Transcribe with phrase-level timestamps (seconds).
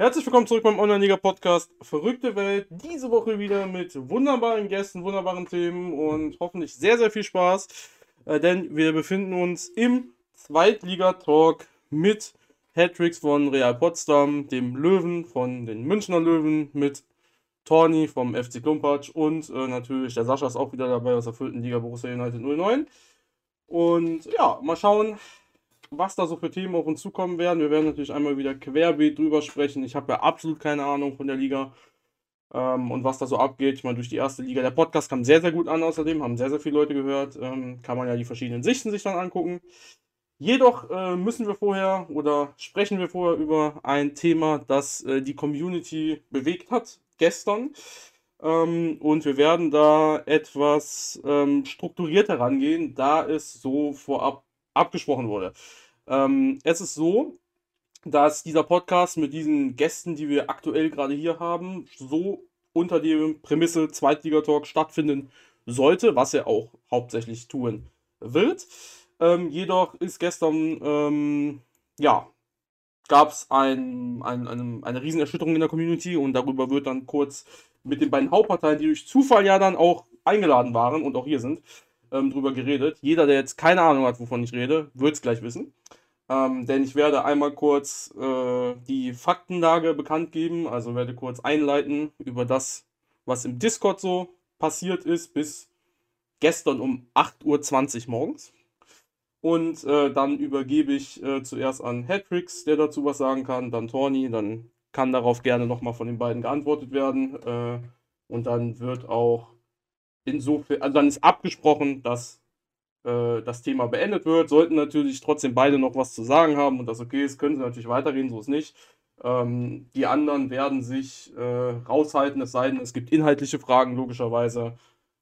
[0.00, 2.68] Herzlich willkommen zurück beim Online-Liga-Podcast Verrückte Welt.
[2.70, 7.66] Diese Woche wieder mit wunderbaren Gästen, wunderbaren Themen und hoffentlich sehr, sehr viel Spaß.
[8.24, 12.32] Äh, denn wir befinden uns im Zweitliga-Talk mit
[12.76, 17.02] Hattricks von Real Potsdam, dem Löwen von den Münchner Löwen, mit
[17.64, 21.32] Torni vom FC Klumpatsch und äh, natürlich der Sascha ist auch wieder dabei aus der
[21.32, 22.86] vierten Liga Borussia United 09.
[23.66, 25.18] Und ja, mal schauen,
[25.90, 27.60] was da so für Themen auf uns zukommen werden.
[27.60, 29.82] Wir werden natürlich einmal wieder querbeet drüber sprechen.
[29.84, 31.72] Ich habe ja absolut keine Ahnung von der Liga
[32.52, 33.74] ähm, und was da so abgeht.
[33.74, 34.62] Ich meine, durch die erste Liga.
[34.62, 37.36] Der Podcast kam sehr, sehr gut an außerdem, haben sehr, sehr viele Leute gehört.
[37.40, 39.60] Ähm, kann man ja die verschiedenen Sichten sich dann angucken.
[40.38, 45.34] Jedoch äh, müssen wir vorher oder sprechen wir vorher über ein Thema, das äh, die
[45.34, 47.72] Community bewegt hat gestern.
[48.40, 54.44] Ähm, und wir werden da etwas ähm, strukturierter rangehen, da es so vorab
[54.78, 55.52] abgesprochen wurde.
[56.06, 57.38] Ähm, es ist so,
[58.04, 63.34] dass dieser Podcast mit diesen Gästen, die wir aktuell gerade hier haben, so unter der
[63.42, 65.30] Prämisse Zweitliga-Talk stattfinden
[65.66, 67.86] sollte, was er auch hauptsächlich tun
[68.20, 68.66] wird.
[69.20, 71.60] Ähm, jedoch ist gestern, ähm,
[71.98, 72.28] ja,
[73.08, 77.44] gab es ein, ein, ein, eine Riesenerschütterung in der Community und darüber wird dann kurz
[77.82, 81.40] mit den beiden Hauptparteien, die durch Zufall ja dann auch eingeladen waren und auch hier
[81.40, 81.62] sind,
[82.12, 82.98] ähm, drüber geredet.
[83.00, 85.72] Jeder, der jetzt keine Ahnung hat, wovon ich rede, wird es gleich wissen.
[86.28, 92.12] Ähm, denn ich werde einmal kurz äh, die Faktenlage bekannt geben, also werde kurz einleiten
[92.18, 92.86] über das,
[93.24, 94.28] was im Discord so
[94.58, 95.70] passiert ist, bis
[96.40, 98.52] gestern um 8.20 Uhr morgens.
[99.40, 103.88] Und äh, dann übergebe ich äh, zuerst an Hedrix, der dazu was sagen kann, dann
[103.88, 107.40] Torni, dann kann darauf gerne nochmal von den beiden geantwortet werden.
[107.42, 107.78] Äh,
[108.26, 109.48] und dann wird auch
[110.24, 112.40] insofern, also dann ist abgesprochen, dass
[113.04, 114.48] äh, das Thema beendet wird.
[114.48, 117.62] Sollten natürlich trotzdem beide noch was zu sagen haben und das okay ist, können sie
[117.62, 118.76] natürlich weiterreden, so ist nicht.
[119.22, 124.78] Ähm, die anderen werden sich äh, raushalten, es sei denn, es gibt inhaltliche Fragen, logischerweise.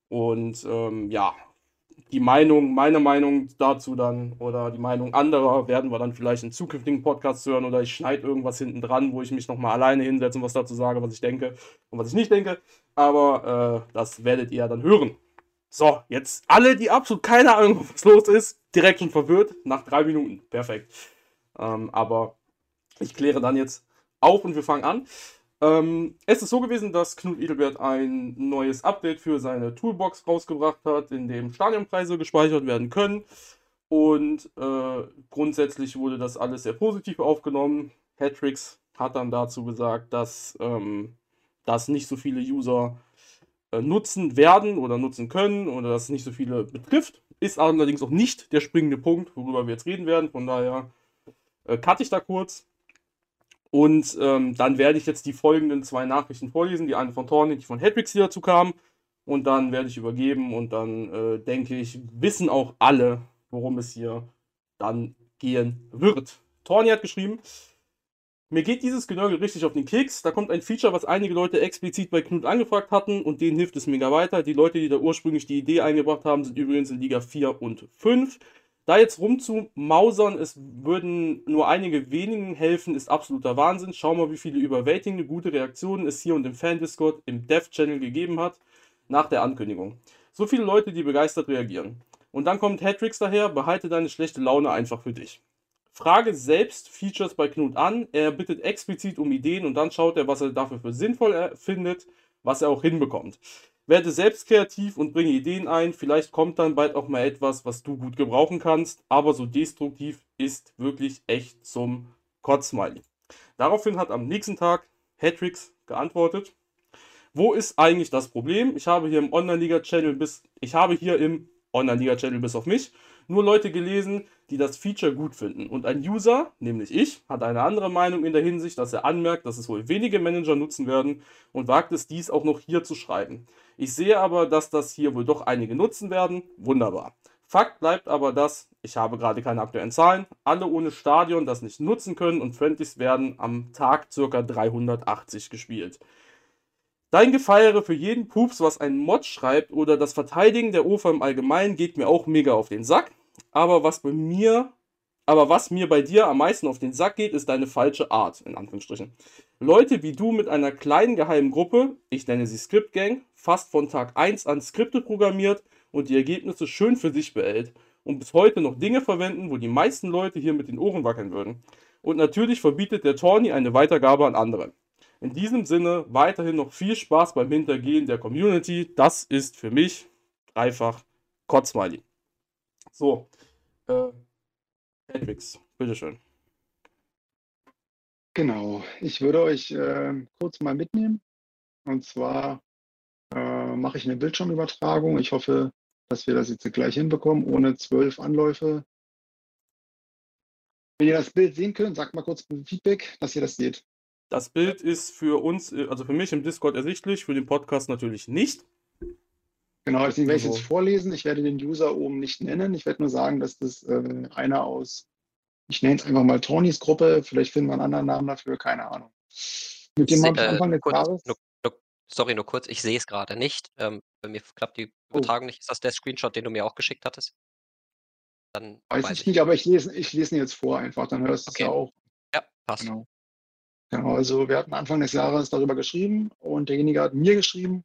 [0.09, 1.35] Und ähm, ja,
[2.13, 6.53] die Meinung, meine Meinung dazu dann oder die Meinung anderer werden wir dann vielleicht in
[6.53, 10.39] zukünftigen Podcasts hören oder ich schneide irgendwas hinten dran, wo ich mich nochmal alleine hinsetze
[10.39, 11.55] und was dazu sage, was ich denke
[11.91, 12.59] und was ich nicht denke.
[12.95, 15.17] Aber äh, das werdet ihr dann hören.
[15.69, 20.05] So, jetzt alle, die absolut keine Ahnung, was los ist, direkt schon verwirrt, nach drei
[20.05, 20.43] Minuten.
[20.49, 20.93] Perfekt.
[21.59, 22.37] Ähm, aber
[23.01, 23.85] ich kläre dann jetzt
[24.21, 25.07] auf und wir fangen an.
[25.61, 30.85] Ähm, es ist so gewesen, dass Knut Edelbert ein neues Update für seine Toolbox rausgebracht
[30.85, 33.25] hat, in dem Stadionpreise gespeichert werden können.
[33.89, 37.93] Und äh, grundsätzlich wurde das alles sehr positiv aufgenommen.
[38.21, 41.15] Hatrix hat dann dazu gesagt, dass ähm,
[41.65, 42.97] das nicht so viele User
[43.73, 47.23] äh, nutzen werden oder nutzen können oder dass es nicht so viele betrifft.
[47.41, 50.31] Ist allerdings auch nicht der springende Punkt, worüber wir jetzt reden werden.
[50.31, 50.91] Von daher
[51.65, 52.67] äh, cutte ich da kurz.
[53.77, 56.87] Und ähm, dann werde ich jetzt die folgenden zwei Nachrichten vorlesen.
[56.87, 58.73] Die eine von Thorny, die von Hedwig, die dazu kam.
[59.27, 63.21] Und dann werde ich übergeben und dann äh, denke ich, wissen auch alle,
[63.51, 64.27] worum es hier
[64.79, 66.39] dann gehen wird.
[66.65, 67.39] Thorny hat geschrieben,
[68.49, 70.23] mir geht dieses Genörgel richtig auf den Keks.
[70.23, 73.77] Da kommt ein Feature, was einige Leute explizit bei Knut angefragt hatten und denen hilft
[73.77, 74.43] es mega weiter.
[74.43, 77.87] Die Leute, die da ursprünglich die Idee eingebracht haben, sind übrigens in Liga 4 und
[77.99, 78.39] 5.
[78.87, 83.93] Da jetzt rumzumausern, es würden nur einige wenigen helfen, ist absoluter Wahnsinn.
[83.93, 88.39] Schau mal, wie viele überwältigende gute Reaktionen es hier und im Fan-Discord im Dev-Channel gegeben
[88.39, 88.61] hat
[89.09, 89.99] nach der Ankündigung.
[90.33, 92.01] So viele Leute, die begeistert reagieren.
[92.31, 95.41] Und dann kommt Hatrix daher, behalte deine schlechte Laune einfach für dich.
[95.91, 98.07] Frage selbst Features bei Knut an.
[98.13, 102.07] Er bittet explizit um Ideen und dann schaut er, was er dafür für sinnvoll findet,
[102.45, 103.41] was er auch hinbekommt.
[103.87, 105.93] Werde selbst kreativ und bringe Ideen ein.
[105.93, 109.05] Vielleicht kommt dann bald auch mal etwas, was du gut gebrauchen kannst.
[109.09, 112.09] Aber so destruktiv ist wirklich echt zum
[112.43, 113.03] Kotzsmiley.
[113.57, 114.89] Daraufhin hat am nächsten Tag
[115.21, 116.55] Hatrix geantwortet.
[117.33, 118.77] Wo ist eigentlich das Problem?
[118.77, 122.93] Ich habe hier im Online-Liga-Channel bis, ich habe hier im Online-Liga-Channel bis auf mich
[123.29, 125.67] nur Leute gelesen, die das Feature gut finden.
[125.67, 129.47] Und ein User, nämlich ich, hat eine andere Meinung in der Hinsicht, dass er anmerkt,
[129.47, 132.95] dass es wohl wenige Manager nutzen werden und wagt es dies auch noch hier zu
[132.95, 133.47] schreiben.
[133.77, 136.43] Ich sehe aber, dass das hier wohl doch einige nutzen werden.
[136.57, 137.17] Wunderbar.
[137.49, 141.79] Fakt bleibt aber, dass, ich habe gerade keine aktuellen Zahlen, alle ohne Stadion das nicht
[141.79, 144.43] nutzen können und Friendlies werden am Tag ca.
[144.43, 146.01] 380 gespielt.
[147.13, 151.23] Dein Gefeiere für jeden Pups, was ein Mod schreibt oder das Verteidigen der UFA im
[151.23, 153.13] Allgemeinen geht mir auch mega auf den Sack.
[153.53, 154.73] Aber was bei mir,
[155.27, 158.41] aber was mir bei dir am meisten auf den Sack geht, ist deine falsche Art,
[158.43, 159.13] in Anführungsstrichen.
[159.61, 163.89] Leute wie du mit einer kleinen geheimen Gruppe, ich nenne sie Script Gang, fast von
[163.89, 167.73] Tag 1 an Skripte programmiert und die Ergebnisse schön für sich behält
[168.05, 171.33] und bis heute noch Dinge verwenden, wo die meisten Leute hier mit den Ohren wackeln
[171.33, 171.63] würden.
[172.03, 174.73] Und natürlich verbietet der Tawny eine Weitergabe an andere.
[175.21, 178.93] In diesem Sinne weiterhin noch viel Spaß beim Hintergehen der Community.
[178.95, 180.07] Das ist für mich
[180.55, 181.01] dreifach
[181.49, 182.06] Kotzmiley.
[182.99, 183.29] So,
[183.89, 184.11] äh,
[185.13, 186.19] Hedwigs, bitteschön.
[188.33, 191.21] Genau, ich würde euch äh, kurz mal mitnehmen.
[191.85, 192.63] Und zwar
[193.35, 195.19] äh, mache ich eine Bildschirmübertragung.
[195.19, 195.73] Ich hoffe,
[196.09, 198.83] dass wir das jetzt gleich hinbekommen, ohne zwölf Anläufe.
[200.99, 203.85] Wenn ihr das Bild sehen könnt, sagt mal kurz Feedback, dass ihr das seht.
[204.31, 207.91] Das Bild ist für uns, äh, also für mich im Discord ersichtlich, für den Podcast
[207.91, 208.65] natürlich nicht.
[209.87, 211.13] Genau, deswegen werde ich jetzt vorlesen.
[211.13, 212.75] Ich werde den User oben nicht nennen.
[212.75, 215.07] Ich werde nur sagen, dass das äh, einer aus,
[215.69, 218.91] ich nenne es einfach mal Tonys Gruppe, vielleicht finden wir einen anderen Namen dafür, keine
[218.91, 219.13] Ahnung.
[219.97, 221.23] Mit dem habe ich Anfang des Jahres.
[222.09, 223.71] Sorry, nur kurz, ich sehe es gerade nicht.
[223.79, 225.19] Ähm, bei mir klappt die oh.
[225.19, 225.47] Übertragung oh.
[225.47, 225.61] nicht.
[225.61, 227.35] Ist das der Screenshot, den du mir auch geschickt hattest?
[228.55, 231.27] Dann weiß, weiß ich nicht, aber ich lese, ich lese ihn jetzt vor einfach, dann
[231.27, 231.63] hörst du okay.
[231.63, 231.93] es ja auch.
[232.35, 232.85] Ja, passt.
[232.85, 233.07] Genau.
[233.91, 237.85] Genau, also wir hatten Anfang des Jahres darüber geschrieben und derjenige hat mir geschrieben,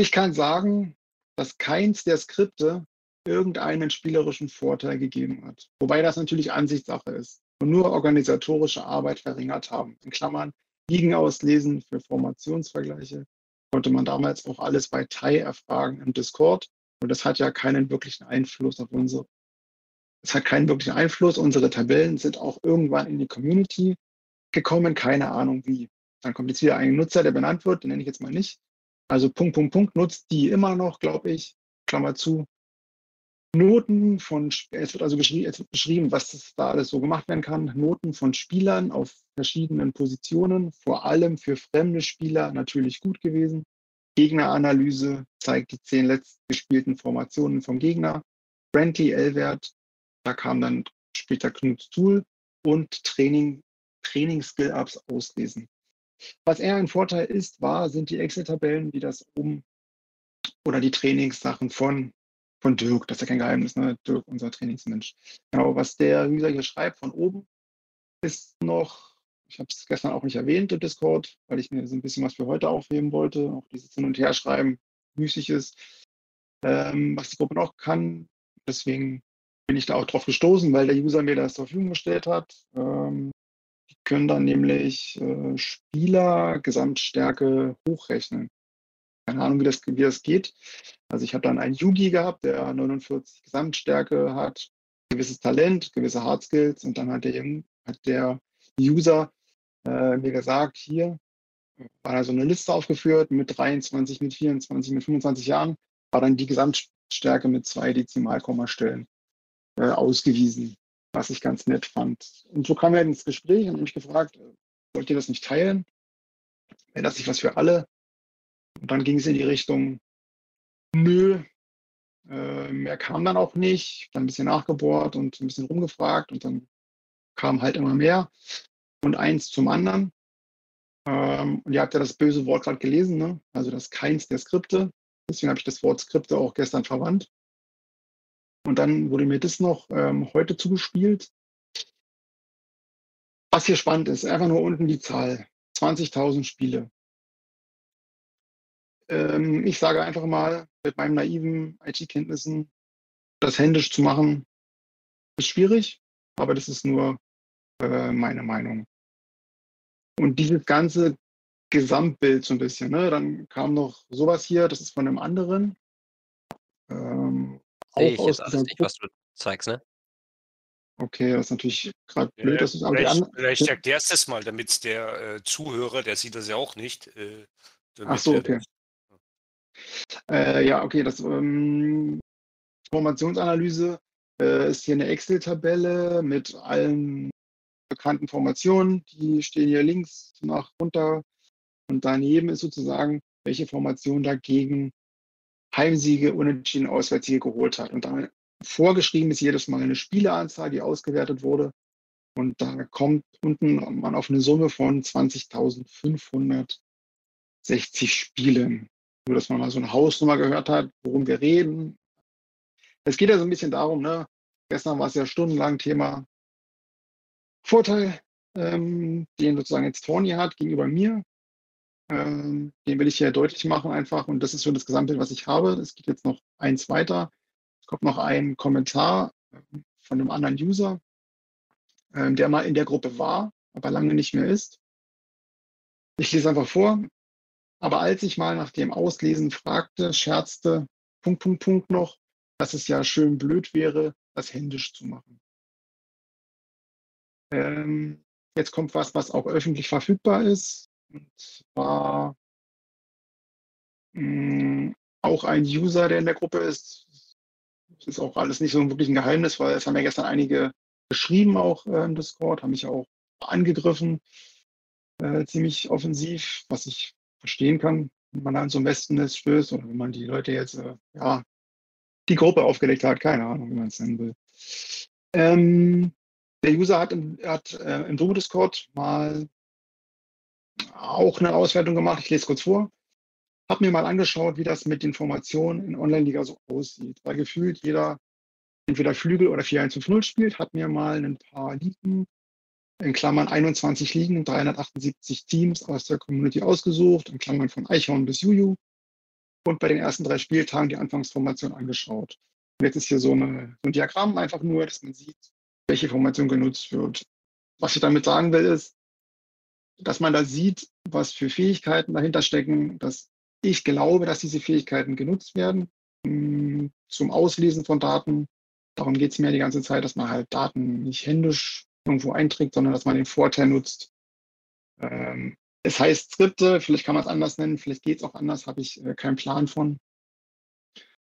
[0.00, 0.96] ich kann sagen,
[1.36, 2.84] dass keins der Skripte
[3.26, 5.68] irgendeinen spielerischen Vorteil gegeben hat.
[5.78, 9.98] Wobei das natürlich Ansichtssache ist und nur organisatorische Arbeit verringert haben.
[10.02, 10.52] In Klammern,
[10.90, 13.26] Liegen auslesen für Formationsvergleiche
[13.72, 16.66] konnte man damals auch alles bei Tai erfragen im Discord.
[17.02, 19.26] Und das hat ja keinen wirklichen Einfluss auf unsere,
[20.22, 21.38] es hat keinen wirklichen Einfluss.
[21.38, 23.96] Unsere Tabellen sind auch irgendwann in die Community
[24.52, 25.88] gekommen, keine Ahnung wie.
[26.22, 28.58] Dann kommt jetzt wieder ein Nutzer, der benannt wird, den nenne ich jetzt mal nicht.
[29.10, 32.46] Also Punkt, Punkt, Punkt nutzt die immer noch, glaube ich, Klammer zu.
[33.56, 37.42] Noten von, es wird also beschrieben, es wird beschrieben, was da alles so gemacht werden
[37.42, 37.72] kann.
[37.74, 43.64] Noten von Spielern auf verschiedenen Positionen, vor allem für fremde Spieler natürlich gut gewesen.
[44.14, 48.22] Gegneranalyse zeigt die zehn letztgespielten Formationen vom Gegner.
[48.72, 49.72] Friendly L-Wert,
[50.24, 50.84] da kam dann
[51.16, 52.22] später Knuts Tool
[52.64, 53.60] und Training,
[54.04, 55.68] Training Skill-Ups auslesen.
[56.44, 59.64] Was eher ein Vorteil ist, war, sind die Excel-Tabellen, die das oben
[60.66, 62.12] oder die Trainingssachen von,
[62.60, 63.96] von Dirk, das ist ja kein Geheimnis, ne?
[64.06, 65.14] Dirk, unser Trainingsmensch.
[65.50, 67.46] Genau, was der User hier schreibt von oben,
[68.22, 69.16] ist noch,
[69.48, 72.24] ich habe es gestern auch nicht erwähnt im Discord, weil ich mir so ein bisschen
[72.24, 74.78] was für heute aufheben wollte, auch dieses Hin- und Herschreiben
[75.16, 75.78] müßig ist,
[76.62, 78.28] ähm, was die Gruppe noch kann.
[78.68, 79.22] Deswegen
[79.66, 82.54] bin ich da auch drauf gestoßen, weil der User mir das zur Verfügung gestellt hat.
[82.74, 83.30] Ähm,
[84.10, 88.50] können dann nämlich äh, Spieler Gesamtstärke hochrechnen.
[89.24, 90.52] Keine Ahnung, wie das, wie das geht.
[91.08, 94.68] Also ich habe dann einen Yugi gehabt, der 49 Gesamtstärke hat,
[95.10, 98.40] gewisses Talent, gewisse Hard Skills und dann hat der, hat der
[98.80, 99.32] User
[99.86, 101.16] äh, mir gesagt, hier
[102.02, 105.76] war da so eine Liste aufgeführt mit 23, mit 24, mit 25 Jahren,
[106.10, 109.06] war dann die Gesamtstärke mit zwei Dezimalkommastellen
[109.78, 110.74] äh, ausgewiesen
[111.12, 112.44] was ich ganz nett fand.
[112.50, 114.38] Und so kam er ins Gespräch und mich gefragt,
[114.94, 115.84] wollt ihr das nicht teilen?
[116.92, 117.86] Wäre das nicht was für alle?
[118.80, 120.00] Und dann ging es in die Richtung,
[120.94, 121.42] nö,
[122.28, 124.10] äh, mehr kam dann auch nicht.
[124.12, 126.68] Dann ein bisschen nachgebohrt und ein bisschen rumgefragt und dann
[127.36, 128.30] kam halt immer mehr
[129.02, 130.12] und eins zum anderen.
[131.06, 133.40] Ähm, und ihr habt ja das böse Wort gerade gelesen, ne?
[133.52, 134.92] also das keins der Skripte.
[135.28, 137.30] Deswegen habe ich das Wort Skripte auch gestern verwandt.
[138.66, 141.30] Und dann wurde mir das noch ähm, heute zugespielt.
[143.50, 145.46] Was hier spannend ist, einfach nur unten die Zahl.
[145.76, 146.90] 20.000 Spiele.
[149.08, 152.70] Ähm, ich sage einfach mal, mit meinen naiven IT-Kenntnissen,
[153.40, 154.46] das händisch zu machen,
[155.38, 156.00] ist schwierig,
[156.36, 157.18] aber das ist nur
[157.80, 158.86] äh, meine Meinung.
[160.18, 161.16] Und dieses ganze
[161.70, 163.10] Gesamtbild so ein bisschen, ne?
[163.10, 165.76] dann kam noch sowas hier, das ist von einem anderen.
[166.90, 167.60] Ähm,
[167.94, 169.82] Sehe ich jetzt alles nicht, was du zeigst, ne?
[170.98, 172.54] Okay, das ist natürlich gerade blöd.
[172.54, 176.34] Ja, das ist vielleicht, vielleicht erklärst du es mal, damit der äh, Zuhörer, der sieht
[176.34, 177.06] das ja auch nicht.
[177.16, 177.46] Äh,
[178.04, 178.60] Ach so, okay.
[180.30, 182.20] Äh, ja, okay, das ähm,
[182.92, 183.98] Formationsanalyse
[184.42, 187.30] äh, ist hier eine Excel-Tabelle mit allen
[187.88, 189.04] bekannten Formationen.
[189.12, 191.22] Die stehen hier links nach runter
[191.88, 194.92] und daneben ist sozusagen, welche Formation dagegen
[195.76, 197.92] Heimsiege, Unentschieden, Auswärtssiege geholt hat.
[197.92, 198.28] Und dann
[198.62, 201.72] vorgeschrieben ist jedes Mal eine Spieleanzahl, die ausgewertet wurde.
[202.36, 206.78] Und da kommt unten man auf eine Summe von 20.560
[208.08, 208.88] Spielen.
[209.26, 211.98] Nur, dass man mal so eine Hausnummer gehört hat, worum wir reden.
[213.04, 214.26] Es geht ja so ein bisschen darum, ne?
[214.68, 216.24] Gestern war es ja stundenlang Thema
[217.62, 218.20] Vorteil,
[218.56, 221.22] ähm, den sozusagen jetzt Tony hat gegenüber mir.
[222.10, 224.28] Ähm, den will ich hier deutlich machen einfach.
[224.28, 225.72] Und das ist schon das Gesamtbild, was ich habe.
[225.74, 227.30] Es geht jetzt noch eins weiter.
[227.80, 231.00] Es kommt noch ein Kommentar ähm, von einem anderen User.
[232.14, 234.80] äh, der mal in der Gruppe war, aber lange nicht mehr ist.
[236.18, 237.02] Ich lese einfach vor.
[237.80, 240.86] Aber als ich mal nach dem Auslesen fragte, scherzte,
[241.22, 242.18] Punkt, Punkt, Punkt noch,
[242.58, 245.40] dass es ja schön blöd wäre, das händisch zu machen.
[247.52, 248.22] Ähm,
[248.56, 250.89] jetzt kommt was, was auch öffentlich verfügbar ist.
[251.12, 252.36] Und zwar
[254.12, 257.06] mh, mm, auch ein User, der in der Gruppe ist.
[257.98, 260.72] Das ist auch alles nicht so wirklich ein Geheimnis, weil es haben ja gestern einige
[261.08, 263.04] geschrieben auch äh, im Discord, haben mich auch
[263.40, 264.20] angegriffen,
[265.22, 269.88] äh, ziemlich offensiv, was ich verstehen kann, wenn man an so ein Westennest stößt oder
[269.88, 271.42] wenn man die Leute jetzt, äh, ja,
[272.28, 274.34] die Gruppe aufgelegt hat, keine Ahnung, wie man es nennen will.
[275.34, 276.12] Ähm,
[276.62, 279.48] der User hat im, hat, äh, im Duo-Discord mal
[280.94, 282.22] auch eine Auswertung gemacht.
[282.24, 282.90] Ich lese kurz vor.
[283.68, 287.18] Habe mir mal angeschaut, wie das mit Informationen in Online-Liga so aussieht.
[287.22, 288.18] Weil gefühlt jeder
[288.90, 292.26] entweder Flügel oder 4-1-5-0 spielt, hat mir mal ein paar Ligen,
[293.00, 298.42] in Klammern 21 Ligen, 378 Teams aus der Community ausgesucht, in Klammern von Eichhorn bis
[298.42, 298.74] Juju
[299.66, 302.36] und bei den ersten drei Spieltagen die Anfangsformation angeschaut.
[302.80, 305.36] Und jetzt ist hier so, eine, so ein Diagramm einfach nur, dass man sieht,
[305.88, 307.22] welche Formation genutzt wird.
[307.78, 308.94] Was ich damit sagen will, ist,
[310.02, 313.30] dass man da sieht, was für Fähigkeiten dahinter stecken, dass
[313.62, 315.90] ich glaube, dass diese Fähigkeiten genutzt werden
[316.24, 318.46] mm, zum Auslesen von Daten.
[318.96, 322.74] Darum geht es mir die ganze Zeit, dass man halt Daten nicht händisch irgendwo einträgt,
[322.74, 324.12] sondern dass man den Vorteil nutzt.
[325.00, 328.66] Ähm, es heißt Skripte, vielleicht kann man es anders nennen, vielleicht geht es auch anders,
[328.66, 329.98] habe ich äh, keinen Plan von.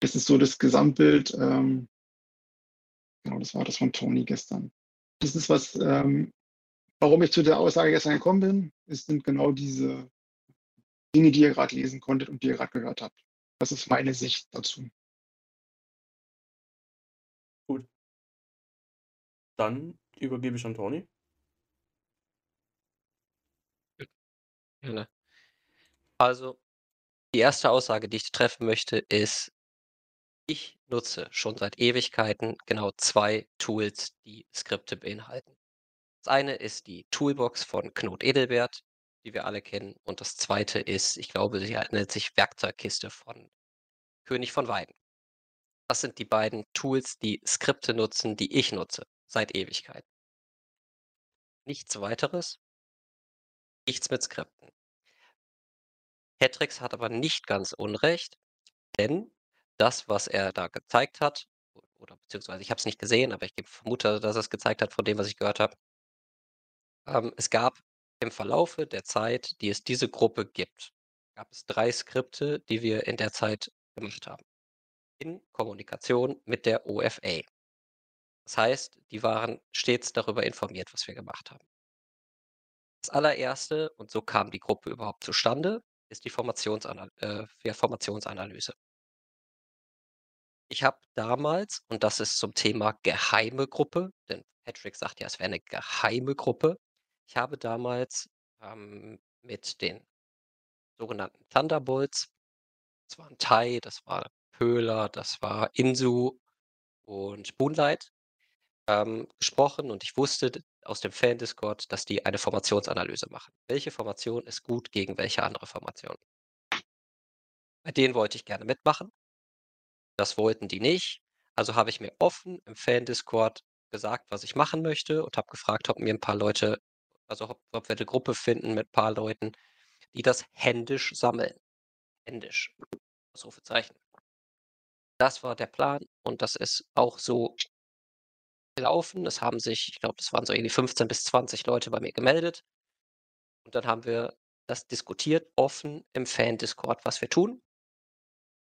[0.01, 1.33] Das ist so das Gesamtbild.
[1.33, 1.87] Ähm,
[3.23, 4.71] genau, das war das von Tony gestern.
[5.19, 6.33] Das ist was, ähm,
[7.03, 10.09] warum ich zu der Aussage gestern gekommen bin, es sind genau diese
[11.13, 13.21] Dinge, die ihr gerade lesen konntet und die ihr gerade gehört habt.
[13.59, 14.89] Das ist meine Sicht dazu.
[17.67, 17.85] Gut.
[19.57, 21.05] Dann übergebe ich an Toni.
[24.81, 25.09] Gerne.
[26.17, 26.57] Also,
[27.35, 29.51] die erste Aussage, die ich treffen möchte, ist,
[30.47, 35.57] ich nutze schon seit Ewigkeiten genau zwei Tools, die Skripte beinhalten.
[36.23, 38.85] Das eine ist die Toolbox von Knut Edelbert,
[39.25, 39.95] die wir alle kennen.
[40.05, 43.51] Und das zweite ist, ich glaube, sie nennt sich Werkzeugkiste von
[44.23, 44.95] König von Weiden.
[45.89, 50.07] Das sind die beiden Tools, die Skripte nutzen, die ich nutze seit Ewigkeiten.
[51.65, 52.57] Nichts weiteres,
[53.85, 54.69] nichts mit Skripten.
[56.39, 58.37] Patrix hat aber nicht ganz unrecht,
[58.97, 59.29] denn
[59.75, 61.49] das, was er da gezeigt hat,
[61.95, 64.93] oder beziehungsweise ich habe es nicht gesehen, aber ich vermute, dass er es gezeigt hat
[64.93, 65.75] von dem, was ich gehört habe.
[67.07, 67.79] Ähm, es gab
[68.19, 70.93] im Verlaufe der Zeit, die es diese Gruppe gibt,
[71.35, 74.43] gab es drei Skripte, die wir in der Zeit gemacht haben.
[75.19, 77.41] In Kommunikation mit der OFA.
[78.45, 81.65] Das heißt, die waren stets darüber informiert, was wir gemacht haben.
[83.01, 88.73] Das allererste, und so kam die Gruppe überhaupt zustande, ist die Formationsana äh, Formationsanalyse.
[90.69, 95.39] Ich habe damals, und das ist zum Thema geheime Gruppe, denn Patrick sagt ja, es
[95.39, 96.77] wäre eine geheime Gruppe.
[97.27, 98.29] Ich habe damals
[98.61, 100.05] ähm, mit den
[100.97, 102.29] sogenannten Thunderbolts,
[103.09, 106.37] das waren Tai, das war Pöhler, das war Insu
[107.03, 108.11] und Moonlight,
[108.87, 110.51] ähm, gesprochen und ich wusste
[110.83, 113.53] aus dem Fan-Discord, dass die eine Formationsanalyse machen.
[113.67, 116.17] Welche Formation ist gut gegen welche andere Formation?
[117.83, 119.11] Bei denen wollte ich gerne mitmachen.
[120.17, 121.21] Das wollten die nicht.
[121.55, 125.89] Also habe ich mir offen im Fan-Discord gesagt, was ich machen möchte und habe gefragt,
[125.89, 126.81] ob mir ein paar Leute,
[127.27, 129.51] also ob, ob wir eine Gruppe finden mit ein paar Leuten,
[130.13, 131.57] die das händisch sammeln.
[132.27, 132.75] Händisch.
[133.33, 133.95] Ausrufezeichen.
[135.19, 137.55] Das war der Plan und das ist auch so
[138.75, 139.25] gelaufen.
[139.25, 142.11] Es haben sich, ich glaube, das waren so irgendwie 15 bis 20 Leute bei mir
[142.11, 142.63] gemeldet.
[143.65, 144.35] Und dann haben wir
[144.67, 147.61] das diskutiert, offen im Fan-Discord, was wir tun.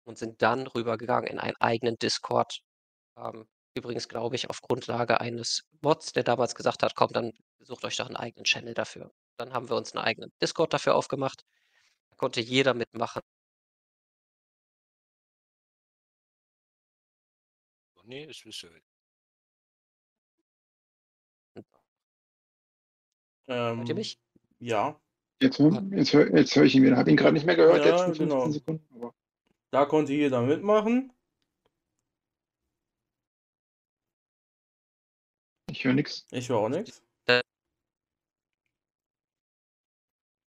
[0.06, 2.62] Und sind dann rübergegangen in einen eigenen Discord.
[3.18, 7.86] Ähm, übrigens, glaube ich, auf Grundlage eines Mods, der damals gesagt hat, komm, dann sucht
[7.86, 9.12] euch doch einen eigenen Channel dafür.
[9.38, 11.46] Dann haben wir uns einen eigenen Discord dafür aufgemacht.
[12.10, 13.22] Da konnte jeder mitmachen.
[18.04, 18.66] Nee, es ist
[23.50, 24.20] Ähm, Hört ihr mich?
[24.60, 25.00] Ja.
[25.42, 26.98] Jetzt, jetzt, jetzt höre ich ihn wieder.
[26.98, 28.50] Habe ihn gerade nicht mehr gehört, ja, jetzt genau.
[28.50, 28.86] Sekunden.
[28.96, 29.14] Aber...
[29.72, 31.14] Da konnte jeder mitmachen.
[35.70, 36.26] Ich höre nichts.
[36.32, 37.02] Ich höre auch nichts.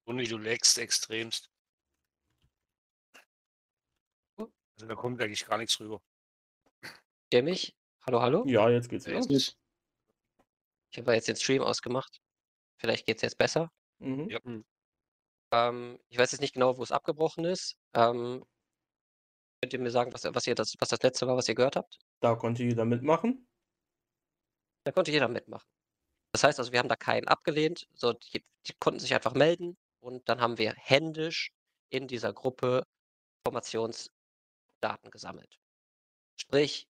[0.04, 1.48] Und wie du leckst extremst.
[4.36, 6.02] Also da kommt eigentlich gar nichts rüber.
[7.30, 7.76] Der mich?
[8.04, 8.44] Hallo, hallo?
[8.46, 9.06] Ja, jetzt geht's.
[9.06, 9.56] Jetzt.
[10.90, 12.20] Ich habe jetzt den Stream ausgemacht.
[12.78, 13.70] Vielleicht geht es jetzt besser.
[14.00, 14.28] Mhm.
[14.28, 14.40] Ja.
[15.52, 17.78] Ähm, ich weiß jetzt nicht genau, wo es abgebrochen ist.
[17.94, 18.44] Ähm,
[19.60, 21.76] könnt ihr mir sagen, was, was, ihr das, was das letzte war, was ihr gehört
[21.76, 22.00] habt?
[22.20, 23.46] Da konnte jeder mitmachen.
[24.84, 25.68] Da konnte jeder mitmachen.
[26.32, 27.86] Das heißt also, wir haben da keinen abgelehnt.
[27.94, 31.52] So, die, die konnten sich einfach melden und dann haben wir händisch
[31.90, 32.84] in dieser Gruppe
[33.46, 35.58] Formationsdaten gesammelt.
[36.36, 36.86] Sprich,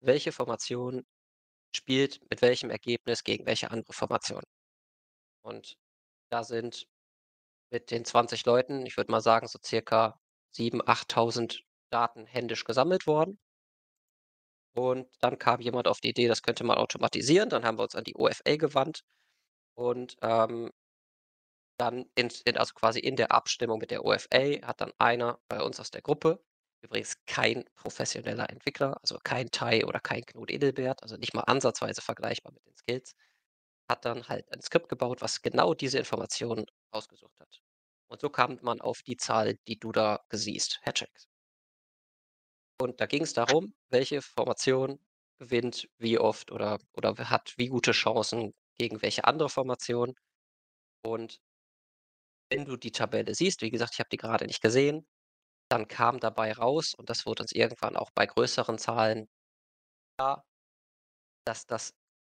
[0.00, 1.06] welche Formation
[1.74, 4.42] spielt mit welchem Ergebnis gegen welche andere Formation.
[5.42, 5.76] Und
[6.30, 6.86] da sind
[7.70, 10.18] mit den 20 Leuten, ich würde mal sagen, so circa
[10.54, 13.38] 7.000, 8.000 Daten händisch gesammelt worden.
[14.74, 17.48] Und dann kam jemand auf die Idee, das könnte man automatisieren.
[17.48, 19.04] Dann haben wir uns an die OFA gewandt
[19.74, 20.70] und ähm,
[21.78, 25.62] dann in, in, also quasi in der Abstimmung mit der OFA hat dann einer bei
[25.62, 26.44] uns aus der Gruppe,
[26.82, 32.02] übrigens kein professioneller Entwickler, also kein Tai oder kein Knut Edelbert, also nicht mal ansatzweise
[32.02, 33.14] vergleichbar mit den Skills,
[33.88, 37.62] hat dann halt ein Skript gebaut, was genau diese Informationen ausgesucht hat.
[38.08, 41.29] Und so kam man auf die Zahl, die du da siehst, Hatchacks.
[42.80, 44.98] Und da ging es darum, welche Formation
[45.38, 50.14] gewinnt wie oft oder, oder hat wie gute Chancen gegen welche andere Formation.
[51.04, 51.40] Und
[52.50, 55.06] wenn du die Tabelle siehst, wie gesagt, ich habe die gerade nicht gesehen,
[55.70, 59.28] dann kam dabei raus, und das wurde uns irgendwann auch bei größeren Zahlen
[60.18, 60.44] klar,
[61.46, 61.92] dass das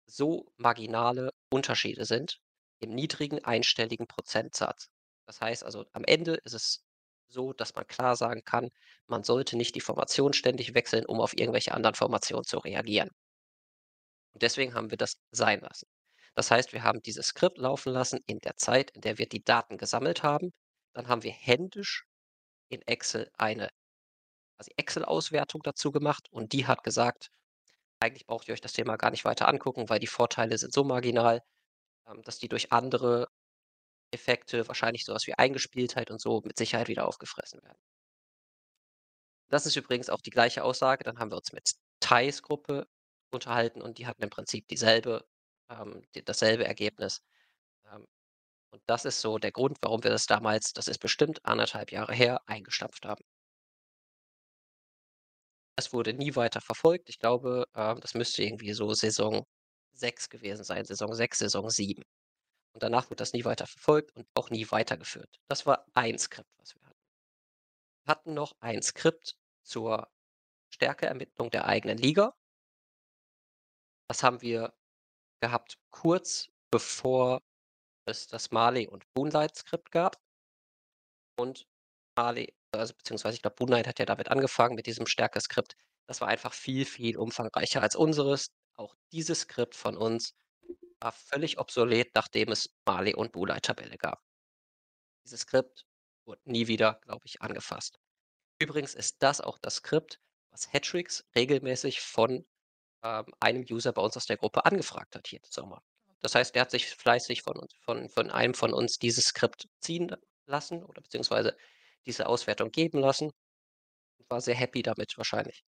[0.10, 2.40] so marginale Unterschiede sind
[2.80, 4.88] im niedrigen einstelligen Prozentsatz.
[5.28, 6.87] Das heißt also, am Ende ist es
[7.28, 8.70] so, dass man klar sagen kann,
[9.08, 13.10] man sollte nicht die Formation ständig wechseln, um auf irgendwelche anderen Formationen zu reagieren.
[14.34, 15.88] Und deswegen haben wir das sein lassen.
[16.36, 19.44] Das heißt, wir haben dieses Skript laufen lassen in der Zeit, in der wir die
[19.44, 20.54] Daten gesammelt haben.
[20.94, 22.06] Dann haben wir händisch
[22.70, 23.70] in Excel eine
[24.58, 27.30] quasi Excel-Auswertung dazu gemacht und die hat gesagt,
[28.00, 30.84] eigentlich braucht ihr euch das Thema gar nicht weiter angucken, weil die Vorteile sind so
[30.84, 31.42] marginal,
[32.08, 33.28] ähm, dass die durch andere
[34.12, 37.78] Effekte, wahrscheinlich sowas wie Eingespieltheit und so, mit Sicherheit wieder aufgefressen werden.
[39.50, 41.04] Das ist übrigens auch die gleiche Aussage.
[41.04, 42.88] Dann haben wir uns mit Thais Gruppe
[43.32, 45.26] unterhalten und die hatten im Prinzip dieselbe,
[45.70, 47.22] ähm, die, dasselbe Ergebnis.
[47.92, 48.06] Ähm,
[48.72, 52.14] und das ist so der Grund, warum wir das damals, das ist bestimmt anderthalb Jahre
[52.14, 53.24] her, eingestampft haben.
[55.76, 57.10] Das wurde nie weiter verfolgt.
[57.10, 59.46] Ich glaube, ähm, das müsste irgendwie so Saison
[59.94, 62.04] 6 gewesen sein, Saison 6, Saison 7.
[62.78, 65.40] Und danach wurde das nie weiter verfolgt und auch nie weitergeführt.
[65.48, 67.02] Das war ein Skript, was wir hatten.
[68.04, 70.08] Wir hatten noch ein Skript zur
[70.70, 72.36] Stärkeermittlung der eigenen Liga.
[74.08, 74.76] Das haben wir
[75.42, 77.42] gehabt kurz bevor
[78.06, 80.22] es das Marley und Moonlight-Skript gab.
[81.36, 81.66] Und
[82.16, 85.76] Marley, also beziehungsweise ich glaube, Moonlight hat ja damit angefangen mit diesem Stärke-Skript.
[86.06, 88.52] Das war einfach viel, viel umfangreicher als unseres.
[88.76, 90.36] Auch dieses Skript von uns
[91.00, 94.22] war völlig obsolet, nachdem es Marley und Moonlight-Tabelle gab.
[95.24, 95.86] Dieses Skript
[96.26, 98.00] wurde nie wieder, glaube ich, angefasst.
[98.60, 100.20] Übrigens ist das auch das Skript,
[100.52, 102.46] was Hattricks regelmäßig von
[103.04, 105.84] ähm, einem User bei uns aus der Gruppe angefragt hat hier im Sommer.
[106.22, 110.16] Das heißt, er hat sich fleißig von, von, von einem von uns dieses Skript ziehen
[110.48, 111.56] lassen oder beziehungsweise
[112.06, 113.32] diese Auswertung geben lassen
[114.18, 115.64] und war sehr happy damit wahrscheinlich.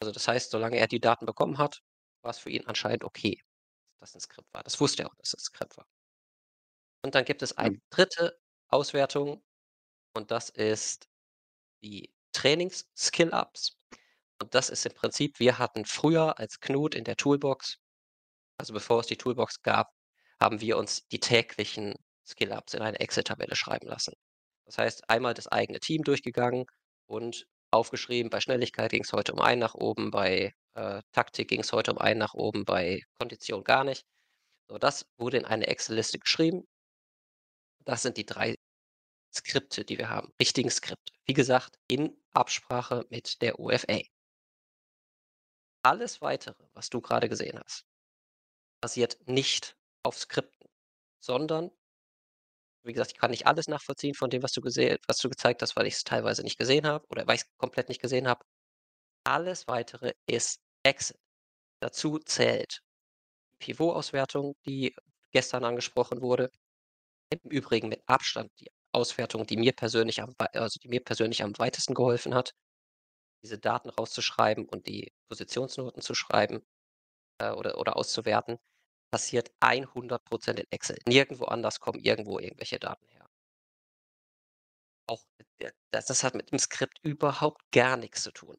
[0.00, 1.80] Also das heißt, solange er die Daten bekommen hat,
[2.22, 3.40] war es für ihn anscheinend okay,
[4.02, 4.62] das ein Skript war.
[4.62, 5.86] Das wusste er auch, dass es das ein Skript war.
[7.04, 8.38] Und dann gibt es eine dritte
[8.68, 9.42] Auswertung
[10.14, 11.08] und das ist
[11.82, 13.76] die Trainings-Skill-Ups.
[14.40, 17.78] Und das ist im Prinzip, wir hatten früher als Knut in der Toolbox,
[18.58, 19.90] also bevor es die Toolbox gab,
[20.40, 21.94] haben wir uns die täglichen
[22.26, 24.14] Skill-Ups in eine Excel-Tabelle schreiben lassen.
[24.66, 26.66] Das heißt, einmal das eigene Team durchgegangen
[27.06, 31.60] und aufgeschrieben, bei Schnelligkeit ging es heute um einen nach oben, bei äh, Taktik ging
[31.60, 34.04] es heute um einen nach oben, bei Kondition gar nicht.
[34.68, 36.66] So, das wurde in eine Excel-Liste geschrieben.
[37.84, 38.56] Das sind die drei
[39.34, 41.12] Skripte, die wir haben, richtigen Skripte.
[41.24, 44.00] Wie gesagt, in Absprache mit der UFA.
[45.84, 47.84] Alles weitere, was du gerade gesehen hast,
[48.80, 50.68] basiert nicht auf Skripten,
[51.20, 51.70] sondern,
[52.84, 55.62] wie gesagt, ich kann nicht alles nachvollziehen von dem, was du, gesehen, was du gezeigt
[55.62, 58.28] hast, weil ich es teilweise nicht gesehen habe oder weil ich es komplett nicht gesehen
[58.28, 58.44] habe.
[59.24, 61.16] Alles weitere ist Excel.
[61.80, 62.82] Dazu zählt
[63.52, 64.94] die Pivot-Auswertung, die
[65.32, 66.50] gestern angesprochen wurde.
[67.30, 71.58] Im Übrigen mit Abstand die Auswertung, die mir persönlich am, also die mir persönlich am
[71.58, 72.52] weitesten geholfen hat,
[73.42, 76.62] diese Daten rauszuschreiben und die Positionsnoten zu schreiben
[77.38, 78.58] äh, oder, oder auszuwerten,
[79.10, 80.98] passiert 100% in Excel.
[81.06, 83.28] Nirgendwo anders kommen irgendwo irgendwelche Daten her.
[85.08, 85.22] Auch
[85.90, 88.56] das, das hat mit dem Skript überhaupt gar nichts zu tun.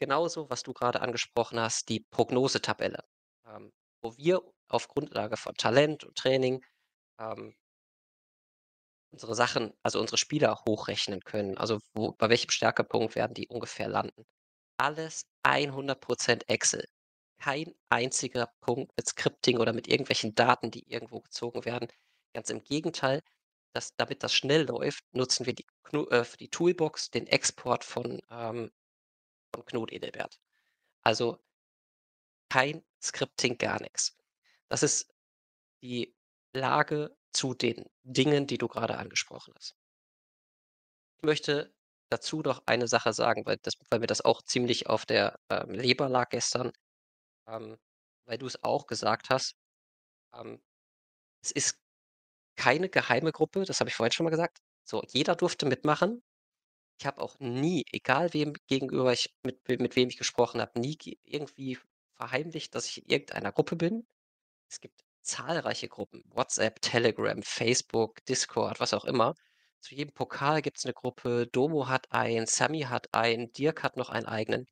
[0.00, 3.04] Genauso, was du gerade angesprochen hast, die Prognosetabelle,
[3.46, 3.70] ähm,
[4.02, 6.64] wo wir auf Grundlage von Talent und Training
[7.18, 7.54] ähm
[9.12, 11.58] unsere Sachen also unsere Spieler hochrechnen können.
[11.58, 14.24] Also, wo bei welchem Stärkepunkt werden die ungefähr landen.
[14.78, 16.84] Alles 100% Excel.
[17.38, 21.88] Kein einziger Punkt mit Scripting oder mit irgendwelchen Daten, die irgendwo gezogen werden.
[22.34, 23.20] Ganz im Gegenteil,
[23.74, 28.20] das damit das schnell läuft, nutzen wir die äh, für die Toolbox den Export von,
[28.30, 28.70] ähm
[29.52, 30.40] von Knut Edelbert.
[31.02, 31.38] Also
[32.50, 34.16] kein Scripting, gar nix.
[34.68, 35.12] Das ist
[35.82, 36.14] die
[36.52, 39.76] Lage zu den Dingen, die du grade angesprochen hast.
[41.18, 41.72] Ich möchte
[42.10, 45.70] dazu noch eine Sache sagen, weil das weil mir das auch ziemlich auf der, ähm,
[45.70, 46.72] Leber lag gestern,
[47.46, 47.78] ähm,
[48.26, 49.54] weil du's auch gesagt hast.
[50.34, 50.60] Ähm,
[51.42, 51.78] es ist
[52.56, 54.58] keine geheime Gruppe, das habe ich vorhin schon mal gesagt.
[54.84, 56.22] So, jeder durfte mitmachen.
[57.00, 60.98] Ich habe auch nie, egal wem gegenüber ich mit mit wem ich gesprochen habe, nie
[60.98, 61.78] ge irgendwie
[62.18, 64.06] verheimlicht, dass ich in irgendeiner Gruppe bin.
[64.70, 69.34] Es gibt zahlreiche Gruppen, WhatsApp, Telegram, Facebook, Discord, was auch immer.
[69.80, 74.10] Zu jedem Pokal gibt's 'ne Gruppe, Domo hat einen, Sammy hat einen, Dirk hat noch
[74.10, 74.66] einen eigenen.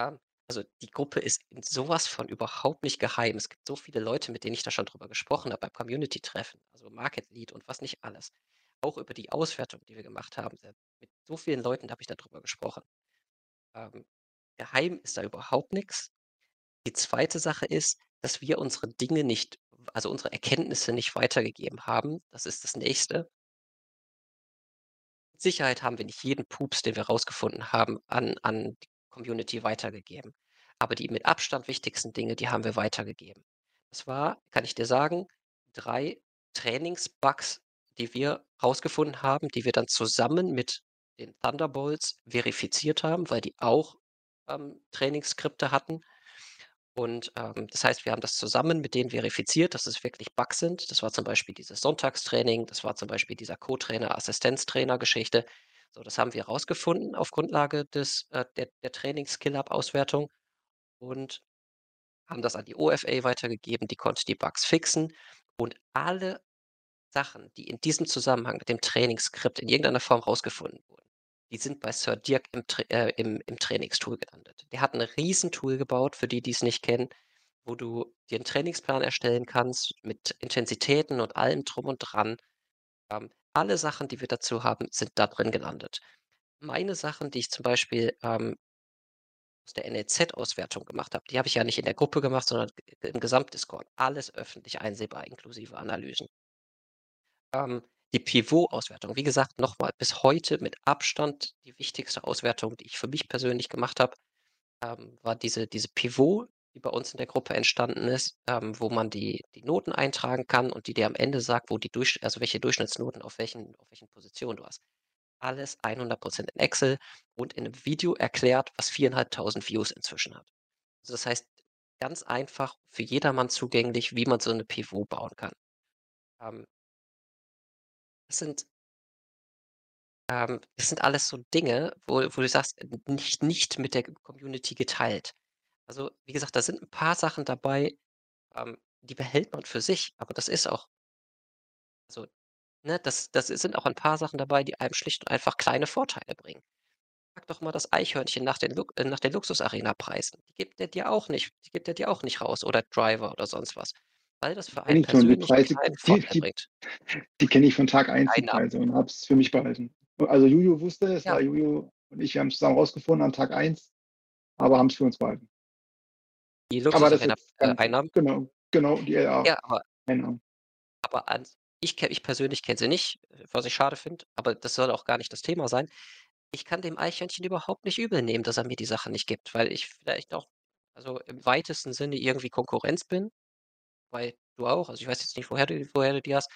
[0.00, 3.36] Ja, also die Gruppe ist in so was von überhaupt nicht geheim.
[3.36, 6.60] Es gibt so viele Leute, mit denen ich da schon drüber gesprochen habe beim Community-Treffen,
[6.72, 8.30] also Market Lead und was nicht alles.
[8.84, 10.58] Auch über die Auswertung, die wir gemacht haben.
[11.00, 12.82] Mit so vielen Leuten habe ich da drüber gesprochen.
[13.74, 14.04] Ähm,
[14.58, 16.12] geheim ist da überhaupt nix.
[16.86, 17.38] Die 2.
[17.38, 19.58] Sache ist, dass wir unsere Dinge nicht
[19.92, 22.22] also unsere Erkenntnisse nicht weitergegeben haben.
[22.30, 23.28] Das ist das Nächste.
[25.32, 29.62] Mit Sicherheit haben wir nicht jeden Pups, den wir rausgefunden haben, an an die Community
[29.62, 30.34] weitergegeben.
[30.78, 33.44] Aber die mit Abstand wichtigsten Dinge, die haben wir weitergegeben.
[33.90, 35.26] Das war, kann ich dir sagen,
[35.74, 36.20] 3
[36.54, 37.60] Trainingsbugs,
[37.98, 40.80] die wir rausgefunden haben, die wir dann zusammen mit
[41.18, 43.96] den Thunderbolts verifiziert haben, weil die auch,
[44.48, 46.00] ähm, Trainingsskripte hatten.
[46.96, 50.60] Und, ähm, das heißt, wir haben das zusammen mit denen verifiziert, dass es wirklich Bugs
[50.60, 50.90] sind.
[50.90, 55.44] Das war zum Beispiel dieses Sonntagstraining, das war zum Beispiel dieser Co-Trainer Assistenztrainer-Geschichte.
[55.92, 60.30] So, das haben wir rausgefunden auf Grundlage des äh, der der Trainings-Skill-Up-Auswertung
[61.00, 61.42] und
[62.28, 65.12] haben das an die OFA weitergegeben, die konnte die Bugs fixen.
[65.56, 66.40] Und alle
[67.14, 71.06] Sachen, die in diesem Zusammenhang mit dem Trainingsskript in irgendeiner Form rausgefunden wurden,
[71.52, 74.66] die sind bei Sir Dirk im Tra äh, im im Trainingstool gelandet.
[74.72, 77.08] Der hat 'n Riesentool gebaut, für die, die's nicht kennen,
[77.66, 82.38] wo du dir 'n Trainingsplan erstellen kannst mit Intensitäten und allem drum und dran.
[83.10, 86.00] Ähm, alle Sachen, die wir dazu haben, sind da drin gelandet.
[86.60, 88.56] Meine Sachen, die ich zum Beispiel, ähm
[89.66, 92.70] aus der NLZ-Auswertung gemacht habe, die habe ich ja nicht in der Gruppe gemacht, sondern
[93.00, 93.86] im Gesamt-Discord.
[93.96, 96.28] Alles öffentlich einsehbar inklusive Analysen.
[97.54, 97.82] Ähm,
[98.14, 102.98] die Pivot-Auswertung, wie gesagt, noch mal, bis heute mit Abstand die wichtigste Auswertung, die ich
[102.98, 104.14] für mich persönlich gemacht habe,
[104.84, 108.90] ähm, war diese diese Pivot, die bei uns in der Gruppe entstanden ist, ähm, wo
[108.90, 112.18] man die die Noten eintragen kann und die dir am Ende sagt, wo die Durchsch
[112.22, 114.80] also welche Durchschnittsnoten auf welchen auf welchen Positionen du hast.
[115.40, 116.98] Alles 100% in Excel
[117.36, 120.48] und in 'nem Video erklärt, was 4.500 Views inzwischen hat.
[121.04, 121.46] Also, das heißt,
[122.00, 125.52] ganz einfach für jedermann zugänglich, wie man so 'ne Pivot bauen kann.
[126.40, 126.66] Ähm
[128.28, 128.66] das sind
[130.30, 134.04] ähm, das sind alles so Dinge, wo wo du sagst, n nicht nicht mit der
[134.04, 135.32] Community geteilt.
[135.88, 137.96] Also, wie gesagt, da sind 'n paar Sachen dabei,
[138.56, 140.86] ähm, die behält man für sich, aber das ist auch
[142.10, 142.26] also,
[142.84, 145.86] ne, das das sind auch 'n paar Sachen dabei, die einem schlicht und einfach kleine
[145.86, 146.62] Vorteile bringen.
[147.36, 150.42] Frag doch mal das Eichhörnchen nach den äh, nach den Luxus-Arena-Preisen.
[150.50, 153.32] Die gibt der dir auch nicht die gibt er dir auch nicht raus oder Driver
[153.32, 153.92] oder sonst was,
[154.44, 155.74] weil das für einen ich schon, die Preise,
[156.06, 156.52] die die
[157.40, 158.42] die kenne ich von Tag 1, die.
[158.42, 159.94] Preise, und habe es für mich behalten.
[160.18, 161.36] Also, Juju wusste es, Ja.
[161.36, 163.90] weil Juju und ich, wir haben's zusammen rausgefunden an Tag 1,
[164.58, 165.48] aber haben's für uns behalten.
[166.70, 168.10] Die Aber das jetzt äh, Einnahmen?
[168.12, 169.82] genau, genau, die Ja, aber
[171.02, 174.90] aber ans ich ich persönlich kenne sie nicht, was ich schade finde, aber das soll
[174.90, 175.88] auch gar nicht das Thema sein.
[176.50, 179.54] Ich kann dem Eichhörnchen überhaupt nicht übel nehmen, dass er mir die Sachen nicht gibt,
[179.54, 180.46] weil ich vielleicht auch,
[180.94, 183.30] also im weitesten Sinne irgendwie Konkurrenz bin,
[184.12, 184.88] weil du auch.
[184.90, 186.50] Also, ich weiß jetzt nicht, woher du woher du die hast,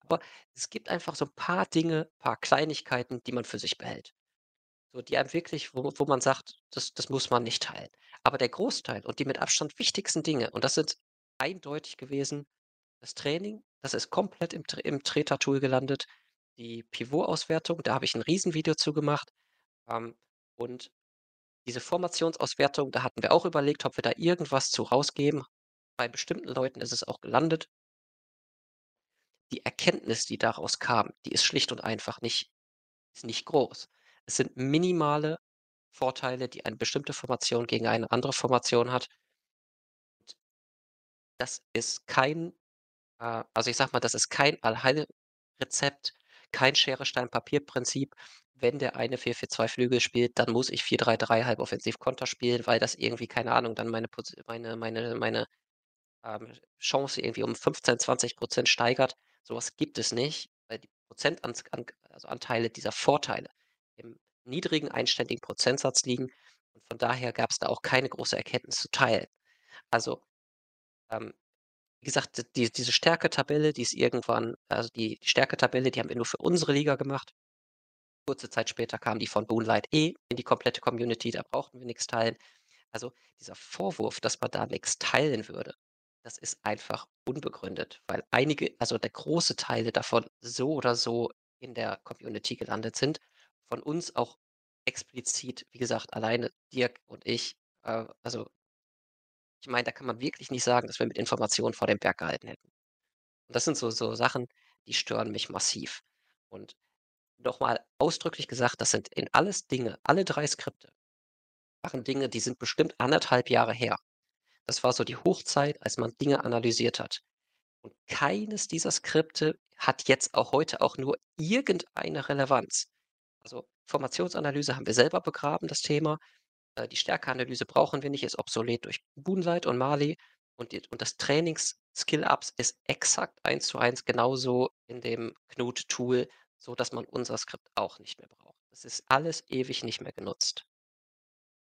[0.00, 0.20] aber
[0.56, 4.12] es gibt einfach so 'n paar Dinge, paar Kleinigkeiten, die man für sich behält.
[4.94, 7.90] So, die einem wirklich wo wo man sagt, das das muss man nicht teilen.
[8.24, 10.96] Aber der Großteil und die mit Abstand wichtigsten Dinge, und das sind
[11.38, 12.46] eindeutig gewesen
[13.02, 16.06] das Training, das ist komplett im Tre im Treter-Tool gelandet.
[16.58, 19.30] Die Pivot-Auswertung, da habe ich 'n Riesenvideo zu gemacht.
[19.90, 20.16] Ähm,
[20.56, 20.90] und
[21.68, 25.44] diese Formationsauswertung, da hatten wir auch überlegt, ob wir da irgendwas zu rausgeben.
[25.98, 27.68] Bei bestimmten Leuten ist es auch gelandet.
[29.52, 32.50] Die Erkenntnis, die daraus kam, die ist schlicht und einfach nicht
[33.14, 33.88] ist nicht groß.
[34.26, 35.38] Es sind minimale
[35.92, 39.08] Vorteile, die eine bestimmte Formation gegen eine andere Formation hat.
[41.38, 42.52] das ist kein
[43.20, 46.14] äh, also ich sage mal, das ist kein Allheilrezept,
[46.52, 48.14] kein Schere-Stein-Papier-Prinzip.
[48.54, 53.28] Wenn der eine 4-4-2 Flügel spielt, dann muss ich 4-3-3 Halboffensiv-Konter spielen, weil das irgendwie,
[53.28, 54.08] keine Ahnung, dann meine
[54.46, 55.46] meine meine meine,
[56.24, 59.16] ähm, Chance irgendwie um 15, 20% steigert.
[59.42, 62.28] So was gibt es nicht, weil die Prozentans an also
[62.68, 63.48] dieser Vorteile
[63.96, 66.30] im niedrigen einstelligen Prozentsatz liegen
[66.74, 69.26] und von daher gab's da auch keine große Erkenntnis zu teilen.
[69.90, 70.22] Also,
[71.10, 71.34] ähm,
[72.00, 76.26] wie gesagt, die diese Stärketabelle, die ist irgendwann also die Stärketabelle, die haben wir nur
[76.26, 77.34] für unsere Liga gemacht.
[78.26, 81.86] Kurze Zeit später kam die von Boonlight eh in die komplette Community, da brauchten wir
[81.86, 82.36] nix teilen.
[82.92, 85.74] Also, dieser Vorwurf, dass man da nix teilen würde,
[86.28, 91.72] das ist einfach unbegründet, weil einige also der große Teile davon so oder so in
[91.72, 93.18] der Community gelandet sind.
[93.70, 94.38] Von uns auch
[94.84, 98.50] explizit, wie gesagt, alleine Dirk und ich, äh, also
[99.62, 102.18] ich meine, da kann man wirklich nicht sagen, dass wir mit Informationen vor dem Berg
[102.18, 102.68] gehalten hätten.
[103.48, 104.48] Und das sind so so Sachen,
[104.86, 106.02] die stören mich massiv.
[106.50, 106.76] Und
[107.38, 110.90] noch mal ausdrücklich gesagt, das sind in alles Dinge alle 3 Skripte
[111.82, 113.98] waren Dinge, die sind bestimmt 1,5 Jahre her.
[114.68, 117.22] Das war so die Hochzeit, als man Dinge analysiert hat.
[117.80, 122.88] Und keines dieser Skripte hat jetzt auch heute auch nur irgendeine Relevanz.
[123.40, 126.18] Also, Formationsanalyse haben wir selber begraben, das Thema.
[126.74, 130.18] Äh, die Stärkeanalyse brauchen wir nicht, ist obsolet durch Moonlight und Mali.
[130.56, 136.28] Und und das Trainings-Skill-Ups ist exakt 1:1 genauso in dem Knut-Tool,
[136.58, 138.58] sodass man unser Skript auch nicht mehr braucht.
[138.70, 140.66] Es ist alles ewig nicht mehr genutzt.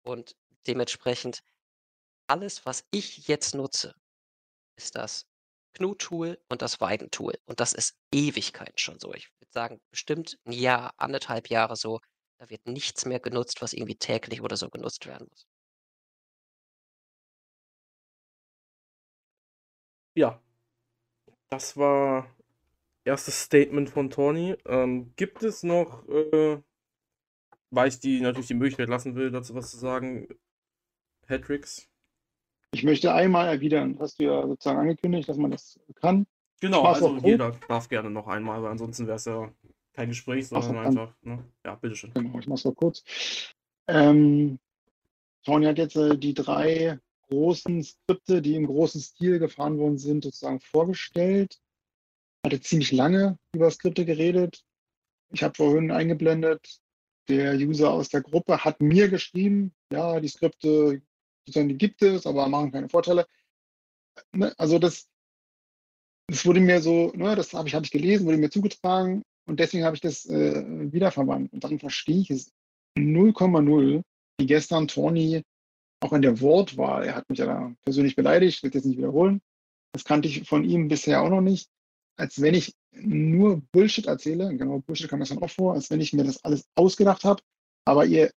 [0.03, 1.43] Und dementsprechend
[2.33, 3.95] alles, was ich jetzt nutze,
[4.77, 5.27] ist das
[5.75, 7.35] Knut-Tool und das Weiden-Tool.
[7.47, 9.15] Und das ist Ewigkeiten schon so.
[9.15, 12.01] Ich würde sagen, bestimmt 'n Jahr, 1,5 Jahre so.
[12.41, 15.45] Da wird nichts mehr genutzt, was irgendwie täglich oder so genutzt werden muss.
[20.17, 20.39] Ja.
[21.53, 22.35] Das war
[23.05, 24.57] erstes Statement von Toni.
[24.67, 26.63] Ähm, gibt es noch, äh
[27.73, 30.29] weil ich die natürlich die Möglichkeit lassen will, dazu was zu sagen,
[31.27, 31.87] Patricks?
[32.75, 36.27] Ich möchte einmal erwidern, hast du ja sozusagen angekündigt, dass man das kann.
[36.61, 39.53] Genau, Mach's also jeder darf gerne noch einmal, weil ansonsten wäre es ja
[39.93, 41.45] kein Gespräch, sondern einfach, ne?
[41.65, 42.13] Ja, bitteschön.
[42.15, 43.05] Genau, ich mach's noch kurz.
[43.89, 44.59] Ähm,
[45.45, 50.25] Toni hat jetzt äh, die 3 großen Skripte, die im großen Stil gefahren worden sind,
[50.25, 51.59] sozusagen vorgestellt.
[52.45, 54.65] Hatte ziemlich lange über Skripte geredet.
[55.31, 56.81] Ich habe vorhin eingeblendet,
[57.29, 61.03] der User aus der Gruppe hat mir geschrieben, ja, die Skripte,
[61.47, 63.27] sozusagen, die gibt es, aber machen keine Vorteile.
[64.33, 65.09] Ne, also das
[66.29, 69.61] das wurde mir so, ne, das habe ich habe ich gelesen, wurde mir zugetragen und
[69.61, 71.53] deswegen habe ich das, äh, wiederverwandt.
[71.53, 72.53] Und dann verstehe ich es
[72.97, 74.03] 0,0,
[74.39, 75.43] wie gestern Toni
[76.01, 78.99] auch in der Wortwahl er hat mich ja da persönlich beleidigt, will ich jetzt nicht
[78.99, 79.41] wiederholen.
[79.93, 81.69] Das kannte ich von ihm bisher auch noch nicht.
[82.17, 86.01] Als wenn ich nur Bullshit erzähle, genau, Bullshit kam das dann auch vor, als wenn
[86.01, 87.43] ich mir das alles ausgedacht habe.
[87.85, 88.31] Aber ihr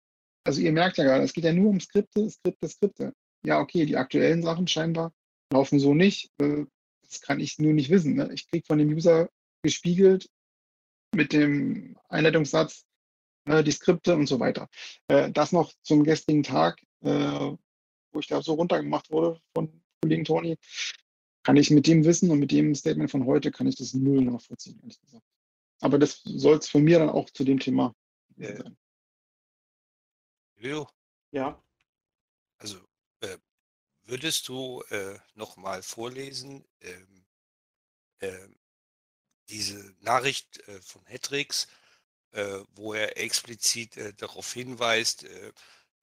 [0.44, 3.14] also ihr merkt ja gerade, es geht ja nur um Skripte, Skripte, Skripte.
[3.46, 5.14] Ja, okay, die aktuellen Sachen scheinbar
[5.52, 6.32] laufen so nicht.
[6.40, 6.66] Äh,
[7.02, 8.30] das kann ich nur nicht wissen, ne?
[8.34, 9.30] Ich kriege von dem User
[9.62, 10.30] gespiegelt
[11.14, 12.86] mit dem Einleitungssatz,
[13.46, 14.68] äh, die Skripte und so weiter.
[15.08, 20.26] Äh, das noch zum gestrigen Tag, äh, wo ich da so runtergemacht wurde von Kollegen
[20.26, 20.58] Toni,
[21.44, 24.22] kann ich mit dem Wissen und mit dem Statement von heute kann ich das null
[24.24, 25.26] nachvollziehen, ehrlich gesagt.
[25.82, 27.94] Aber das soll es von mir dann auch zu dem Thema
[28.38, 28.78] Äh sein.
[30.64, 30.88] Jojo.
[31.32, 31.62] Ja.
[32.58, 32.78] Also,
[33.22, 33.38] äh,
[34.06, 37.26] würdest du, äh, noch mal vorlesen, ähm,
[38.22, 38.58] ähm,
[39.50, 41.68] diese Nachricht, äh, von Hattricks,
[42.32, 45.54] äh, wo er explizit, äh, darauf hinweist, äh,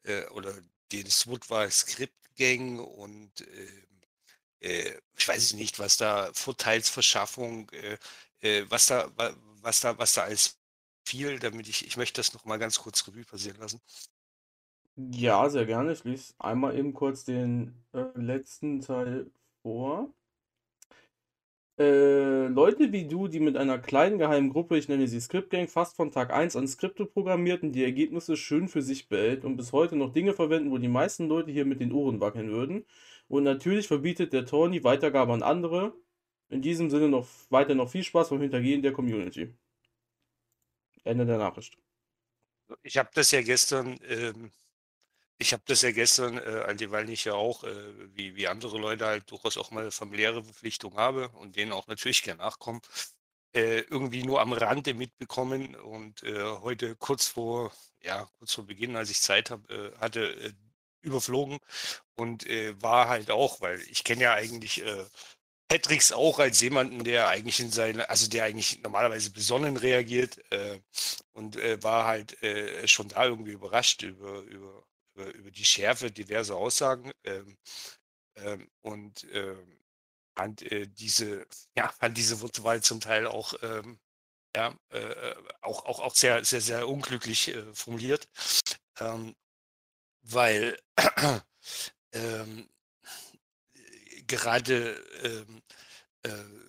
[0.04, 0.54] äh, oder
[0.92, 4.02] den Woodward Script Gang und, ähm,
[4.60, 7.98] äh, ich weiß nicht, was da Vorteilsverschaffung, äh,
[8.40, 10.58] äh, was da wa was da was da alles
[11.06, 13.80] fiel, damit ich ich möchte das noch mal ganz kurz Revue passieren lassen.
[15.08, 15.92] Ja, sehr gerne.
[15.92, 19.30] Ich lese einmal eben kurz den, äh, letzten Teil
[19.62, 20.12] vor.
[21.78, 25.68] Äh, Leute wie du, die mit einer kleinen geheimen Gruppe, ich nenne sie Script Gang,
[25.70, 29.72] fast von Tag 1 an Skripte programmierten, die Ergebnisse schön für sich behält und bis
[29.72, 32.84] heute noch Dinge verwenden, wo die meisten Leute hier mit den Ohren wackeln würden.
[33.28, 35.94] Und natürlich verbietet der Tony Weitergabe an andere.
[36.50, 39.54] In diesem Sinne noch weiter noch viel Spaß beim Hintergehen der Community.
[41.04, 41.78] Ende der Nachricht.
[42.82, 44.50] Ich habe das ja gestern, ähm
[45.40, 47.74] ich habe das ja gestern, äh, dieweil ich ja auch, äh,
[48.14, 52.22] wie wie andere Leute halt durchaus auch mal familiäre Verpflichtungen habe und denen auch natürlich
[52.22, 52.80] gern nachkomme,
[53.54, 55.74] äh, irgendwie nur am Rande mitbekommen.
[55.76, 57.72] Und, äh, heute kurz vor
[58.02, 60.52] ja, kurz vor Beginn, als ich Zeit habe äh, hatte, äh,
[61.02, 61.58] überflogen
[62.16, 64.82] und äh, war halt auch, weil ich kenne ja eigentlich
[65.68, 70.80] Patricks auch als jemanden, der eigentlich in seine, also der eigentlich normalerweise besonnen reagiert äh,
[71.32, 74.84] und äh, war halt äh, schon da irgendwie überrascht über, über,
[75.28, 77.56] über, die Schärfe diverser Aussagen ähm,
[78.36, 79.78] ähm, und ähm,
[80.36, 83.98] fand äh, diese, ja, fand diese Wortwahl zum Teil auch ähm,
[84.56, 88.28] ja, äh, auch, auch, auch sehr, sehr, sehr unglücklich äh, formuliert,
[88.98, 89.36] ähm,
[90.22, 90.78] weil
[92.12, 92.68] ähm,
[94.26, 95.44] gerade äh,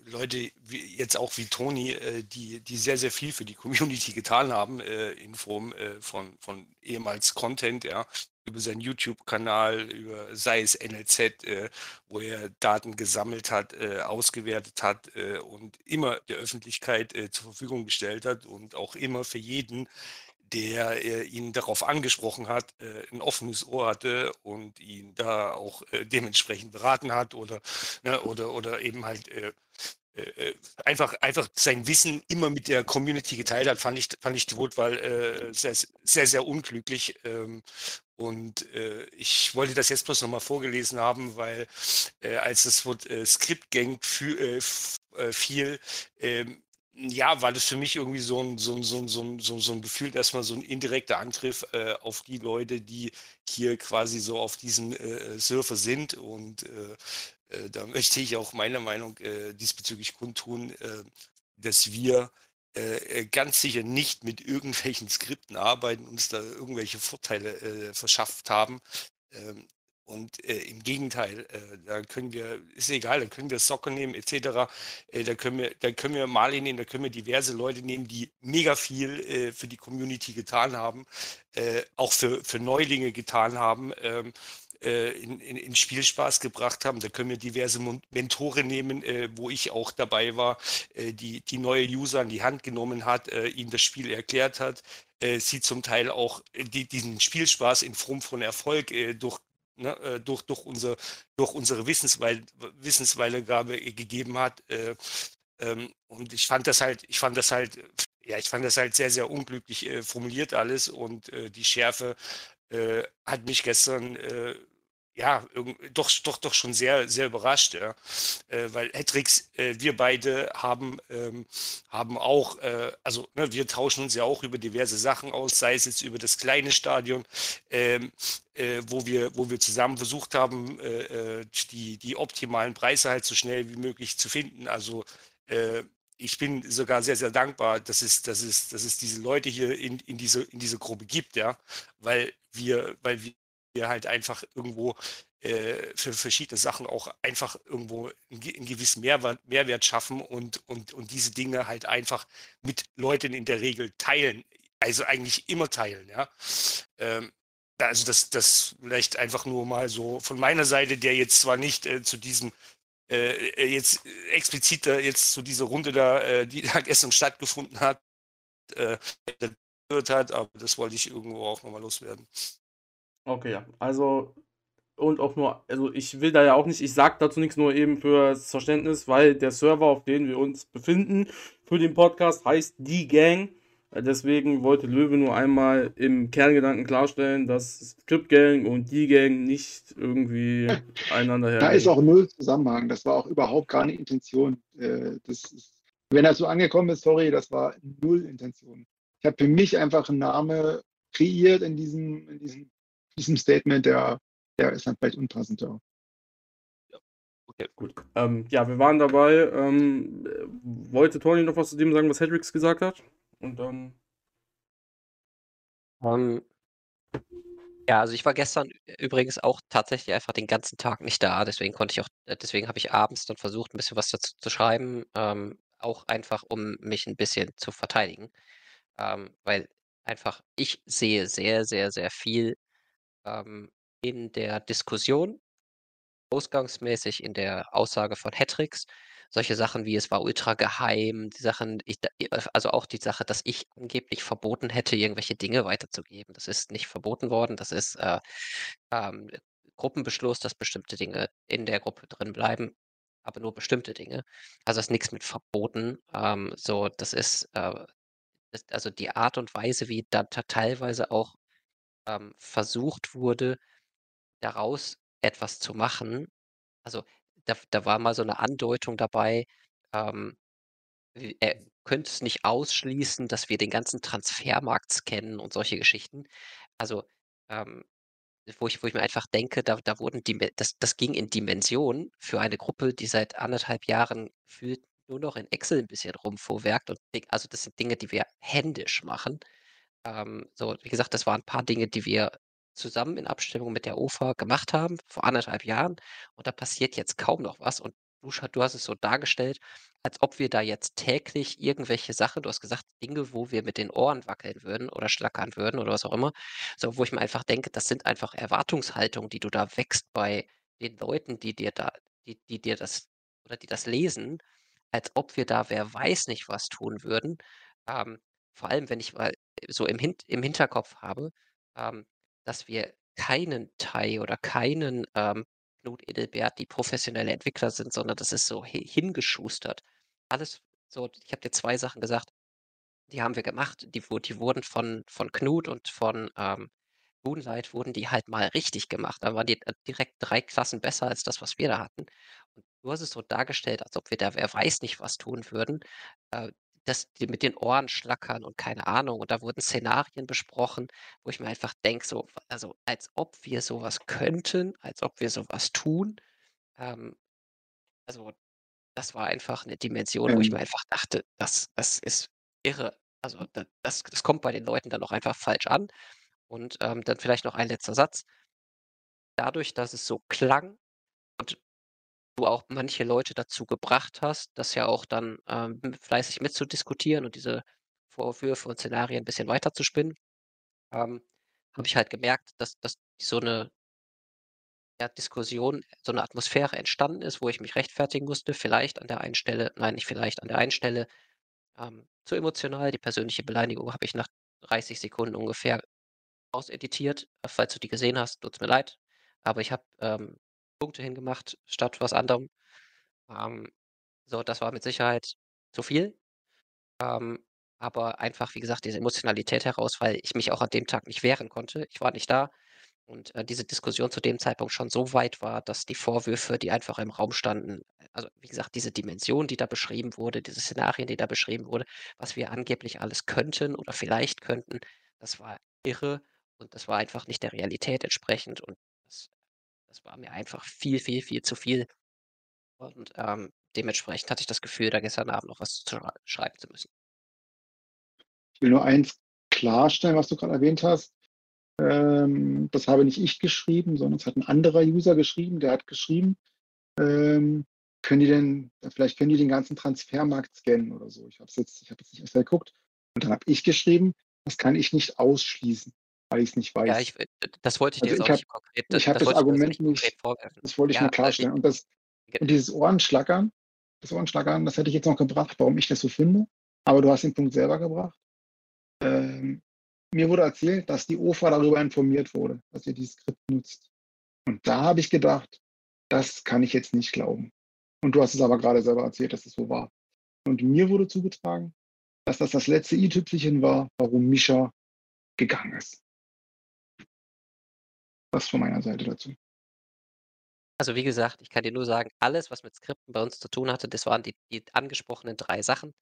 [0.05, 4.13] Leute wie, jetzt auch wie Toni, äh, die, die sehr, sehr viel für die Community
[4.13, 8.05] getan haben, äh, in Form äh, von, von ehemals Content, ja,
[8.45, 11.69] über seinen YouTube-Kanal, über sei es NLZ, äh,
[12.07, 17.45] wo er Daten gesammelt hat, äh, ausgewertet hat äh, und immer der Öffentlichkeit äh, zur
[17.45, 19.87] Verfügung gestellt hat und auch immer für jeden,
[20.53, 25.81] der äh, ihn darauf angesprochen hat, äh, ein offenes Ohr hatte und ihn da auch
[26.03, 27.61] dementsprechend beraten hat oder,
[28.03, 29.29] ne, oder, oder eben halt
[30.85, 34.57] einfach, einfach sein Wissen immer mit der Community geteilt hat, fand ich, fand ich die
[34.57, 35.73] Wortwahl äh, sehr,
[36.03, 37.15] sehr, sehr unglücklich.
[37.23, 37.63] Ähm,
[38.21, 41.67] und äh, ich wollte das jetzt bloß nochmal vorgelesen haben, weil
[42.21, 44.61] äh, als das Wort äh, Script Gang äh,
[45.31, 45.79] fiel,
[46.19, 46.61] ähm,
[46.93, 49.73] ja, war das für mich irgendwie so ein, so ein, so ein, so ein, so
[49.73, 53.11] ein Gefühl, erstmal so ein indirekter Angriff äh, auf die Leute, die
[53.49, 56.13] hier quasi so auf diesem äh, Surfer sind.
[56.13, 61.03] Und äh, äh da möchte ich auch meine Meinung äh, diesbezüglich kundtun, äh,
[61.57, 62.31] dass wir
[63.31, 68.81] ganz sicher nicht mit irgendwelchen Skripten arbeiten, uns da irgendwelche Vorteile verschafft haben.
[69.33, 69.67] Ähm,
[70.11, 74.13] und äh, im Gegenteil, äh, da können wir, ist egal, da können wir Soccer nehmen,
[74.13, 74.69] etc.
[75.07, 78.07] Äh, da, können wir, da können wir Mali nehmen, da können wir diverse Leute nehmen,
[78.07, 81.05] die mega viel äh, für die Community getan haben,
[81.53, 83.93] äh, auch für, für Neulinge getan haben.
[84.01, 84.33] Ähm,
[84.83, 86.99] äh, in, in, in, Spielspaß gebracht haben.
[86.99, 87.79] Da können wir diverse
[88.11, 90.57] Mentoren nehmen, äh, wo ich auch dabei war,
[90.93, 94.59] äh, die, die neue User an die Hand genommen hat, äh, ihnen das Spiel erklärt
[94.59, 94.83] hat,
[95.37, 99.37] sie zum Teil auch die, diesen Spielspaß in Form von Erfolg durch
[99.81, 100.97] ne, äh, durch, durch, unser,
[101.37, 102.43] durch unsere Wissensweil,
[103.93, 104.63] gegeben hat.
[104.69, 104.95] Äh,
[105.59, 107.77] ähm, und ich fand das halt, ich fand das halt,
[108.25, 112.15] ja, ich fand das halt sehr, sehr unglücklich äh, formuliert alles und äh, die Schärfe
[112.69, 114.55] äh, hat mich gestern äh,
[115.15, 115.45] ja,
[115.93, 117.95] doch, doch, doch schon sehr, sehr überrascht, ja.
[118.47, 121.45] Äh, weil Hedrix, äh, wir beide haben, ähm,
[121.89, 125.75] haben auch, äh, also ne, wir tauschen uns ja auch über diverse Sachen aus, sei
[125.75, 127.25] es jetzt über das kleine Stadion,
[127.69, 128.11] ähm,
[128.53, 133.25] äh, wo, wir, wo wir zusammen versucht haben, äh, äh, die, die optimalen Preise halt
[133.25, 134.67] so schnell wie möglich zu finden.
[134.67, 135.05] Also
[136.21, 139.77] ich bin sogar sehr, sehr dankbar, dass es, dass es, dass es diese Leute hier
[139.77, 141.57] in, in, diese, in diese Gruppe gibt, ja,
[141.99, 143.33] weil wir, weil wir
[143.73, 144.95] wir halt einfach irgendwo
[145.41, 151.11] äh, für verschiedene Sachen auch einfach irgendwo einen, gewissen Mehrwert, Mehrwert schaffen und, und, und
[151.11, 152.27] diese Dinge halt einfach
[152.61, 154.43] mit Leuten in der Regel teilen.
[154.79, 156.29] Also eigentlich immer teilen, ja.
[156.97, 157.31] Ähm,
[157.79, 161.85] also das, das vielleicht einfach nur mal so von meiner Seite, der jetzt zwar nicht
[161.87, 162.51] äh, zu diesem
[163.09, 168.01] äh, äh jetzt explizit jetzt zu dieser Runde da, äh, die da gestern stattgefunden hat,
[168.75, 168.97] äh,
[169.91, 172.27] hat, aber das wollte ich irgendwo auch nochmal loswerden.
[173.25, 173.65] Okay, ja.
[173.79, 174.33] Also,
[174.95, 177.73] und auch nur, also ich will da ja auch nicht, ich sag dazu nichts nur
[177.73, 181.27] eben fürs Verständnis, weil der Server, auf dem wir uns befinden,
[181.65, 183.49] für den Podcast heißt Die Gang.
[183.93, 189.93] Deswegen wollte Löwe nur einmal im Kerngedanken klarstellen, dass Script Gang und Die Gang nicht
[189.97, 190.67] irgendwie
[191.13, 191.59] einander her.
[191.59, 192.87] Da ist auch null Zusammenhang.
[192.87, 194.61] Das war auch überhaupt keine Intention.
[194.77, 195.73] Äh, das ist,
[196.09, 198.85] wenn er so angekommen ist, sorry, das war null Intention.
[199.19, 200.79] Ich habe für mich einfach einen Namen
[201.13, 202.69] kreiert in diesem, in diesem
[203.17, 204.19] diesem Statement, der,
[204.59, 205.61] der ist dann vielleicht unpassend.
[205.61, 205.79] Ja.
[207.47, 207.93] Okay, gut.
[208.15, 209.49] Ähm, ja, wir waren dabei.
[209.51, 210.25] Ähm,
[210.91, 213.03] wollte Tony noch was zu dem sagen, was Hedrix gesagt hat?
[213.39, 213.93] Und dann.
[215.99, 216.41] Um,
[217.13, 217.21] ähm,
[217.89, 218.69] ja, also ich war gestern
[218.99, 221.43] übrigens auch tatsächlich einfach den ganzen Tag nicht da.
[221.45, 224.33] Deswegen konnte ich auch, äh, deswegen habe ich abends dann versucht, ein bisschen was dazu
[224.39, 225.03] zu schreiben.
[225.15, 228.31] Ähm, auch einfach, um mich ein bisschen zu verteidigen.
[228.97, 229.67] Ähm, weil
[230.05, 232.55] einfach ich sehe sehr, sehr, sehr viel
[233.25, 233.69] ähm,
[234.01, 235.39] in der Diskussion,
[236.31, 238.85] ausgangsmäßig in der Aussage von Hattricks,
[239.29, 241.99] solche Sachen wie es war ultra geheim, die Sachen, ich,
[242.53, 246.33] also auch die Sache, dass ich angeblich verboten hätte, irgendwelche Dinge weiterzugeben.
[246.33, 248.19] Das ist nicht verboten worden, das ist äh,
[248.91, 249.29] ähm,
[249.77, 252.75] Gruppenbeschluss, dass bestimmte Dinge in der Gruppe drin bleiben,
[253.23, 254.23] aber nur bestimmte Dinge.
[254.65, 255.97] Also ist nichts mit verboten.
[256.13, 257.85] Ähm, so, das ist äh,
[258.51, 261.35] das, also die Art und Weise, wie dann teilweise auch
[262.07, 263.57] ähm, versucht wurde,
[264.41, 266.27] daraus etwas zu machen
[266.85, 267.03] also,
[267.45, 269.45] da da war mal so 'ne Andeutung dabei,
[269.93, 270.37] ähm,
[271.41, 276.25] er könnte es nicht ausschließen, dass wir den ganzen Transfermarkt scannen und solche Geschichten.
[276.79, 277.03] Also,
[277.49, 277.83] ähm,
[278.59, 281.29] wo ich wo ich mir einfach denke, da da wurden Dim das das ging in
[281.31, 285.87] Dimensionen für eine Gruppe, die seit 1 1/2 Jahren gefühlt nur noch in Excel 'n
[285.87, 286.99] bisschen rumfuhrwerkt und
[287.29, 289.39] also, das sind Dinge, die wir händisch machen.
[290.05, 292.31] Ähm, so, wie gesagt, das waren 'n paar Dinge, die wir
[292.73, 295.95] zusammen in Abstimmung mit der OFA gemacht haben vor 1 1/2 Jahren
[296.35, 297.93] und da passiert jetzt kaum noch was und
[298.23, 299.59] du du hast es so dargestellt,
[300.03, 303.77] als ob wir da jetzt täglich irgendwelche Sachen du hast gesagt, Dinge, wo wir mit
[303.77, 306.31] den Ohren wackeln würden oder schlackern würden oder was auch immer.
[306.77, 310.47] So, wo ich mir einfach denke, das sind einfach Erwartungshaltungen, die du da wächst bei
[310.81, 311.91] den Leuten, die dir da
[312.27, 313.07] die die dir das
[313.45, 314.37] oder die das lesen,
[314.91, 317.37] als ob wir da wer weiß nicht was tun würden.
[317.87, 318.19] Ähm,
[318.53, 319.31] vor allem, wenn ich mal
[319.69, 321.31] so im Hin im Hinterkopf habe,
[321.75, 322.05] ähm,
[322.45, 325.45] dass wir keinen Tai oder keinen, ähm,
[325.83, 329.83] Knut Edelbert, die professionelle Entwickler sind, sondern das ist so hi hingeschustert.
[330.29, 332.31] Alles so ich habe dir 2 Sachen gesagt,
[333.11, 333.87] die haben wir gemacht.
[333.95, 336.69] Die die wurden von von Knut und von, ähm,
[337.23, 339.23] Moonlight wurden die halt mal richtig gemacht.
[339.23, 342.05] Da waren die, äh, direkt 3 Klassen besser als das, was wir da hatten.
[342.55, 345.45] Und du hast es so dargestellt, als ob wir da wer weiß nicht was tun
[345.51, 345.81] würden,
[346.31, 346.51] äh,
[346.85, 349.19] dass die mit den Ohren schlackern und keine Ahnung.
[349.21, 350.87] Und da wurden Szenarien besprochen,
[351.23, 355.19] wo ich mir einfach denke, so also, als ob wir so was könnten, als ob
[355.19, 356.17] wir so was tun.
[356.77, 357.15] Ähm,
[358.07, 358.31] also,
[358.95, 360.61] das war einfach 'ne Dimension, wo ich mir Ähm.
[360.61, 362.29] einfach dachte: „Das das ist
[362.63, 365.87] irre.“ Also, da das das kommt bei den Leuten dann auch einfach falsch an.
[366.49, 368.23] Und, ähm, dann vielleicht noch ein letzter Satz.
[369.39, 370.77] Dadurch, dass es so klang
[371.39, 371.59] und
[372.37, 377.35] du auch manche Leute dazu gebracht hast, das ja auch dann, ähm, fleißig mitzudiskutieren und
[377.35, 377.63] diese
[378.09, 380.15] Vorwürfe und Szenarien bisschen weiter zu spinnen,
[380.93, 381.21] ähm,
[381.77, 383.71] habe ich halt gemerkt, dass dass so 'ne
[385.01, 389.21] ja, Diskussion, so 'ne Atmosphäre entstanden ist, wo ich mich rechtfertigen musste, vielleicht an der
[389.21, 391.07] einen Stelle nein, nicht vielleicht, an der einen Stelle,
[391.77, 392.91] ähm, zu emotional.
[392.91, 394.27] Die persönliche Beleidigung habe ich nach
[394.61, 395.81] 30 Sekunden ungefähr
[396.55, 397.27] rauseditiert.
[397.43, 398.97] Äh, falls du die gesehen hast, tut's mir leid.
[399.43, 400.37] Aber ich habe, ähm,
[400.81, 402.49] Punkte hingemacht statt was anderem.
[403.29, 403.69] Ähm,
[404.25, 405.35] so, das war mit Sicherheit
[405.73, 406.17] zu viel.
[407.01, 407.39] Ähm,
[407.79, 411.23] aber einfach, wie gesagt, diese Emotionalität heraus, weil ich mich auch an dem Tag nicht
[411.23, 411.87] wehren konnte.
[411.91, 412.49] Ich war nicht da
[413.05, 416.71] und, äh, diese Diskussion zu dem Zeitpunkt schon so weit war, dass die Vorwürfe, die
[416.71, 417.81] einfach im Raum standen
[418.13, 421.85] also, wie gesagt, diese Dimension, die da beschrieben wurde, diese Szenarien, die da beschrieben wurde,
[422.17, 424.79] was wir angeblich alles könnten oder vielleicht könnten,
[425.19, 426.21] das war irre
[426.57, 428.77] und das war einfach nicht der Realität entsprechend und
[429.91, 431.87] das war mir einfach viel, viel, viel zu viel.
[432.77, 436.59] Und, ähm, dementsprechend hatte ich das Gefühl, da gestern Abend noch was zu schrei schreiben
[436.59, 436.89] zu müssen.
[438.55, 439.19] Ich will nur eins
[439.49, 441.13] klarstellen, was du grad erwähnt hast.
[441.79, 445.59] Ähm, das habe nicht ich geschrieben, sondern es hat 'n anderer User geschrieben.
[445.59, 446.37] Der hat geschrieben,
[446.99, 447.65] ähm:
[448.03, 451.57] „Können die denn vielleicht können die den ganzen Transfermarkt scannen oder so.“ Ich habe es
[451.57, 452.73] jetzt ich habe jetzt nicht extra geguckt.
[453.15, 454.13] Und dann habe ich geschrieben:
[454.45, 455.93] „Das kann ich nicht ausschließen,
[456.31, 458.25] weil ich's nicht Ja, weiß.“ ich w d das wollte ich dir Also, jetzt auch
[458.25, 460.59] ich habe nicht konkret ich habe das das ich Argument nicht nicht vorwerfen.
[460.63, 461.53] das wollte ich Ja, nur ich klarstellen.
[461.53, 461.85] Und das
[462.39, 463.51] und dieses Ohrenschlackern
[464.01, 466.47] das Ohrenschlackern, das hätte ich jetzt noch gebracht, warum ich das so finde.
[466.85, 468.17] Aber du hast den Punkt selber gebracht.
[469.03, 469.61] Ähm,
[470.13, 473.91] mir wurde erzählt, dass die OFA darüber informiert wurde, dass ihr dieses Skript nutzt.
[474.47, 475.61] Und da habe ich gedacht:
[476.09, 477.51] „Das kann ich jetzt nicht glauben.“
[478.03, 479.91] Und du hast es aber grade selber erzählt, dass es so war.
[480.47, 481.73] Und mir wurde zugetragen,
[482.25, 484.71] dass das das letzte i-Tüpfelchen war, warum Mischa
[485.37, 486.01] gegangen ist.
[488.33, 489.33] Das von meiner Seite dazu.
[490.79, 493.47] Also, wie gesagt, ich kann dir nur sagen, alles, was mit Skripten bei uns zu
[493.49, 495.93] tun hatte, das waren die die angesprochenen 3 Sachen.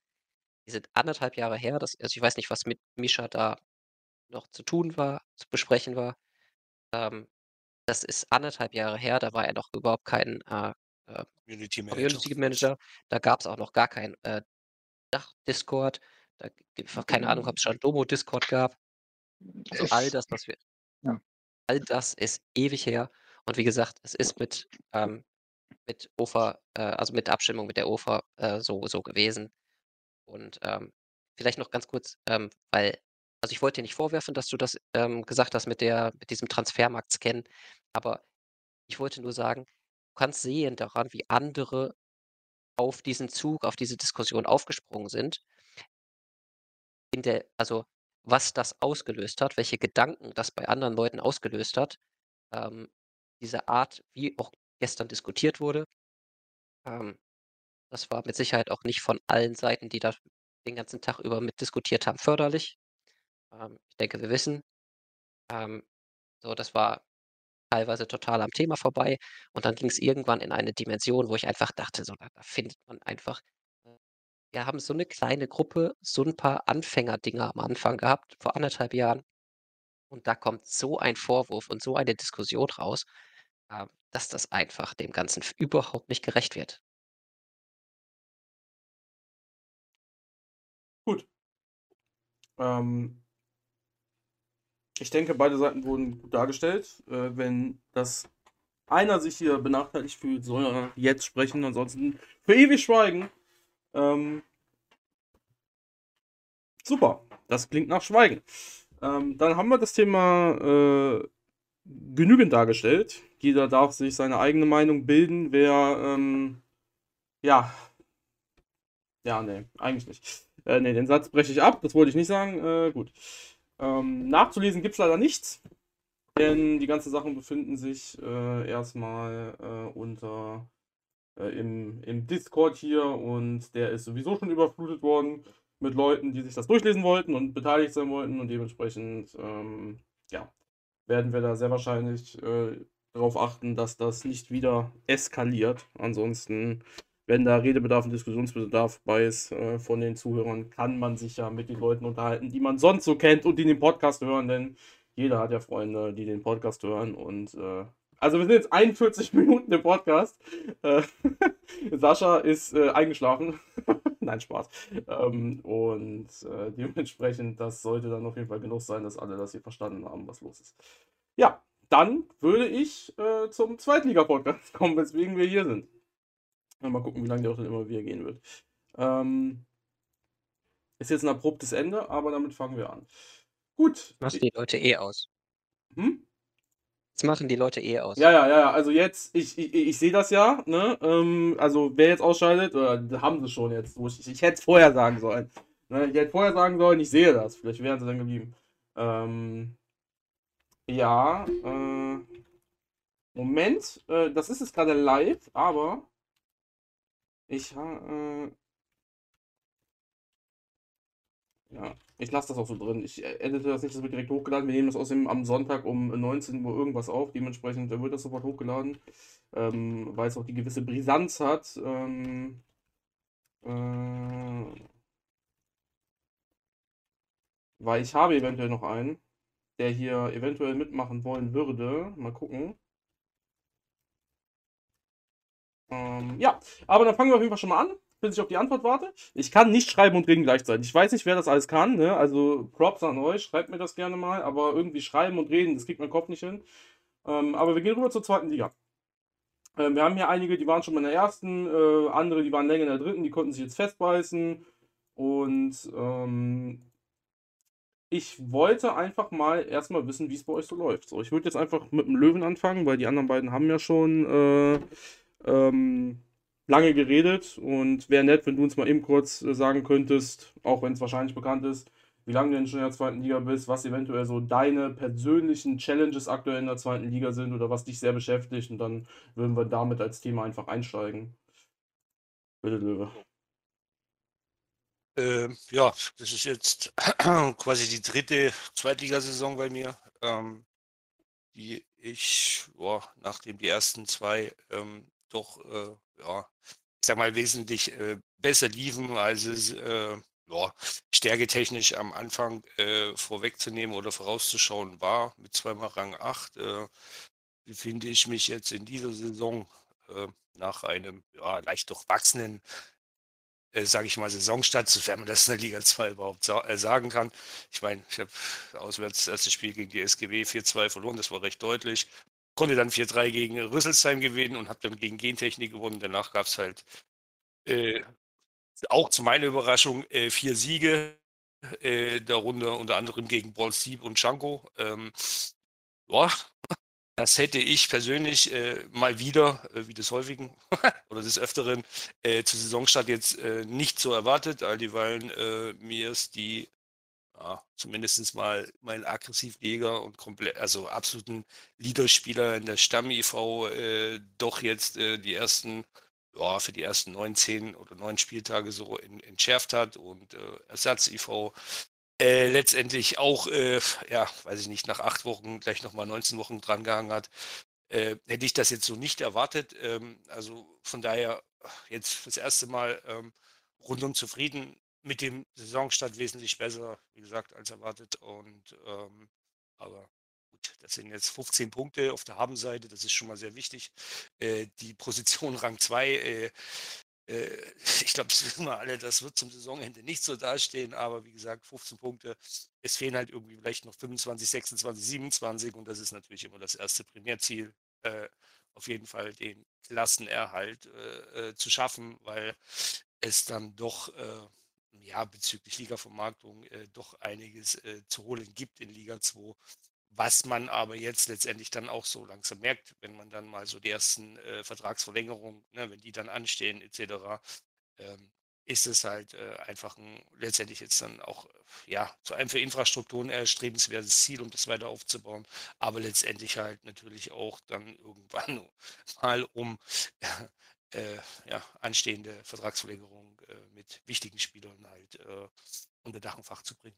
[0.68, 1.80] Die sind 1 1/2 Jahre her.
[1.80, 3.58] Das also, ich weiß nicht, was mit Mischa da
[4.30, 6.16] noch zu tun war zu besprechen war.
[6.94, 7.28] Ähm,
[7.88, 10.74] das ist 1 1/2 Jahre her, da war er noch überhaupt kein, äh,
[11.08, 12.22] äh, Community Manager.
[12.22, 12.78] Community Manager.
[13.10, 14.42] Da gab's auch noch gar kein, äh,
[15.12, 16.00] Dach-Discord.
[16.40, 16.50] Da
[17.08, 18.78] keine Ahnung, ob's schon Domo-Discord gab.
[19.72, 20.56] Also, all Es das, was wir
[21.04, 21.22] ja.
[21.70, 23.12] All das ist ewig her.
[23.48, 25.24] Und wie gesagt, es ist mit, ähm
[25.88, 29.52] mit OFA, äh also, mit Abstimmung mit der OFA, äh, so so gewesen.
[30.28, 30.94] Und, ähm,
[31.38, 32.98] vielleicht noch ganz kurz, ähm, weil
[33.44, 36.30] also, ich wollte dir nicht vorwerfen, dass du das, ähm, gesagt hast mit der mit
[36.32, 37.44] diesem Transfermarkt-Scannen,
[37.94, 38.24] aber
[38.90, 41.96] ich wollte nur sagen, du kannst sehen daran, wie andere
[42.78, 45.40] auf diesen Zug, auf diese Diskussion aufgesprungen sind
[47.14, 47.86] in der also,
[48.24, 51.98] was das ausgelöst hat, welche Gedanken das bei anderen Leuten ausgelöst hat.
[52.54, 52.90] Ähm,
[53.42, 55.86] diese Art, wie auch gestern diskutiert wurde.
[56.86, 57.18] Ähm,
[57.92, 60.14] das war mit Sicherheit auch nicht von allen Seiten, die da
[60.68, 62.78] den ganzen Tag über mitdiskutiert haben, förderlich.
[63.54, 64.62] Ähm, ich denke, wir wissen.
[65.52, 65.84] Ähm,
[66.42, 67.02] so, das war
[67.72, 69.18] teilweise total am Thema vorbei.
[69.54, 72.42] Und dann ging es irgendwann in eine Dimension, wo ich einfach dachte, so, da, da
[72.44, 73.42] findet man einfach.
[74.52, 78.94] Wir haben so eine kleine Gruppe, so ein paar Anfängerdinger am Anfang gehabt, vor anderthalb
[78.94, 79.24] Jahren.
[80.10, 83.06] Und da kommt so ein Vorwurf und so eine Diskussion raus,
[83.70, 86.82] äh, dass das einfach dem Ganzen überhaupt nicht gerecht wird.
[91.06, 91.28] Gut.
[92.58, 93.22] Ähm,
[95.00, 97.04] ich denke, beide Seiten wurden gut dargestellt.
[97.08, 98.28] Äh, wenn das
[98.88, 103.30] einer sich hier benachteiligt fühlt, soll er jetzt sprechen, ansonsten für ewig schweigen.
[103.94, 104.44] Ähm,
[106.84, 108.42] super, das klingt nach Schweigen.
[109.02, 111.28] Ähm, dann haben wir das Thema äh,
[111.86, 113.22] genügend dargestellt.
[113.40, 116.62] Jeder darf sich seine eigene Meinung bilden, wer, ähm,
[117.42, 117.74] ja,
[119.24, 120.46] ja, nee, eigentlich nicht.
[120.66, 122.64] Äh, nee, den Satz breche ich ab, das wollte ich nicht sagen.
[122.64, 123.12] Äh, gut.
[123.80, 125.62] Ähm, nachzulesen gibt es leider nichts,
[126.38, 130.68] denn die ganzen Sachen befinden sich äh, erstmal äh, unter
[131.40, 135.44] äh, im, im Discord hier und der ist sowieso schon überflutet worden
[135.80, 140.00] mit Leuten, die sich das durchlesen wollten und beteiligt sein wollten und dementsprechend, ähm,
[140.32, 140.52] ja,
[141.08, 142.78] werden wir da sehr wahrscheinlich äh,
[143.14, 145.88] darauf achten, dass das nicht wieder eskaliert.
[145.98, 146.84] Ansonsten,
[147.26, 151.50] wenn da Redebedarf und Diskussionsbedarf bei ist äh, von den Zuhörern, kann man sich ja
[151.50, 154.76] mit den Leuten unterhalten, die man sonst so kennt und die den Podcast hören, denn
[155.16, 157.86] jeder hat ja Freunde, die den Podcast hören und äh,
[158.20, 160.40] also wir sind jetzt 41 Minuten im Podcast.
[160.82, 161.04] Äh,
[161.92, 163.60] Sascha ist äh, eingeschlafen.
[164.20, 164.70] Nein, Spaß.
[165.08, 169.52] Ähm, und äh, dementsprechend, das sollte dann auf jeden Fall genug sein, dass alle das
[169.52, 170.76] hier verstanden haben, was los ist.
[171.36, 175.88] Ja, dann würde ich äh, zum Zweitliga-Podcast kommen, weswegen wir hier sind.
[176.82, 178.42] Mal gucken, wie lange der auch dann immer wieder gehen wird.
[178.98, 179.66] Ähm,
[181.00, 183.08] ist jetzt ein abruptes Ende, aber damit fangen wir an.
[183.76, 184.16] Gut.
[184.20, 185.30] Machen die Leute eh aus.
[185.96, 186.26] Hm?
[187.20, 188.18] Das machen die Leute eh aus.
[188.18, 188.72] Ja, ja, ja.
[188.72, 190.98] Also jetzt, ich, ich, ich sehe das ja, ne?
[191.02, 193.98] Ähm, also wer jetzt ausschaltet, oder haben sie schon jetzt.
[193.98, 195.52] Wo ich, ich hätte es vorher sagen sollen.
[195.90, 196.06] Ne?
[196.06, 197.58] Ich hätte vorher sagen sollen, ich sehe das.
[197.58, 198.56] Vielleicht wären sie dann geblieben.
[198.96, 199.76] Ähm,
[200.90, 202.20] ja, äh,
[203.34, 206.04] Moment, äh, das ist jetzt gerade live, aber
[207.48, 208.52] ich ha, äh,
[211.72, 213.04] ja, ich lasse das auch so drin.
[213.04, 214.68] Ich äh, edite das nicht, das wird direkt hochgeladen.
[214.68, 217.32] Wir nehmen das außerdem am Sonntag um 19 Uhr irgendwas auf.
[217.32, 218.98] Dementsprechend wird das sofort hochgeladen,
[219.54, 221.80] ähm, weil es auch die gewisse Brisanz hat.
[221.84, 222.62] Ähm,
[223.64, 224.90] äh,
[227.80, 229.18] weil ich habe eventuell noch einen,
[229.80, 232.14] der hier eventuell mitmachen wollen würde.
[232.18, 232.78] Mal gucken.
[235.92, 238.48] Ähm, ja, aber dann fangen wir auf jeden Fall schon mal an, bis ich auf
[238.48, 239.14] die Antwort warte.
[239.34, 240.88] Ich kann nicht schreiben und reden gleichzeitig.
[240.88, 241.96] Ich weiß nicht, wer das alles kann.
[241.96, 242.16] Ne?
[242.16, 244.44] Also Props an euch, schreibt mir das gerne mal.
[244.44, 246.64] Aber irgendwie schreiben und reden, das kriegt mein Kopf nicht hin.
[247.26, 248.74] Ähm, aber wir gehen rüber zur zweiten Liga.
[249.78, 252.52] Ähm, wir haben hier einige, die waren schon mal in der ersten, äh, andere, die
[252.52, 254.66] waren länger in der dritten, die konnten sich jetzt festbeißen.
[255.16, 256.90] Und ähm,
[258.10, 261.10] ich wollte einfach mal erstmal wissen, wie es bei euch so läuft.
[261.10, 263.80] So, ich würde jetzt einfach mit dem Löwen anfangen, weil die anderen beiden haben ja
[263.80, 264.80] schon äh,
[265.46, 266.20] ähm,
[266.70, 270.84] lange geredet und wäre nett, wenn du uns mal eben kurz äh, sagen könntest, auch
[270.84, 271.92] wenn es wahrscheinlich bekannt ist,
[272.26, 275.80] wie lange du denn schon in der zweiten Liga bist, was eventuell so deine persönlichen
[275.80, 279.58] Challenges aktuell in der zweiten Liga sind oder was dich sehr beschäftigt und dann würden
[279.58, 281.36] wir damit als Thema einfach einsteigen.
[282.62, 283.12] Bitte, Löwe.
[285.18, 286.94] Ähm, ja, das ist jetzt
[287.58, 290.66] quasi die dritte Zweitligasaison bei mir, ähm,
[291.56, 296.48] die ich, boah, nachdem die ersten zwei ähm, doch, äh, ja,
[297.02, 300.18] ich sag mal, wesentlich äh, besser liefen, als es äh,
[300.48, 300.74] ja,
[301.14, 305.34] stärketechnisch am Anfang äh, vorwegzunehmen oder vorauszuschauen war.
[305.38, 306.88] Mit zweimal Rang 8 äh,
[307.66, 309.68] befinde ich mich jetzt in dieser Saison
[310.10, 312.62] äh, nach einem ja, leicht durchwachsenen
[313.72, 317.10] äh, sage ich mal, Saisonstart, sofern man das in der Liga 2 überhaupt sa sagen
[317.10, 317.32] kann.
[317.72, 318.30] Ich meine, ich habe
[318.74, 322.08] auswärts das erste Spiel gegen die SGW 4-2 verloren, das war recht deutlich.
[322.56, 326.00] Konnte dann 4-3 gegen Rüsselsheim gewinnen und habe dann gegen Gentechnik gewonnen.
[326.00, 326.84] Danach gab es halt
[327.66, 328.02] äh,
[328.90, 331.18] auch zu meiner Überraschung äh, vier Siege,
[331.82, 334.70] äh, darunter unter anderem gegen Ball Steep und Chanko.
[334.78, 335.12] Ähm,
[336.10, 336.32] ja,
[337.18, 340.56] das hätte ich persönlich äh, mal wieder, äh, wie des häufigen
[341.10, 341.84] oder des Öfteren,
[342.24, 346.70] äh, zu Saisonstart jetzt äh, nicht so erwartet, all dieweil äh, mir ist die
[347.40, 351.46] ja, zumindest mal mein Aggressivjäger und komplett, also absoluten
[351.78, 353.34] Leaderspieler in der Stamm-IV
[353.72, 355.86] äh, doch jetzt äh, die ersten,
[356.36, 360.40] ja, für die ersten neun, zehn oder neun Spieltage so in, entschärft hat und äh,
[360.68, 361.54] Ersatz-IV
[362.22, 363.80] äh, letztendlich auch, äh,
[364.10, 367.30] ja, weiß ich nicht, nach acht Wochen gleich nochmal 19 Wochen drangehangen hat,
[367.90, 369.76] äh, hätte ich das jetzt so nicht erwartet.
[369.82, 371.42] Ähm, also von daher
[371.90, 373.34] jetzt das erste Mal ähm,
[373.82, 378.16] rundum zufrieden mit dem Saisonstart wesentlich besser, wie gesagt, als erwartet.
[378.18, 379.30] Und ähm,
[379.78, 380.10] aber
[380.52, 383.92] gut, das sind jetzt 15 Punkte auf der Habenseite, das ist schon mal sehr wichtig.
[384.40, 386.52] Äh, die Position Rang 2, äh,
[387.28, 391.24] äh, ich glaube, das wissen wir alle, das wird zum Saisonende nicht so dastehen, aber
[391.26, 392.36] wie gesagt, 15 Punkte.
[392.82, 396.76] Es fehlen halt irgendwie vielleicht noch 25, 26, 27 und das ist natürlich immer das
[396.76, 397.74] erste Primärziel.
[398.04, 398.28] Äh,
[398.76, 402.56] auf jeden Fall den Klassenerhalt äh, äh, zu schaffen, weil
[403.20, 404.14] es dann doch
[405.04, 409.56] ja bezüglich Ligavermarktung äh, doch einiges äh, zu holen gibt in Liga 2
[410.12, 413.80] was man aber jetzt letztendlich dann auch so langsam merkt, wenn man dann mal so
[413.80, 417.42] die ersten äh, Vertragsverlängerungen, ne, wenn die dann anstehen, etc.,
[417.98, 418.32] ähm,
[418.66, 421.48] ist es halt äh, einfach ein, letztendlich jetzt dann auch,
[421.88, 425.48] ja, zu einem für Infrastrukturen erstrebenswertes Ziel, um das weiter aufzubauen,
[425.80, 428.68] aber letztendlich halt natürlich auch dann irgendwann
[429.22, 429.80] mal um
[430.92, 433.36] äh, ja, anstehende Vertragsverlängerungen
[433.74, 435.48] mit wichtigen Spielern halt äh,
[436.04, 436.98] unter Dach und Fach zu bringen.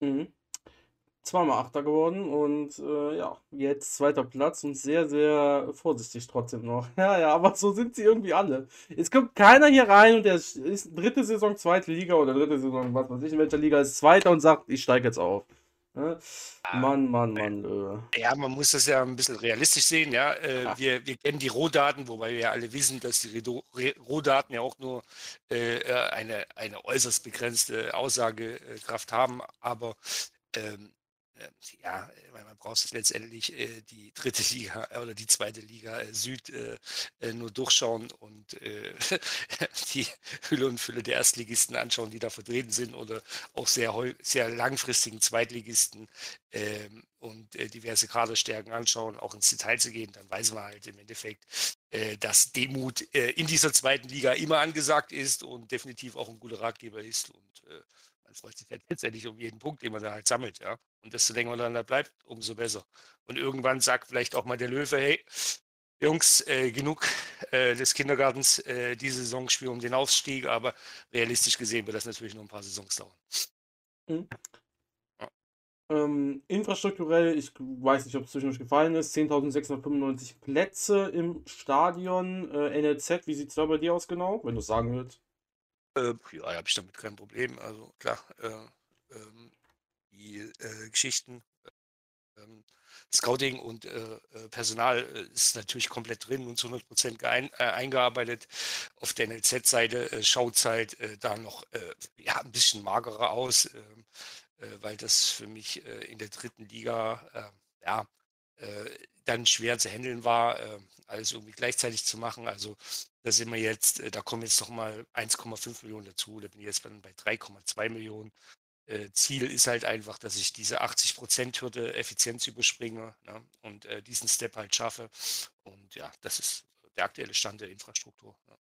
[0.00, 0.32] Mhm
[1.22, 6.86] zweimal Achter geworden und äh, ja, jetzt zweiter Platz und sehr, sehr vorsichtig trotzdem noch.
[6.96, 8.66] Ja, ja, aber so sind sie irgendwie alle.
[8.94, 12.92] Es kommt keiner hier rein und der ist dritte Saison zweite Liga oder dritte Saison,
[12.92, 15.44] was weiß ich, in welcher Liga ist zweiter und sagt, ich steige jetzt auf.
[15.94, 16.18] Ja?
[16.72, 17.64] Mann, Mann, Mann.
[18.14, 18.20] Äh.
[18.20, 20.12] Ja, man muss das ja ein bisschen realistisch sehen.
[20.12, 20.34] Ja?
[20.34, 23.42] Äh, wir, wir kennen die Rohdaten, wobei wir ja alle wissen, dass die
[23.98, 25.02] Rohdaten ja auch nur
[25.50, 29.40] äh, äh, eine, eine äußerst begrenzte Aussagekraft haben.
[29.60, 29.96] Aber
[30.56, 30.92] ähm,
[31.82, 36.12] ja, weil man braucht letztendlich äh, die dritte Liga äh, oder die zweite Liga äh,
[36.12, 36.76] Süd äh,
[37.20, 38.94] äh nur durchschauen und äh,
[39.94, 40.06] die
[40.48, 43.22] Hülle und Fülle der Erstligisten anschauen, die da vertreten sind oder
[43.54, 46.08] auch sehr, sehr langfristigen Zweitligisten
[46.52, 50.98] ähm, und diverse Kaderstärken anschauen, auch ins Detail zu gehen, dann weiß man halt im
[50.98, 51.44] Endeffekt,
[52.20, 57.02] dass Demut in dieser zweiten Liga immer angesagt ist und definitiv auch ein guter Ratgeber
[57.02, 57.62] ist und
[58.30, 60.76] man freut sich halt letztendlich um jeden Punkt, den man da halt sammelt, ja.
[61.02, 62.86] Und desto länger man dann da bleibt, umso besser.
[63.26, 65.24] Und irgendwann sagt vielleicht auch mal der Löwe, hey,
[66.00, 67.04] Jungs, äh, genug
[67.50, 70.74] äh, des Kindergartens, äh, diese Saison spielen um den Aufstieg, aber
[71.12, 73.16] realistisch gesehen wird das natürlich noch ein paar Saisons dauern.
[74.08, 74.28] Mhm.
[75.90, 82.48] Ähm, infrastrukturell, ich weiß nicht, ob es zwischendurch gefallen ist, 10.695 Plätze im Stadion.
[82.52, 85.20] Äh, NLZ, wie sieht es da bei dir aus genau, wenn du es sagen willst?
[85.96, 87.58] Äh, ja, habe ich damit kein Problem.
[87.58, 88.48] Also klar, äh,
[89.16, 89.50] ähm,
[90.12, 91.42] die äh, Geschichten,
[92.38, 92.64] ähm,
[93.12, 98.46] Scouting und äh, äh, Personal äh, ist natürlich komplett drin und zu 100 Prozent eingearbeitet.
[98.96, 101.64] Auf der NLZ-Seite schaut es halt da noch
[102.18, 104.04] ja, ein bisschen magerer aus, ähm,
[104.80, 107.52] weil das für mich in der dritten Liga
[107.84, 108.06] ja,
[109.24, 110.58] dann schwer zu handeln war,
[111.06, 112.46] alles irgendwie gleichzeitig zu machen.
[112.46, 112.76] Also
[113.22, 116.40] da sind wir jetzt, da kommen jetzt noch mal 1,5 Millionen dazu.
[116.40, 118.32] Da bin ich jetzt bei 3,2 Millionen.
[118.86, 124.26] Äh, Ziel ist halt einfach, dass ich diese 80%-Hürde Effizienz überspringe ne, und äh, diesen
[124.28, 125.10] Step halt schaffe.
[125.62, 126.64] Und ja, das ist
[126.96, 128.34] der aktuelle Stand der Infrastruktur.
[128.48, 128.56] Ne.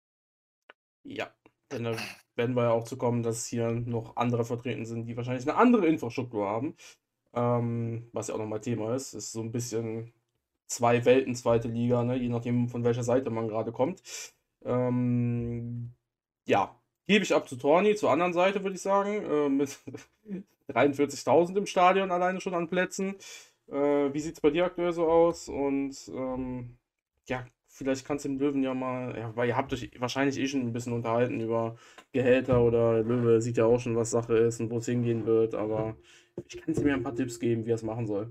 [1.04, 1.32] Ja,
[1.70, 1.96] denn da
[2.34, 5.56] werden wir ja auch zu kommen, dass hier noch andere vertreten sind, die wahrscheinlich eine
[5.56, 6.76] andere Infrastruktur haben.
[7.34, 9.14] Ähm, was ja auch nochmal Thema ist.
[9.14, 10.12] Ist so ein bisschen
[10.66, 12.16] zwei Welten, zweite Liga, ne?
[12.16, 14.02] je nachdem, von welcher Seite man gerade kommt.
[14.66, 15.94] Ähm,
[16.46, 19.78] ja, Gebe ich ab zu Torni, zur anderen Seite würde ich sagen, äh, mit
[20.68, 23.14] 43.000 im Stadion alleine schon an Plätzen.
[23.68, 25.48] Äh, wie sieht es bei dir aktuell so aus?
[25.48, 26.78] Und ähm,
[27.28, 30.48] ja, vielleicht kannst du den Löwen ja mal, ja, weil ihr habt euch wahrscheinlich eh
[30.48, 31.76] schon ein bisschen unterhalten über
[32.12, 35.54] Gehälter oder Löwe sieht ja auch schon, was Sache ist und wo es hingehen wird,
[35.54, 35.96] aber
[36.48, 38.30] ich kann dir mir ein paar Tipps geben, wie er es machen soll.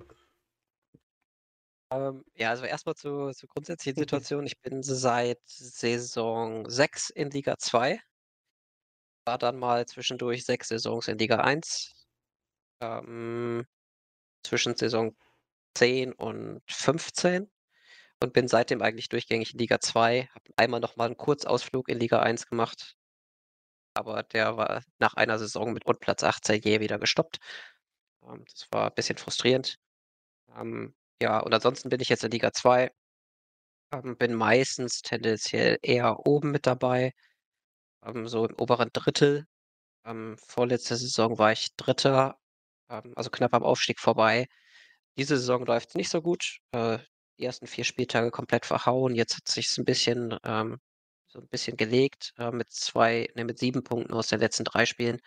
[1.92, 4.46] Ähm, ja, also erstmal zur, zur grundsätzlichen Situation.
[4.46, 8.00] Ich bin seit Saison 6 in Liga 2
[9.28, 11.94] war dann mal zwischendurch sechs Saisons in Liga 1.
[12.82, 13.66] Ähm,
[14.44, 15.16] zwischen Saison
[15.76, 17.52] 10 und 15
[18.22, 20.30] und bin seitdem eigentlich durchgängig in Liga 2.
[20.36, 22.96] Habe einmal noch mal 'n Kurzausflug in Liga 1 gemacht,
[23.96, 27.40] aber der war nach einer Saison mit und Platz 18 jäh wieder gestoppt.
[28.24, 29.78] Ähm, das war ein bisschen frustrierend.
[31.22, 32.92] Ja, und ansonsten bin ich jetzt in Liga 2.
[33.94, 37.14] Ähm, bin meistens tendenziell eher oben mit dabei
[38.06, 39.46] ähm, so im oberen Drittel.
[40.06, 42.38] Ähm, vorletzte Saison war ich Dritter,
[42.90, 44.48] ähm, also knapp am Aufstieg vorbei.
[45.18, 46.60] Diese Saison läuft nicht so gut.
[46.74, 47.00] Äh,
[47.40, 49.16] die ersten vier Spieltage komplett verhauen.
[49.16, 50.80] Jetzt hat sich's 'n bisschen ähm,
[51.28, 54.86] so ein bisschen gelegt, äh, mit zwei ne, mit sieben Punkten aus den letzten drei
[54.88, 55.20] Spielen.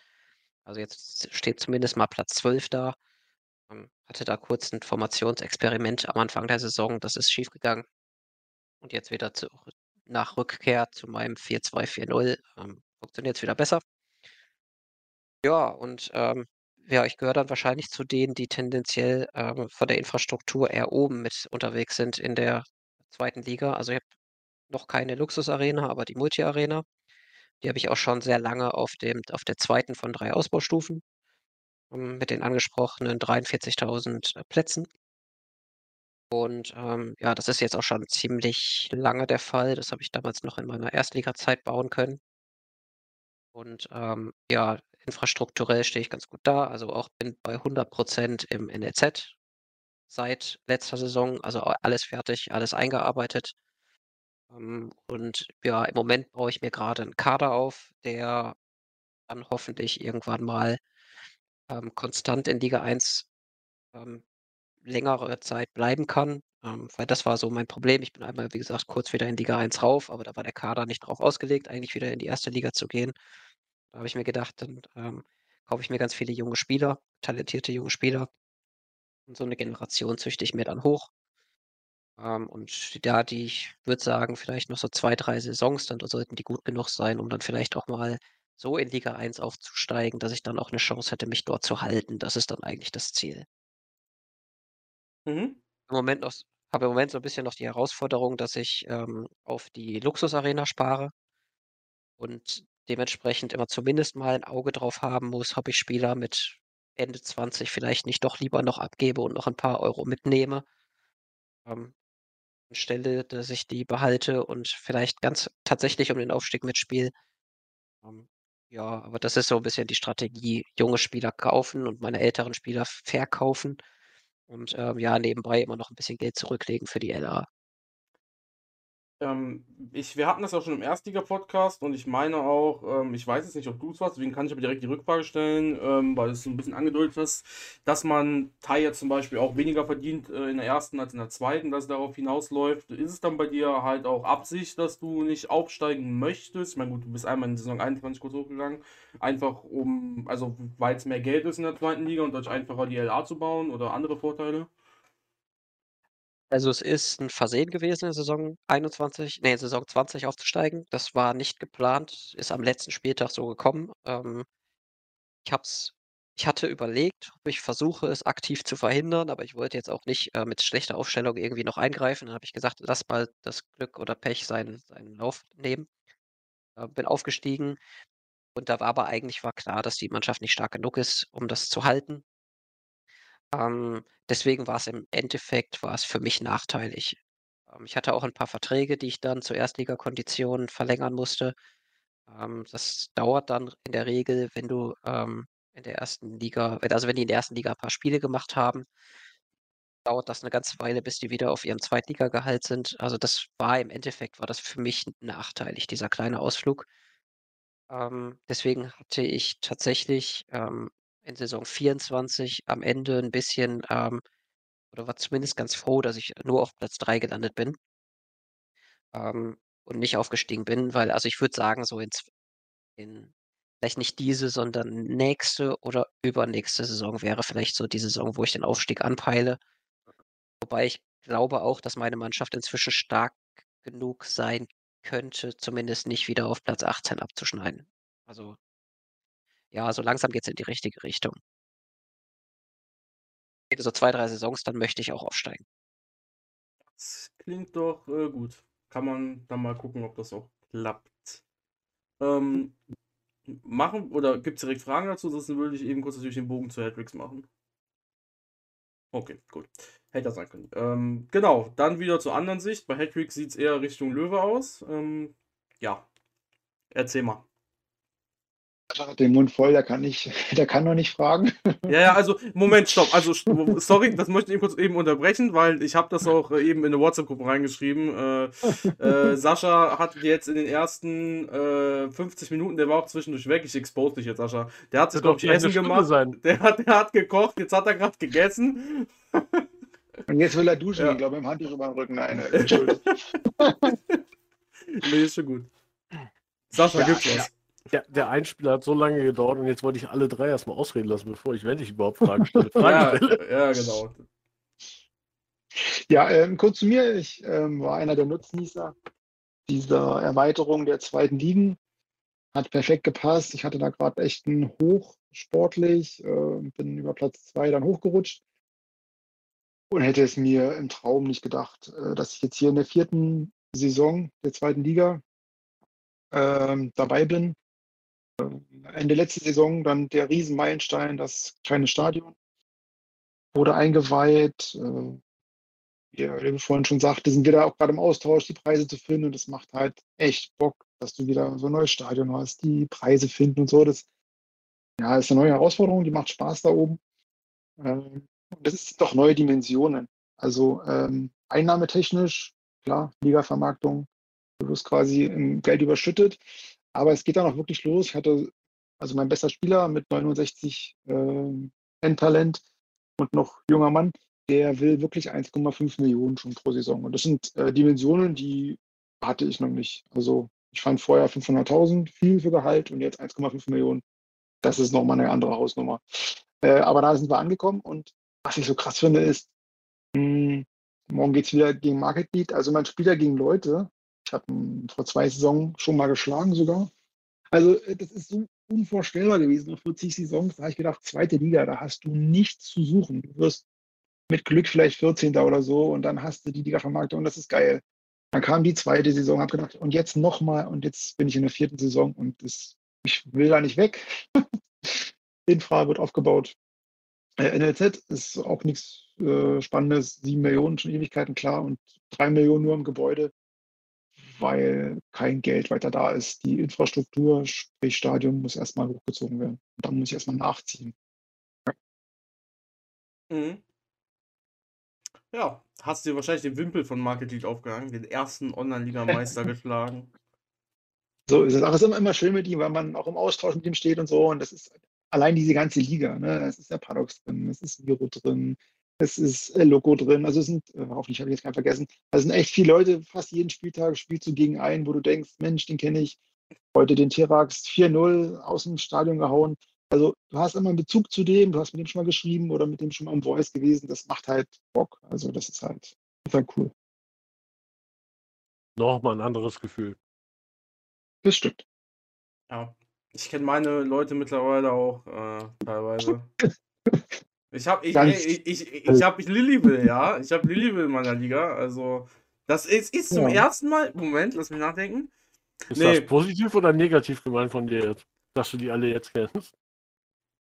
[0.64, 2.94] Also jetzt steht zumindest mal Platz 12 da.
[3.70, 7.84] Ähm, hatte da kurz ein Formationsexperiment am Anfang der Saison, das ist schiefgegangen.
[8.80, 9.48] Und jetzt wieder zu,
[10.06, 13.80] nach Rückkehr zu meinem 4-2-4-0 ähm, funktioniert es wieder besser.
[15.44, 16.46] Ja, und ähm,
[16.88, 21.22] ja, ich gehöre dann wahrscheinlich zu denen, die tendenziell ähm, von der Infrastruktur eher oben
[21.22, 22.64] mit unterwegs sind in der
[23.10, 23.74] zweiten Liga.
[23.74, 24.06] Also ich habe
[24.68, 26.82] noch keine Luxusarena, aber die Multi-Arena.
[27.62, 31.02] Die habe ich auch schon sehr lange auf dem auf der zweiten von drei Ausbaustufen,
[31.90, 34.86] mit den angesprochenen 43.000 äh, Plätzen.
[36.30, 39.74] Und, ähm, ja, das ist jetzt auch schon ziemlich lange der Fall.
[39.74, 42.20] Das habe ich damals noch in meiner Erstligazeit bauen können.
[43.52, 46.66] Und, ähm, ja, infrastrukturell stehe ich ganz gut da.
[46.66, 49.34] Also auch bin bei 100% im NLZ
[50.08, 51.40] seit letzter Saison.
[51.42, 53.52] Also alles fertig, alles eingearbeitet.
[54.50, 58.54] Ähm, und ja, im Moment baue ich mir gerade einen Kader auf, der
[59.28, 60.78] dann hoffentlich irgendwann mal,
[61.68, 63.26] ähm, konstant in Liga 1,
[63.94, 64.24] ähm,
[64.84, 66.42] längere Zeit bleiben kann.
[66.64, 68.02] Ähm, weil das war so mein Problem.
[68.02, 70.52] Ich bin einmal, wie gesagt, kurz wieder in Liga 1 rauf, aber da war der
[70.52, 73.12] Kader nicht drauf ausgelegt, eigentlich wieder in die erste Liga zu gehen.
[73.92, 75.24] Da habe ich mir gedacht, dann, ähm,
[75.66, 78.28] kaufe ich mir ganz viele junge Spieler, talentierte junge Spieler.
[79.28, 81.10] Und so eine Generation züchte ich mir dann hoch.
[82.18, 86.36] Ähm, und ja, die ich würde sagen, vielleicht noch so 2, 3 Saisons, dann sollten
[86.36, 88.18] die gut genug sein, um dann vielleicht auch mal
[88.58, 91.80] so in Liga 1 aufzusteigen, dass ich dann auch eine Chance hätte, mich dort zu
[91.80, 92.18] halten.
[92.18, 93.46] Das ist dann eigentlich das Ziel.
[95.26, 95.62] Mhm.
[95.90, 96.32] Im Moment noch
[96.72, 100.66] habe im Moment so ein bisschen noch die Herausforderung, dass ich, ähm, auf die Luxusarena
[100.66, 101.10] spare
[102.16, 106.56] und dementsprechend immer zumindest mal ein Auge drauf haben muss, ob ich Spieler mit
[106.96, 110.64] Ende 20 vielleicht nicht doch lieber noch abgebe und noch ein paar Euro mitnehme.
[111.66, 111.94] Ähm,
[112.70, 117.10] anstelle, dass ich die behalte und vielleicht ganz tatsächlich um den Aufstieg mitspiele.
[118.04, 118.28] Ähm,
[118.70, 122.54] ja, aber das ist so ein bisschen die Strategie, junge Spieler kaufen und meine älteren
[122.54, 123.76] Spieler verkaufen
[124.46, 127.46] und, ähm, ja, nebenbei immer noch ein bisschen Geld zurücklegen für die LA.
[129.20, 133.26] Ähm, ich, wir hatten das ja schon im Erstliga-Podcast und ich meine auch, ähm, ich
[133.26, 135.76] weiß jetzt nicht, ob du es warst, deswegen kann ich aber direkt die Rückfrage stellen,
[135.82, 137.44] ähm, weil es so ein bisschen angedeutet hast,
[137.84, 141.18] dass man Tai jetzt zum Beispiel auch weniger verdient äh, in der ersten als in
[141.18, 142.90] der zweiten, dass es darauf hinausläuft.
[142.92, 146.72] Ist es dann bei dir halt auch Absicht, dass du nicht aufsteigen möchtest?
[146.72, 148.82] Ich meine, gut, du bist einmal in Saison 21 kurz hochgegangen,
[149.18, 152.86] einfach um, also weil es mehr Geld ist in der zweiten Liga und dadurch einfacher
[152.86, 154.68] die LA zu bauen oder andere Vorteile?
[156.52, 160.86] Also, es ist 'n Versehen gewesen, in Saison 21 ne, Saison 20 aufzusteigen.
[160.90, 163.92] Das war nicht geplant, ist am letzten Spieltag so gekommen.
[164.06, 164.44] Ähm,
[165.46, 165.92] ich habe es
[166.40, 170.04] ich hatte überlegt, ob ich versuche, es aktiv zu verhindern, aber ich wollte jetzt auch
[170.06, 172.26] nicht, äh, mit schlechter Aufstellung irgendwie noch eingreifen.
[172.26, 175.88] Dann habe ich gesagt: „Lass mal das Glück oder Pech seinen seinen Lauf nehmen.“
[176.76, 177.76] Äh, bin aufgestiegen
[178.54, 181.48] und da war aber eigentlich war klar, dass die Mannschaft nicht stark genug ist, um
[181.48, 182.24] das zu halten.
[183.54, 187.16] Ähm, deswegen war es im Endeffekt war es für mich nachteilig.
[187.72, 191.54] Ähm, ich hatte auch ein paar Verträge, die ich dann zu Erstligakonditionen verlängern musste.
[192.30, 197.08] Ähm, das dauert dann in der Regel, wenn du, ähm, in der ersten Liga also,
[197.08, 198.84] wenn die in der ersten Liga ein paar Spiele gemacht haben,
[200.04, 202.96] dauert das eine ganze Weile, bis die wieder auf ihrem Zweitligagehalt sind.
[202.98, 206.84] Also, das war im Endeffekt war das für mich nachteilig, dieser kleine Ausflug.
[207.90, 210.90] Ähm, deswegen hatte ich tatsächlich, ähm,
[211.28, 214.20] in Saison 24 am Ende ein bisschen, ähm
[214.92, 217.76] oder war zumindest ganz froh, dass ich nur auf Platz 3 gelandet bin,
[219.14, 222.10] ähm, und nicht aufgestiegen bin, weil also, ich würde sagen, so in
[222.96, 223.34] in
[223.80, 228.52] vielleicht nicht diese, sondern nächste oder übernächste Saison wäre vielleicht so die Saison, wo ich
[228.52, 229.58] den Aufstieg anpeile.
[230.62, 233.34] Wobei ich glaube auch, dass meine Mannschaft inzwischen stark
[233.82, 234.66] genug sein
[235.02, 237.88] könnte, zumindest nicht wieder auf Platz 18 abzuschneiden.
[238.26, 238.56] Also,
[239.70, 241.34] ja, so langsam geht's in die richtige Richtung.
[243.76, 245.66] So 2 3 Saisons, dann möchte ich auch aufsteigen.
[246.94, 248.64] Das klingt doch äh, gut.
[248.90, 251.44] Kann man dann mal gucken, ob das auch klappt.
[252.20, 252.74] Ähm,
[253.62, 255.30] machen oder gibt es direkt Fragen dazu?
[255.30, 257.46] Sonst würde ich eben kurz natürlich den Bogen zu Hedrix machen.
[259.12, 259.68] Okay, gut.
[260.10, 260.70] Hätte das sein können.
[260.74, 262.86] Ähm, genau, dann wieder zur anderen Sicht.
[262.86, 264.84] Bei Hedrix sieht es eher Richtung Löwe aus.
[264.88, 265.34] Ähm,
[265.80, 266.06] ja,
[266.90, 267.47] erzähl mal.
[268.90, 271.52] Sascha hat den Mund voll, der kann nicht, der kann noch nicht fragen.
[271.84, 273.14] Ja, ja, also Moment, stopp.
[273.14, 273.32] Also
[273.78, 276.80] sorry, das möchte ich eben kurz eben unterbrechen, weil ich habe das auch äh, eben
[276.80, 278.16] in eine WhatsApp-Gruppe reingeschrieben.
[278.16, 278.44] Äh,
[279.02, 283.62] äh, Sascha hat jetzt in den ersten äh, 50 Minuten, der war auch zwischendurch weg.
[283.66, 284.68] Ich expose dich jetzt, Sascha.
[284.92, 286.06] Der hat sich, doch Essen Stunde gemacht.
[286.06, 286.40] sein.
[286.42, 289.06] Der hat, der hat gekocht, jetzt hat er gerade gegessen.
[290.26, 291.12] Und jetzt will er duschen, Ja.
[291.12, 292.14] ich glaube, im Handtuch über den Rücken.
[292.14, 293.00] Nein, Entschuldigung.
[295.10, 295.64] Nee, ist schon gut.
[296.70, 297.44] Sascha, Ja, gibt's ja.
[297.92, 301.08] Der, der Einspieler hat so lange gedauert und jetzt wollte ich alle drei erstmal ausreden
[301.08, 303.50] lassen, bevor ich, wenn ich überhaupt Fragen stelle, Fragen Ja, stelle.
[303.50, 304.14] ja, genau.
[306.10, 307.14] Ja, ähm, kurz zu mir.
[307.14, 308.96] Ich ähm, war einer der Nutznießer
[309.68, 311.78] dieser Erweiterung der zweiten Ligen.
[312.54, 313.54] Hat perfekt gepasst.
[313.54, 318.42] Ich hatte da gerade echt einen Hoch sportlich, äh, bin über Platz zwei dann hochgerutscht
[319.90, 322.86] und hätte es mir im Traum nicht gedacht, äh, dass ich jetzt hier in der
[322.86, 325.20] vierten Saison der zweiten Liga
[326.32, 327.54] ähm, dabei bin.
[328.40, 332.34] Ähm, Ende letzte Saison dann der Riesenmeilenstein, das kleine Stadion
[333.54, 334.74] wurde eingeweiht.
[334.74, 335.18] Äh,
[336.12, 338.96] wie ihr vorhin schon sagte, sind wir da auch gerade im Austausch, die Preise zu
[338.96, 339.26] finden.
[339.26, 342.86] Und das macht halt echt Bock, dass du wieder so ein neues Stadion hast, die
[342.86, 343.84] Preise finden und so.
[343.84, 344.06] Das
[345.00, 346.98] ja, ist eine neue Herausforderung, die macht Spaß da oben.
[347.78, 350.08] Ähm, und das ist doch neue Dimensionen.
[350.38, 354.06] Also ähm, einnahmetechnisch, klar, Liga-Vermarktung,
[354.60, 356.38] du wirst quasi im Geld überschüttet.
[356.92, 358.06] Aber es geht dann auch wirklich los.
[358.06, 358.50] Ich hatte
[358.98, 361.52] also mein bester Spieler mit 69 äh,
[362.00, 362.62] Endtalent
[363.18, 364.12] und noch junger Mann,
[364.48, 367.04] der will wirklich 1,5 Millionen schon pro Saison.
[367.04, 368.78] Und das sind äh, Dimensionen, die
[369.22, 370.04] hatte ich noch nicht.
[370.14, 374.02] Also ich fand vorher 500.000 viel für Gehalt und jetzt 1,5 Millionen.
[374.62, 376.00] Das ist nochmal eine andere Hausnummer.
[376.60, 378.12] Äh, aber da sind wir angekommen und
[378.42, 379.48] was ich so krass finde ist,
[380.16, 380.64] mh,
[381.10, 382.52] morgen geht es wieder gegen Market Lead.
[382.52, 383.90] Also man spielt ja gegen Leute.
[384.28, 384.44] Ich habe
[384.94, 386.90] vor zwei Saison schon mal geschlagen sogar.
[387.50, 389.70] Also äh, das ist so unvorstellbar gewesen.
[389.70, 393.22] Nach 40 Saisons, habe ich gedacht, zweite Liga, da hast du nichts zu suchen.
[393.22, 393.66] Du wirst
[394.30, 395.34] mit Glück vielleicht 14.
[395.38, 397.80] oder so und dann hast du die Liga-Vermarktung und das ist geil.
[398.30, 401.42] Dann kam die zweite Saison, habe gedacht, und jetzt nochmal und jetzt bin ich in
[401.42, 404.04] der vierten Saison und das, ich will da nicht weg.
[405.46, 406.54] Infra wird aufgebaut.
[407.38, 411.78] Äh, NLZ ist auch nichts äh, Spannendes, sieben Millionen schon Ewigkeiten klar und
[412.10, 413.32] drei Millionen nur im Gebäude,
[414.40, 416.44] weil kein Geld weiter da ist.
[416.44, 419.60] Die Infrastruktur, sprich Stadion, muss erstmal hochgezogen werden.
[419.76, 420.94] Und dann muss ich erstmal nachziehen.
[423.30, 423.62] Mhm.
[425.32, 430.10] Ja, hast dir wahrscheinlich den Wimpel von Market League aufgehangen, den ersten Online-Liga-Meister geschlagen.
[431.28, 431.62] So ist es.
[431.62, 433.98] Es ist immer, immer schön mit ihm, weil man auch im Austausch mit ihm steht
[433.98, 434.28] und so.
[434.30, 434.72] Und das ist
[435.10, 436.18] allein diese ganze Liga.
[436.18, 436.46] Ne?
[436.46, 438.56] Es ist der Paradox drin, es ist Miro drin,
[438.98, 440.26] es ist äh, Loco drin.
[440.26, 442.72] Also es sind, äh, hoffentlich habe ich jetzt keinen vergessen, also es sind echt viele
[442.72, 446.18] Leute, fast jeden Spieltag spielst du gegen einen, wo du denkst, Mensch, den kenne ich.
[446.76, 449.56] Heute den Tirax 4-0 aus dem Stadion gehauen.
[449.90, 452.50] Also du hast immer einen Bezug zu dem, du hast mit dem schon mal geschrieben
[452.50, 453.88] oder mit dem schon mal im Voice gewesen.
[453.88, 455.00] Das macht halt Bock.
[455.02, 455.96] Also das ist halt,
[456.32, 456.70] halt cool.
[458.76, 459.96] Nochmal ein anderes Gefühl.
[461.22, 461.66] Das stimmt.
[462.50, 462.74] Ja,
[463.12, 466.22] ich kenne meine Leute mittlerweile auch äh, teilweise.
[467.50, 470.18] Ich habe ich, ich, ich, ich, ich hab Lillyville, ja.
[470.18, 471.54] Ich habe Lillyville in meiner Liga.
[471.54, 472.06] Also,
[472.46, 473.46] das ist, ist zum Ja.
[473.46, 473.90] ersten Mal.
[473.94, 475.10] Moment, lass mich nachdenken.
[475.68, 476.00] Ist Nee.
[476.00, 479.52] das positiv oder negativ gemeint von dir jetzt, dass du die alle jetzt kennst?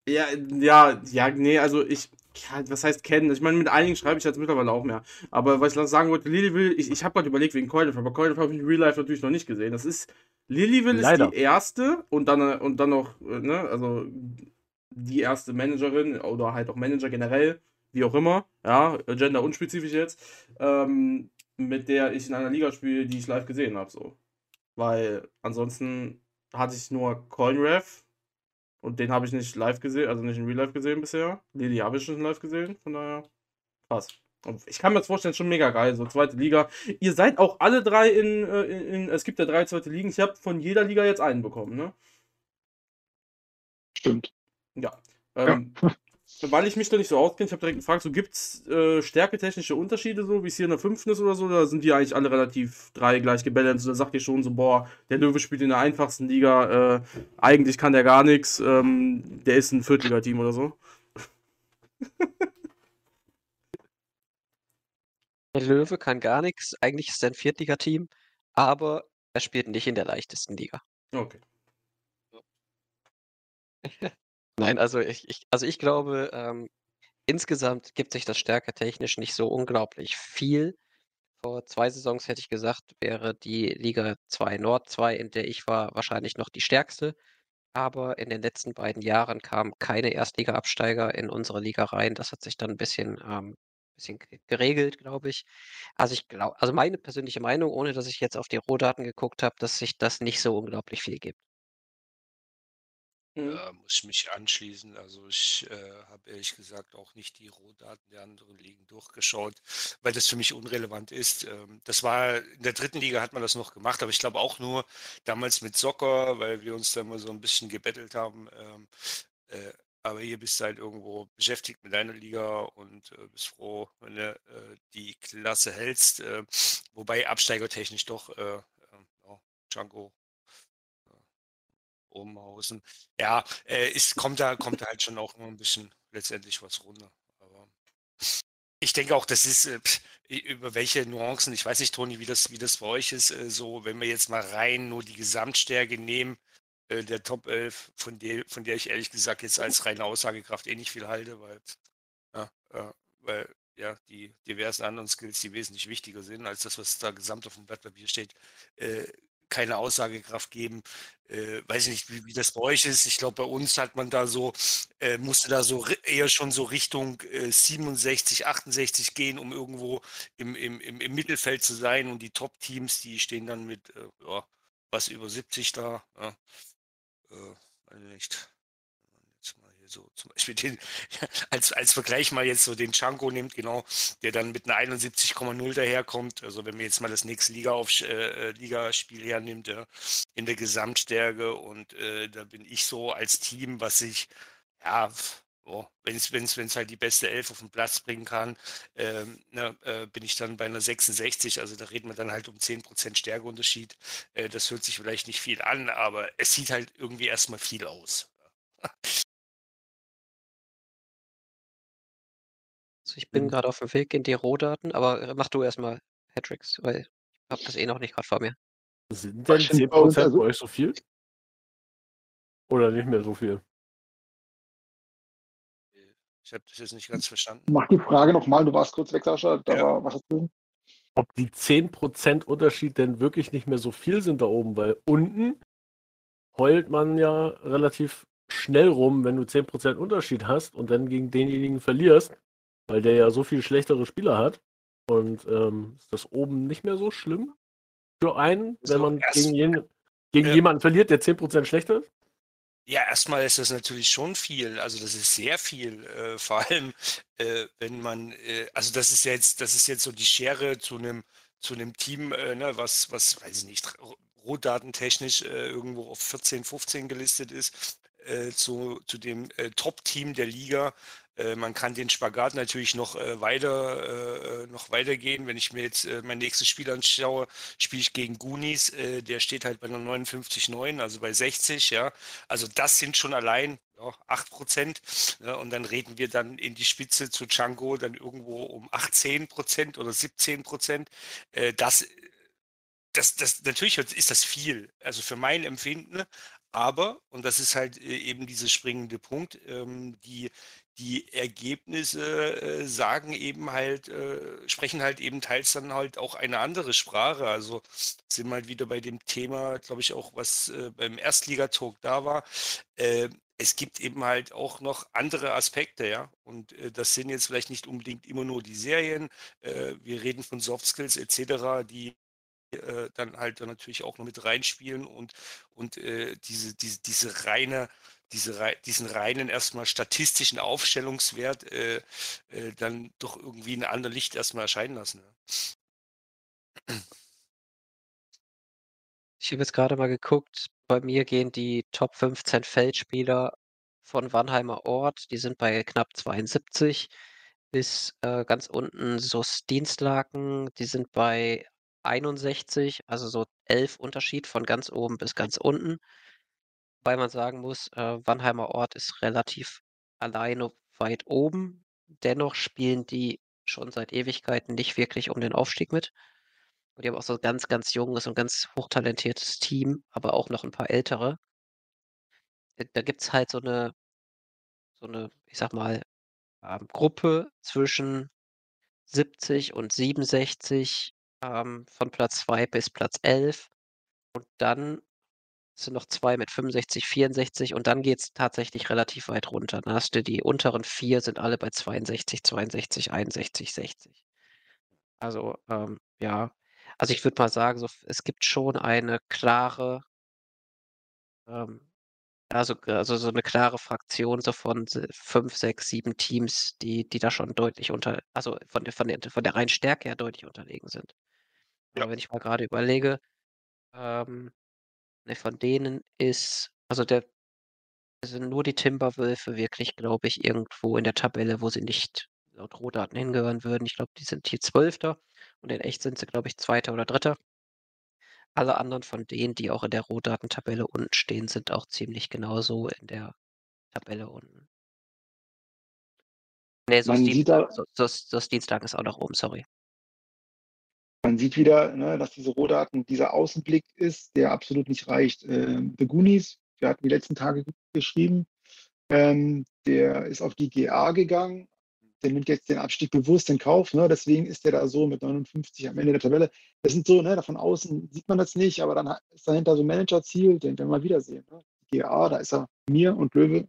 [0.08, 0.26] Ja,
[0.58, 2.10] ja, ja, nee, also ich.
[2.50, 3.30] Ja, was heißt kennen?
[3.30, 5.04] Ich meine, mit einigen schreibe ich jetzt mittlerweile auch mehr.
[5.30, 8.38] Aber was ich sagen wollte, Lillyville, ich, ich habe gerade überlegt wegen Coilif, aber Coilif
[8.38, 9.70] habe ich in Real Life natürlich noch nicht gesehen.
[9.70, 10.12] Das ist.
[10.48, 14.04] Lillyville ist die erste und dann, äh, und dann noch, äh, ne, also
[14.96, 17.60] die erste Managerin oder halt auch Manager generell,
[17.92, 20.22] wie auch immer, ja, gender unspezifisch jetzt,
[20.58, 24.16] ähm, mit der ich in einer Liga spiele, die ich live gesehen habe, so.
[24.76, 26.20] Weil ansonsten
[26.52, 28.04] hatte ich nur CoinRef
[28.82, 31.42] und den habe ich nicht live gesehen, also nicht in Real Life gesehen bisher.
[31.54, 33.24] Lili habe ich schon live gesehen, von daher
[33.90, 34.08] krass.
[34.46, 36.68] Und ich kann mir das vorstellen, schon mega geil, so zweite Liga.
[37.00, 40.10] Ihr seid auch alle drei in, äh, in, in es gibt ja drei zweite Ligen.
[40.10, 41.94] Ich habe von jeder Liga jetzt einen bekommen, ne?
[43.96, 44.33] Stimmt.
[44.74, 44.92] Ja.
[45.36, 45.72] Ähm,
[46.42, 49.02] Weil ich mich da nicht so auskenne, ich habe direkt gefragt, so gibt es äh,
[49.02, 51.92] stärketechnische Unterschiede, so wie es hier in der fünften ist oder so, oder sind die
[51.92, 53.86] eigentlich alle relativ drei gleich gebalanced?
[53.86, 57.00] Oder sagt ihr schon so, boah, der Löwe spielt in der einfachsten Liga, äh,
[57.36, 60.72] eigentlich kann der gar nichts, ähm, der ist ein Viertliga-Team oder so?
[65.54, 66.74] Der Löwe kann gar nichts.
[66.80, 68.08] Eigentlich ist er ein Viertligateam,
[68.52, 70.82] aber er spielt nicht in der leichtesten Liga.
[71.12, 71.40] Okay.
[74.58, 76.68] Nein, also ich, ich, also ich glaube, ähm,
[77.26, 80.76] insgesamt gibt sich das stärketechnisch nicht so unglaublich viel.
[81.42, 85.66] Vor zwei Saisons hätte ich gesagt, wäre die Liga 2 Nord 2, in der ich
[85.68, 87.14] war, wahrscheinlich noch die stärkste.
[87.74, 92.14] Aber in den letzten beiden Jahren kamen keine Erstliga-Absteiger in unsere Liga rein.
[92.14, 93.56] Das hat sich dann ein bisschen, ähm,
[93.96, 95.44] bisschen ge- geregelt, glaube ich.
[95.96, 99.42] Also ich glaube, also meine persönliche Meinung, ohne dass ich jetzt auf die Rohdaten geguckt
[99.44, 101.38] habe, dass sich das nicht so unglaublich viel gibt.
[103.34, 103.50] Mhm.
[103.50, 104.96] Da muss ich mich anschließen.
[104.96, 109.54] Also ich äh, habe ehrlich gesagt auch nicht die Rohdaten der anderen Ligen durchgeschaut,
[110.02, 111.44] weil das für mich unrelevant ist.
[111.44, 114.38] Ähm, das war in der dritten Liga hat man das noch gemacht, aber ich glaube
[114.38, 114.86] auch nur
[115.24, 118.48] damals mit Soccer, weil wir uns da mal so ein bisschen gebettelt haben.
[118.56, 118.88] Ähm,
[119.48, 119.72] äh,
[120.04, 124.16] aber hier bist du halt irgendwo beschäftigt mit deiner Liga und äh, bist froh, wenn
[124.16, 126.20] du äh, die Klasse hältst.
[126.20, 126.44] Äh,
[126.92, 128.60] wobei absteigertechnisch doch äh, äh,
[129.24, 129.40] ja,
[129.72, 130.12] Django
[132.14, 132.82] Obenhausen.
[133.20, 136.84] Ja, äh, es kommt da, kommt da halt schon auch nur ein bisschen letztendlich was
[136.84, 137.10] runter.
[137.40, 137.68] Aber
[138.80, 139.80] ich denke auch, das ist, äh,
[140.28, 143.50] über welche Nuancen, ich weiß nicht, Toni, wie das, wie das bei euch ist, äh,
[143.50, 146.38] so, wenn wir jetzt mal rein nur die Gesamtstärke nehmen,
[146.88, 150.66] äh, der Top 11, von der, von der ich ehrlich gesagt jetzt als reine Aussagekraft
[150.66, 151.60] eh nicht viel halte, weil,
[152.34, 156.98] ja, äh, weil ja, die diversen anderen Skills, die wesentlich wichtiger sind als das, was
[156.98, 158.34] da gesamt auf dem Blatt Papier steht,
[158.76, 159.04] äh,
[159.54, 160.82] keine Aussagekraft geben.
[161.28, 163.06] Äh, weiß ich nicht, wie, wie das bei euch ist.
[163.06, 164.52] Ich glaube, bei uns hat man da so,
[165.00, 170.02] äh, musste da so eher schon so Richtung äh, 67, 68 gehen, um irgendwo
[170.36, 172.08] im, im, im, Mittelfeld zu sein.
[172.08, 174.44] Und die Top-Teams, die stehen dann mit äh, ja,
[174.90, 176.04] was über 70 da.
[176.20, 176.36] Ja.
[177.30, 178.48] Äh, nicht.
[179.00, 180.78] Wenn man Jetzt mal hier so zum Beispiel den,
[181.50, 183.84] als, als Vergleich mal jetzt so den Chanko nimmt, genau,
[184.22, 186.42] der dann mit einer 71,0 daherkommt.
[186.42, 189.86] Also wenn man jetzt mal das nächste Liga auf, äh, Ligaspiel hernimmt, ja,
[190.34, 194.28] in der Gesamtstärke und äh, da bin ich so als Team, was ich,
[194.84, 195.10] ja,
[195.64, 198.56] oh, wenn es wenn's, wenn's halt die beste Elf auf den Platz bringen kann,
[198.96, 201.60] ähm, ne, äh, bin ich dann bei einer 66.
[201.60, 203.96] Also da reden wir dann halt um 10% Stärkeunterschied.
[204.34, 207.86] Äh, das hört sich vielleicht nicht viel an, aber es sieht halt irgendwie erstmal viel
[207.86, 208.28] aus.
[213.14, 213.48] Also ich bin Mhm.
[213.48, 216.00] gerade auf dem Weg in die Rohdaten, aber äh, mach du erstmal
[216.34, 217.06] Hattricks, weil ich
[217.48, 218.56] habe das eh noch nicht gerade vor mir.
[219.12, 220.92] Sind denn ich find 10% bei uns, bei also- euch so viel?
[222.72, 223.60] Oder nicht mehr so viel?
[226.42, 227.72] Ich habe das jetzt nicht ganz verstanden.
[227.72, 229.58] Mach die Frage nochmal, du warst kurz weg, Sascha.
[229.58, 229.82] Da Ja.
[229.84, 230.50] war was drin.
[231.14, 235.60] Ob die 10% Unterschied denn wirklich nicht mehr so viel sind da oben, weil unten
[236.58, 241.80] heult man ja relativ schnell rum, wenn du 10% Unterschied hast und dann gegen denjenigen
[241.80, 242.36] verlierst,
[242.86, 244.60] weil der ja so viel schlechtere Spieler hat.
[245.06, 247.54] Und ähm, ist das oben nicht mehr so schlimm
[248.22, 249.88] für einen, wenn man gegen, jeden,
[250.32, 250.54] gegen Ja.
[250.54, 252.10] jemanden verliert, der 10% schlechter ist?
[252.86, 254.78] Ja, erstmal ist das natürlich schon viel.
[254.78, 256.04] Also das ist sehr viel.
[256.04, 256.92] Äh, vor allem,
[257.38, 260.96] äh, wenn man, äh, also das ist jetzt, das ist jetzt so die Schere zu
[260.96, 261.24] einem
[261.64, 263.94] zu einem Team, äh, ne, was, was, weiß ich nicht,
[264.44, 270.94] rohdatentechnisch äh, irgendwo auf 14, 15 gelistet ist, äh, zu, zu dem Top-Team der Liga.
[271.36, 275.46] Äh, man kann den Spagat natürlich noch äh, weiter, äh, noch weitergehen.
[275.46, 277.46] Wenn ich mir jetzt mein nächstes Spiel anschaue,
[277.78, 282.12] spiele ich gegen Goonies, der steht halt bei einer 59,9, also bei 60, ja.
[282.48, 285.00] Also das sind schon allein ja, 8 Prozent.
[285.40, 285.56] Ne?
[285.56, 289.98] Und dann reden wir dann in die Spitze zu Django dann irgendwo um 18 Prozent
[289.98, 291.10] oder 17 Prozent.
[291.76, 292.06] Das,
[293.12, 296.24] das, das, natürlich ist das viel, also für mein Empfinden.
[296.74, 300.50] Aber, und das ist halt eben dieser springende Punkt, ähm, die,
[300.98, 306.58] die Ergebnisse äh, sagen eben halt, äh, sprechen halt eben teils dann halt auch eine
[306.60, 307.46] andere Sprache.
[307.48, 307.82] Also
[308.28, 312.24] sind wir halt wieder bei dem Thema, glaube ich, auch was äh, beim Erstligatalk da
[312.24, 312.44] war.
[312.96, 313.28] Äh,
[313.58, 316.30] es gibt eben halt auch noch andere Aspekte, ja.
[316.44, 319.28] Und äh, das sind jetzt vielleicht nicht unbedingt immer nur die Serien.
[319.60, 322.14] Äh, wir reden von Soft Skills etc., die
[322.72, 325.32] äh, dann halt dann natürlich auch noch mit reinspielen und,
[325.74, 327.88] und diese, diese, diese reine,
[328.34, 332.02] diese, diesen reinen erstmal statistischen Aufstellungswert äh,
[332.50, 335.22] äh, dann doch irgendwie in anderem Licht erstmal erscheinen lassen.
[336.88, 336.94] Ja.
[339.40, 343.52] Ich habe jetzt gerade mal geguckt, bei mir gehen die Top 15 Feldspieler
[344.02, 347.08] von Wannheimer Ort, die sind bei knapp 72
[347.70, 351.66] bis äh, ganz unten SUS Dienstlaken, die sind bei
[352.04, 355.98] 61, also so 11 Unterschied von ganz oben bis ganz unten.
[357.06, 359.82] Wobei man sagen muss, äh, Wannheimer Ort ist relativ
[360.20, 361.84] alleine weit oben.
[362.22, 366.12] Dennoch spielen die schon seit Ewigkeiten nicht wirklich um den Aufstieg mit.
[366.96, 370.48] Und die haben auch so 'n ganz, ganz junges und ganz hochtalentiertes Team, aber auch
[370.50, 371.38] noch 'n paar ältere.
[372.94, 373.94] Da gibt's halt so 'ne
[375.02, 376.02] so 'ne, ich sage mal,
[376.64, 378.30] ähm, Gruppe zwischen
[379.06, 383.68] 70 und 67, ähm, von Platz 2 bis Platz 11.
[384.34, 385.00] Und dann
[385.74, 389.80] sind noch 2 mit 65, 64 und dann geht's tatsächlich relativ weit runter.
[389.82, 394.24] Dann hast du die unteren 4 sind alle bei 62, 62, 61, 60.
[395.20, 396.52] Also, ähm, ja.
[396.98, 400.00] Also, ich würde mal sagen, so es gibt schon eine klare
[401.46, 401.80] ähm,
[402.52, 407.18] Also, also so eine klare Fraktion so von se 5, 6, 7 Teams, die die
[407.20, 410.46] da schon deutlich unter also von der von der von der reinen Stärke her deutlich
[410.46, 411.14] unterlegen sind.
[411.96, 412.10] Aber Ja.
[412.10, 413.18] wenn ich mal gerade überlege,
[413.94, 414.52] ähm,
[415.24, 417.24] ne, von denen ist also der
[418.24, 422.78] sind nur die Timberwölfe wirklich, glaube ich, irgendwo in der Tabelle, wo sie nicht laut
[422.80, 423.86] Rohdaten hingehören würden.
[423.86, 425.18] Ich glaube, die sind hier Zwölfter
[425.60, 427.36] und in echt sind sie, glaube ich, Zweiter oder Dritter.
[428.54, 432.88] Alle anderen von denen, die auch in der Rohdatentabelle unten stehen, sind auch ziemlich genauso
[432.88, 433.34] in der
[433.92, 434.68] Tabelle unten.
[436.88, 439.66] Ne, sieht da Dienstag SuS SuS SuS Dienstag ist auch noch oben, sorry.
[441.24, 445.42] Man sieht wieder, ne, dass diese Rohdaten dieser Außenblick ist, der absolut nicht reicht.
[445.48, 447.64] Ähm, The Goonies, wir hatten die letzten Tage
[447.94, 448.46] geschrieben,
[449.08, 451.66] ähm, der ist auf die GA gegangen.
[452.22, 453.94] Der nimmt jetzt den Abstieg bewusst in Kauf.
[453.94, 454.06] Ne?
[454.06, 456.50] Deswegen ist der da so mit 59 am Ende der Tabelle.
[456.82, 459.82] Das sind so, ne, von außen sieht man das nicht, aber dann ist dahinter so
[459.82, 461.46] ein Managerziel, den wir mal wiedersehen.
[461.50, 461.64] Ne?
[461.90, 463.66] GA, da ist er mir und Löwe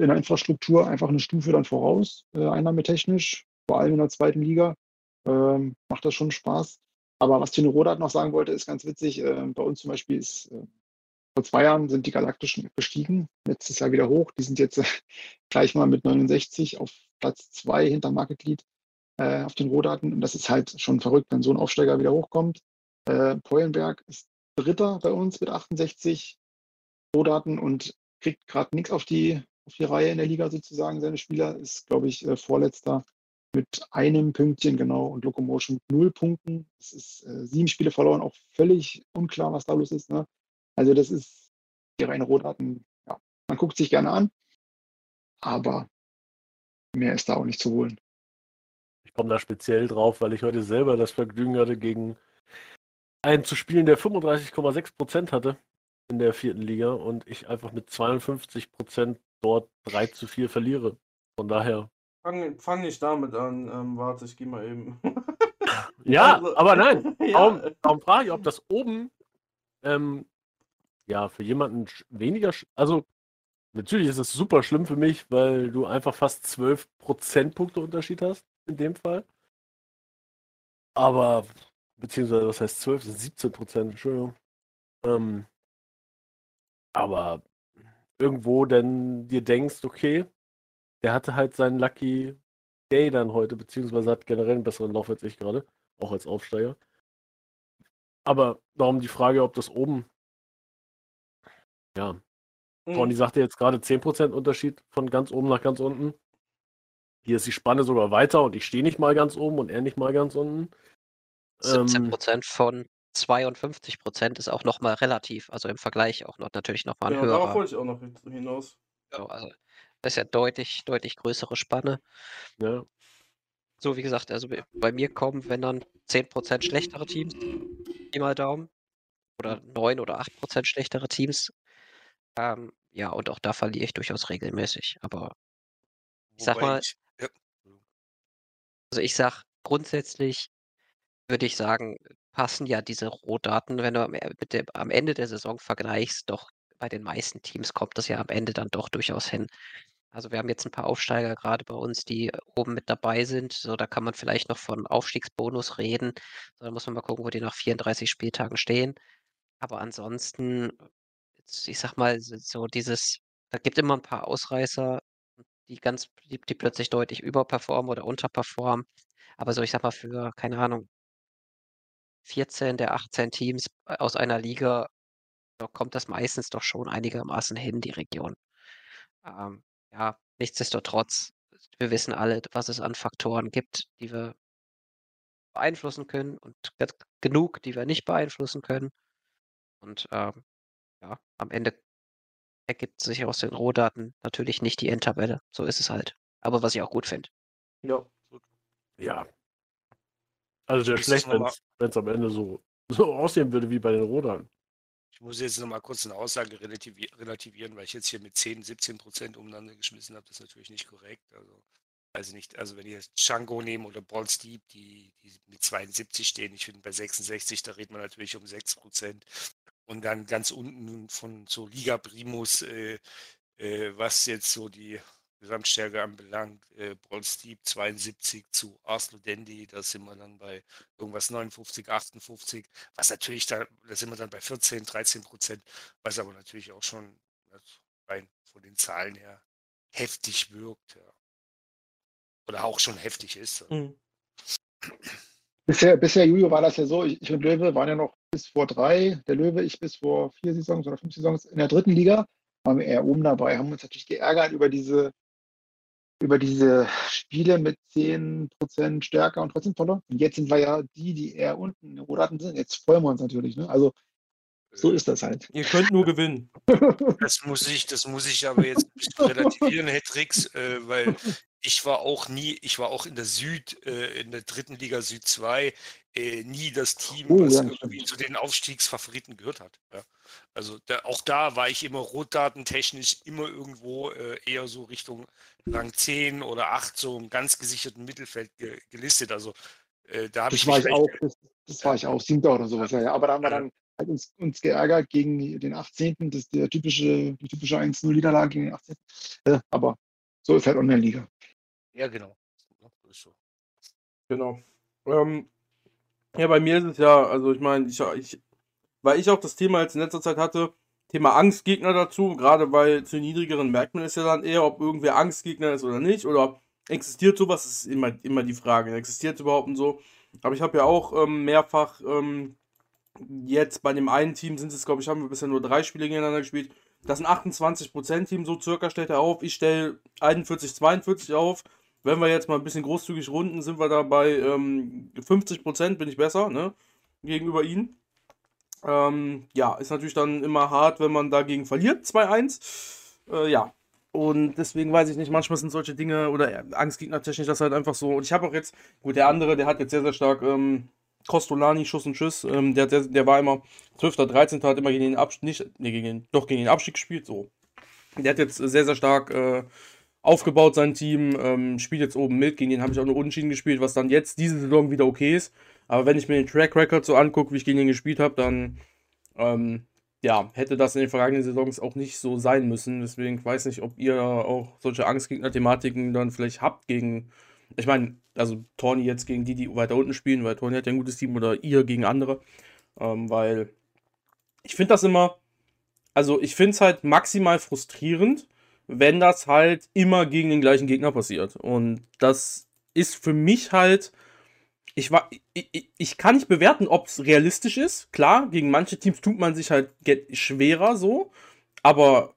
[0.00, 4.42] in der Infrastruktur einfach eine Stufe dann voraus, äh, einnahmetechnisch, vor allem in der zweiten
[4.42, 4.74] Liga.
[5.26, 6.78] Ähm, macht das schon Spaß.
[7.18, 9.20] Aber was Tino Rodat noch sagen wollte, ist ganz witzig.
[9.20, 10.66] Äh, bei uns zum Beispiel ist äh,
[11.36, 14.30] vor zwei Jahren sind die Galaktischen gestiegen, letztes Jahr wieder hoch.
[14.38, 14.84] Die sind jetzt äh,
[15.50, 18.64] gleich mal mit 69 auf Platz zwei hinter Market Lead
[19.18, 20.12] äh, auf den Rohdaten.
[20.12, 22.60] Und das ist halt schon verrückt, wenn so ein Aufsteiger wieder hochkommt.
[23.06, 26.38] Äh, Peulenberg ist Dritter bei uns mit 68
[27.14, 31.00] Rohdaten und kriegt gerade nichts auf die, auf die Reihe in der Liga sozusagen.
[31.00, 33.04] Seine Spieler ist, glaube ich, äh, Vorletzter
[33.56, 36.68] mit einem Pünktchen, genau, und Locomotion mit null Punkten.
[36.78, 40.10] Es ist äh, sieben Spiele verloren, auch völlig unklar, was da los ist.
[40.10, 40.26] Ne?
[40.76, 41.50] Also das ist
[41.98, 44.30] die reine Rohdaten, ja, man guckt sich gerne an,
[45.40, 45.88] aber
[46.94, 47.98] mehr ist da auch nicht zu holen.
[49.06, 52.18] Ich komme da speziell drauf, weil ich heute selber das Vergnügen hatte, gegen
[53.22, 55.56] einen zu spielen, der 35,6% hatte
[56.10, 60.98] in der vierten Liga und ich einfach mit 52% dort 3 zu 4 verliere.
[61.38, 61.90] Von daher.
[62.26, 63.68] Fang, fang nicht damit an.
[63.68, 65.00] Ähm, warte, ich gehe mal eben.
[66.04, 67.32] Ja, Also- aber nein, Ja.
[67.32, 69.10] darum, darum frage ich, ob das oben
[69.82, 70.24] ähm,
[71.06, 73.04] ja für jemanden weniger, also
[73.72, 78.44] natürlich ist es super schlimm für mich, weil du einfach fast 12 Prozentpunkte Unterschied hast
[78.66, 79.24] in dem Fall.
[80.94, 81.44] Aber,
[81.96, 83.02] beziehungsweise, was heißt 12?
[83.04, 84.34] Das sind 17 Prozent, Entschuldigung.
[85.04, 85.46] Ähm,
[86.92, 87.42] aber
[88.18, 90.24] irgendwo dann dir denkst, okay,
[91.02, 92.36] der hatte halt seinen Lucky
[92.92, 95.66] Day dann heute, beziehungsweise hat generell einen besseren Lauf als ich gerade,
[96.00, 96.76] auch als Aufsteiger.
[98.24, 100.04] Aber darum die Frage, ob das oben,
[101.96, 102.20] ja,
[102.86, 102.94] Mhm.
[102.94, 106.14] Tony sagte jetzt gerade 10% Unterschied von ganz oben nach ganz unten.
[107.24, 109.80] Hier ist die Spanne sogar weiter und ich stehe nicht mal ganz oben und er
[109.80, 110.70] nicht mal ganz unten.
[111.60, 116.38] 17 Ähm, Prozent von 52 Prozent ist auch noch mal relativ, also im Vergleich auch
[116.38, 118.78] noch natürlich noch mal ein Genau, darauf wollte ich auch noch hinaus.
[119.12, 119.50] Ja, also
[120.02, 122.00] das ist ja deutlich, deutlich größere Spanne.
[122.58, 122.84] ja,
[123.78, 124.48] So wie gesagt, also
[124.80, 127.32] bei mir kommen, wenn dann 10% schlechtere Teams,
[128.18, 128.70] mal Daumen,
[129.40, 131.50] oder 9 oder 8% schlechtere Teams.
[132.38, 134.96] Ähm, ja, und auch da verliere ich durchaus regelmäßig.
[135.02, 135.32] Aber
[136.38, 136.82] Ich sag mal-
[137.20, 137.28] ja,
[138.92, 140.48] also ich sag grundsätzlich
[141.28, 141.96] würde ich sagen,
[142.32, 146.50] passen ja diese Rohdaten, wenn du am, mit dem, am Ende der Saison vergleichst, doch
[146.78, 149.46] bei den meisten Teams kommt das ja am Ende dann doch durchaus hin.
[150.12, 153.52] Also wir haben jetzt ein paar Aufsteiger gerade bei uns, die oben mit dabei sind.
[153.52, 156.12] So, da kann man vielleicht noch von Aufstiegsbonus reden.
[156.58, 158.94] So, da muss man mal gucken, wo die nach 34 Spieltagen stehen.
[159.60, 160.70] Aber ansonsten,
[161.66, 163.18] ich sag mal, so- so dieses,
[163.50, 165.00] da gibt immer ein paar Ausreißer,
[165.68, 168.86] die ganz, die, die plötzlich deutlich überperformen oder unterperformen.
[169.38, 170.88] Aber so, ich sag mal, für, keine Ahnung,
[172.22, 174.88] 14 der 18 Teams äh, aus einer Liga,
[175.58, 178.34] da kommt das meistens doch schon einigermaßen hin, die Region.
[179.24, 179.62] Ähm,
[179.92, 181.32] ja, nichtsdestotrotz,
[181.78, 184.34] wir wissen alle, was es an Faktoren gibt, die wir
[185.54, 186.88] beeinflussen können und ge-
[187.20, 188.90] genug, die wir nicht beeinflussen können.
[189.80, 190.44] Und ähm,
[191.02, 191.78] ja, am Ende
[192.68, 195.40] ergibt sich aus den Rohdaten natürlich nicht die Endtabelle.
[195.52, 196.16] So ist es halt.
[196.40, 197.28] Aber was ich auch gut finde.
[197.82, 198.04] Ja.
[198.98, 199.26] ja.
[200.66, 204.50] Also der schlecht, wenn es am Ende so, so aussehen würde wie bei den Rodern.
[205.16, 208.36] Ich muss jetzt noch mal kurz eine Aussage relativi relativieren, weil ich jetzt hier mit
[208.36, 210.26] 10, 17 Prozent umeinander geschmissen habe.
[210.28, 211.24] Das ist natürlich nicht korrekt.
[211.32, 211.62] Also,
[212.12, 216.28] also nicht, also wenn ihr jetzt Django nehmen oder Ball Steep, die, die mit 72
[216.28, 219.24] stehen, ich finde bei 66, da redet man natürlich um 6 Prozent.
[219.86, 222.98] Und dann ganz unten von so Liga Primus, äh,
[223.56, 225.00] äh, was jetzt so die
[225.46, 230.64] Gesamtstärke anbelangt, äh, Steep 72 zu Arsenal Dandy, da sind wir dann bei
[230.98, 232.66] irgendwas 59, 58,
[232.96, 235.62] was natürlich da, da sind wir dann bei 14, 13 Prozent,
[236.02, 237.16] was aber natürlich auch schon,
[237.50, 237.62] das
[238.08, 239.40] rein von den Zahlen her
[239.92, 240.96] heftig wirkt.
[240.96, 241.12] Ja.
[242.48, 243.70] Oder auch schon heftig ist.
[243.70, 243.94] Mhm.
[245.64, 248.46] Bisher, bisher, Julio, war das ja so, ich, ich und Löwe waren ja noch bis
[248.46, 251.90] vor drei, der Löwe, ich bis vor vier Saisons oder fünf Saisons in der dritten
[251.90, 252.26] Liga,
[252.64, 255.12] waren wir eher oben dabei, haben uns natürlich geärgert über diese,
[256.20, 260.02] über diese Spiele mit 10% stärker und trotzdem verloren.
[260.08, 262.56] Und jetzt sind wir ja die, die eher unten in den Rodaten sind.
[262.56, 263.56] Jetzt freuen wir uns natürlich.
[263.56, 263.68] Ne?
[263.68, 263.92] Also
[264.72, 265.48] so ist das halt.
[265.52, 266.50] Ihr könnt nur gewinnen.
[267.20, 271.16] Das muss ich, das muss ich aber jetzt ein bisschen relativieren, Hedrix, äh, weil
[271.62, 275.00] ich war auch nie, ich war auch in der Süd, äh, in der dritten Liga
[275.02, 275.72] Süd 2,
[276.14, 279.80] äh, nie das Team, Oh, was ja, irgendwie zu den Aufstiegsfavoriten gehört hat.
[279.92, 280.02] Ja.
[280.54, 285.26] Also da, auch da war ich immer rotdatentechnisch immer irgendwo äh, eher so Richtung
[285.70, 289.32] Rang 10 oder 8, so im ganz gesicherten Mittelfeld ge gelistet.
[289.32, 289.52] Also
[290.04, 291.36] äh, da habe Das ich war ich auch, das,
[291.66, 293.12] das war ich auch, siebter oder sowas, ja, ja.
[293.12, 296.14] Aber da haben wir dann halt uns, uns geärgert gegen den 18.
[296.18, 298.96] Das ist der typische, die typische 1-0-Niederlage gegen den 18.
[299.44, 299.96] Äh, aber
[300.42, 301.28] so ist halt Online-Liga.
[301.94, 302.36] Ja, genau.
[303.10, 303.34] So.
[304.28, 304.60] Genau.
[305.06, 305.48] Ähm,
[306.36, 308.42] ja, bei mir ist es ja, also ich meine, ich, ich,
[309.02, 310.74] weil ich auch das Thema jetzt in letzter Zeit hatte,
[311.08, 315.16] Thema Angstgegner dazu, gerade weil zu niedrigeren merkt man es ja dann eher, ob irgendwer
[315.16, 319.76] Angstgegner ist oder nicht, oder existiert sowas, ist immer, immer die Frage, existiert überhaupt und
[319.76, 320.00] so.
[320.42, 322.56] Aber ich habe ja auch ähm, mehrfach ähm,
[323.46, 326.08] jetzt bei dem einen Team sind es, glaube ich, haben wir bisher nur drei Spiele
[326.08, 326.70] gegeneinander gespielt.
[327.04, 329.42] Das ein 28%-Team, so circa stellt er auf.
[329.42, 331.62] Ich stelle 41, 42 auf.
[332.02, 336.08] Wenn wir jetzt mal ein bisschen großzügig runden, sind wir da bei ähm, 50% bin
[336.08, 336.74] ich besser, ne?
[337.22, 337.98] Gegenüber ihnen.
[338.86, 342.60] Ähm, ja, ist natürlich dann immer hart, wenn man dagegen verliert, 2-1.
[343.30, 343.72] Äh, ja.
[344.12, 347.94] Und deswegen weiß ich nicht, manchmal sind solche Dinge oder Angstgegner technisch das halt einfach
[347.94, 348.14] so.
[348.14, 350.88] Und ich habe auch jetzt, gut, der andere, der hat jetzt sehr, sehr stark ähm,
[351.26, 352.44] Costolani, Schuss und Schuss.
[352.44, 353.62] Ähm, der, der, der war immer
[353.98, 356.94] 12., 13., hat immer gegen den Abstieg, nicht, nee, gegen den, doch gegen den Abstieg
[356.94, 357.50] gespielt, so.
[358.16, 359.64] Der hat jetzt sehr, sehr stark äh,
[360.22, 362.56] aufgebaut, sein Team, ähm, spielt jetzt oben mit.
[362.56, 365.36] Gegen den habe ich auch nur Unentschieden gespielt, was dann jetzt diese Saison wieder okay
[365.36, 365.52] ist.
[365.88, 368.34] Aber wenn ich mir den Track Record so angucke, wie ich gegen den gespielt habe,
[368.34, 368.78] dann
[369.36, 369.86] ähm,
[370.22, 373.00] ja, hätte das in den vergangenen Saisons auch nicht so sein müssen.
[373.00, 377.30] Deswegen weiß nicht, ob ihr auch solche Angstgegner-Thematiken dann vielleicht habt gegen.
[377.76, 380.92] Ich meine, also Tony jetzt gegen die, die weiter unten spielen, weil Tony hat ja
[380.92, 382.40] ein gutes Team oder ihr gegen andere.
[382.98, 383.70] Ähm, weil
[384.64, 385.38] ich finde das immer.
[386.14, 388.48] Also ich finde es halt maximal frustrierend,
[388.88, 391.56] wenn das halt immer gegen den gleichen Gegner passiert.
[391.56, 394.12] Und das ist für mich halt.
[394.94, 398.12] Ich, war, ich, ich, ich kann nicht bewerten, ob es realistisch ist.
[398.12, 399.90] Klar, gegen manche Teams tut man sich halt
[400.32, 401.32] schwerer so.
[401.82, 402.34] Aber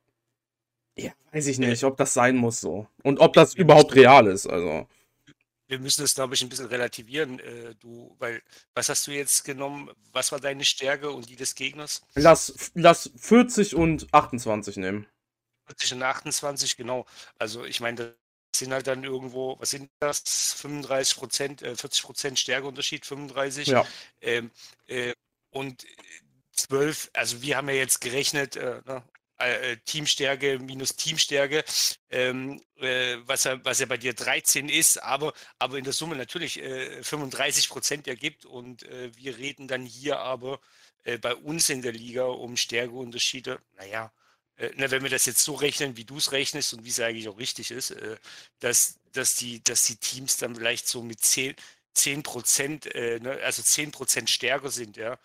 [0.98, 2.88] ja, weiß ich nicht, ob das sein muss so.
[3.04, 4.48] Und ob das überhaupt real ist.
[4.48, 4.88] Also.
[5.68, 7.40] wir müssen es, glaube ich, ein bisschen relativieren.
[7.40, 8.42] Äh, du, weil,
[8.74, 9.90] was hast du jetzt genommen?
[10.12, 12.02] Was war deine Stärke und die des Gegners?
[12.16, 15.08] Lass, lass 40 und 28 nehmen.
[15.68, 17.06] 40 und 28, genau.
[17.38, 18.16] Also ich meine,
[18.56, 20.54] sind halt dann irgendwo, was sind das?
[20.54, 23.68] 35 Prozent, äh, 40 Prozent Stärkeunterschied, 35.
[23.68, 23.86] Ja.
[24.22, 24.52] Ähm,
[24.88, 25.14] äh,
[25.52, 25.86] und
[26.54, 29.04] 12, also wir haben ja jetzt gerechnet, äh, ne,
[29.40, 31.64] äh, Teamstärke minus Teamstärke,
[32.10, 36.16] ähm, äh, was, ja, was ja bei dir 13 ist, aber, aber in der Summe
[36.16, 40.60] natürlich äh, 35 Prozent ergibt und äh, wir reden dann hier aber
[41.04, 44.12] äh, bei uns in der Liga um Stärkeunterschiede, naja,
[44.60, 47.00] äh, na, wenn wir das jetzt so rechnen, wie du es rechnest und wie es
[47.00, 48.18] eigentlich auch richtig ist, äh,
[48.60, 51.56] dass, dass, die, dass die Teams dann vielleicht so mit 10,
[51.94, 55.18] 10 Prozent, äh, ne, also 10 Prozent stärker sind, ja.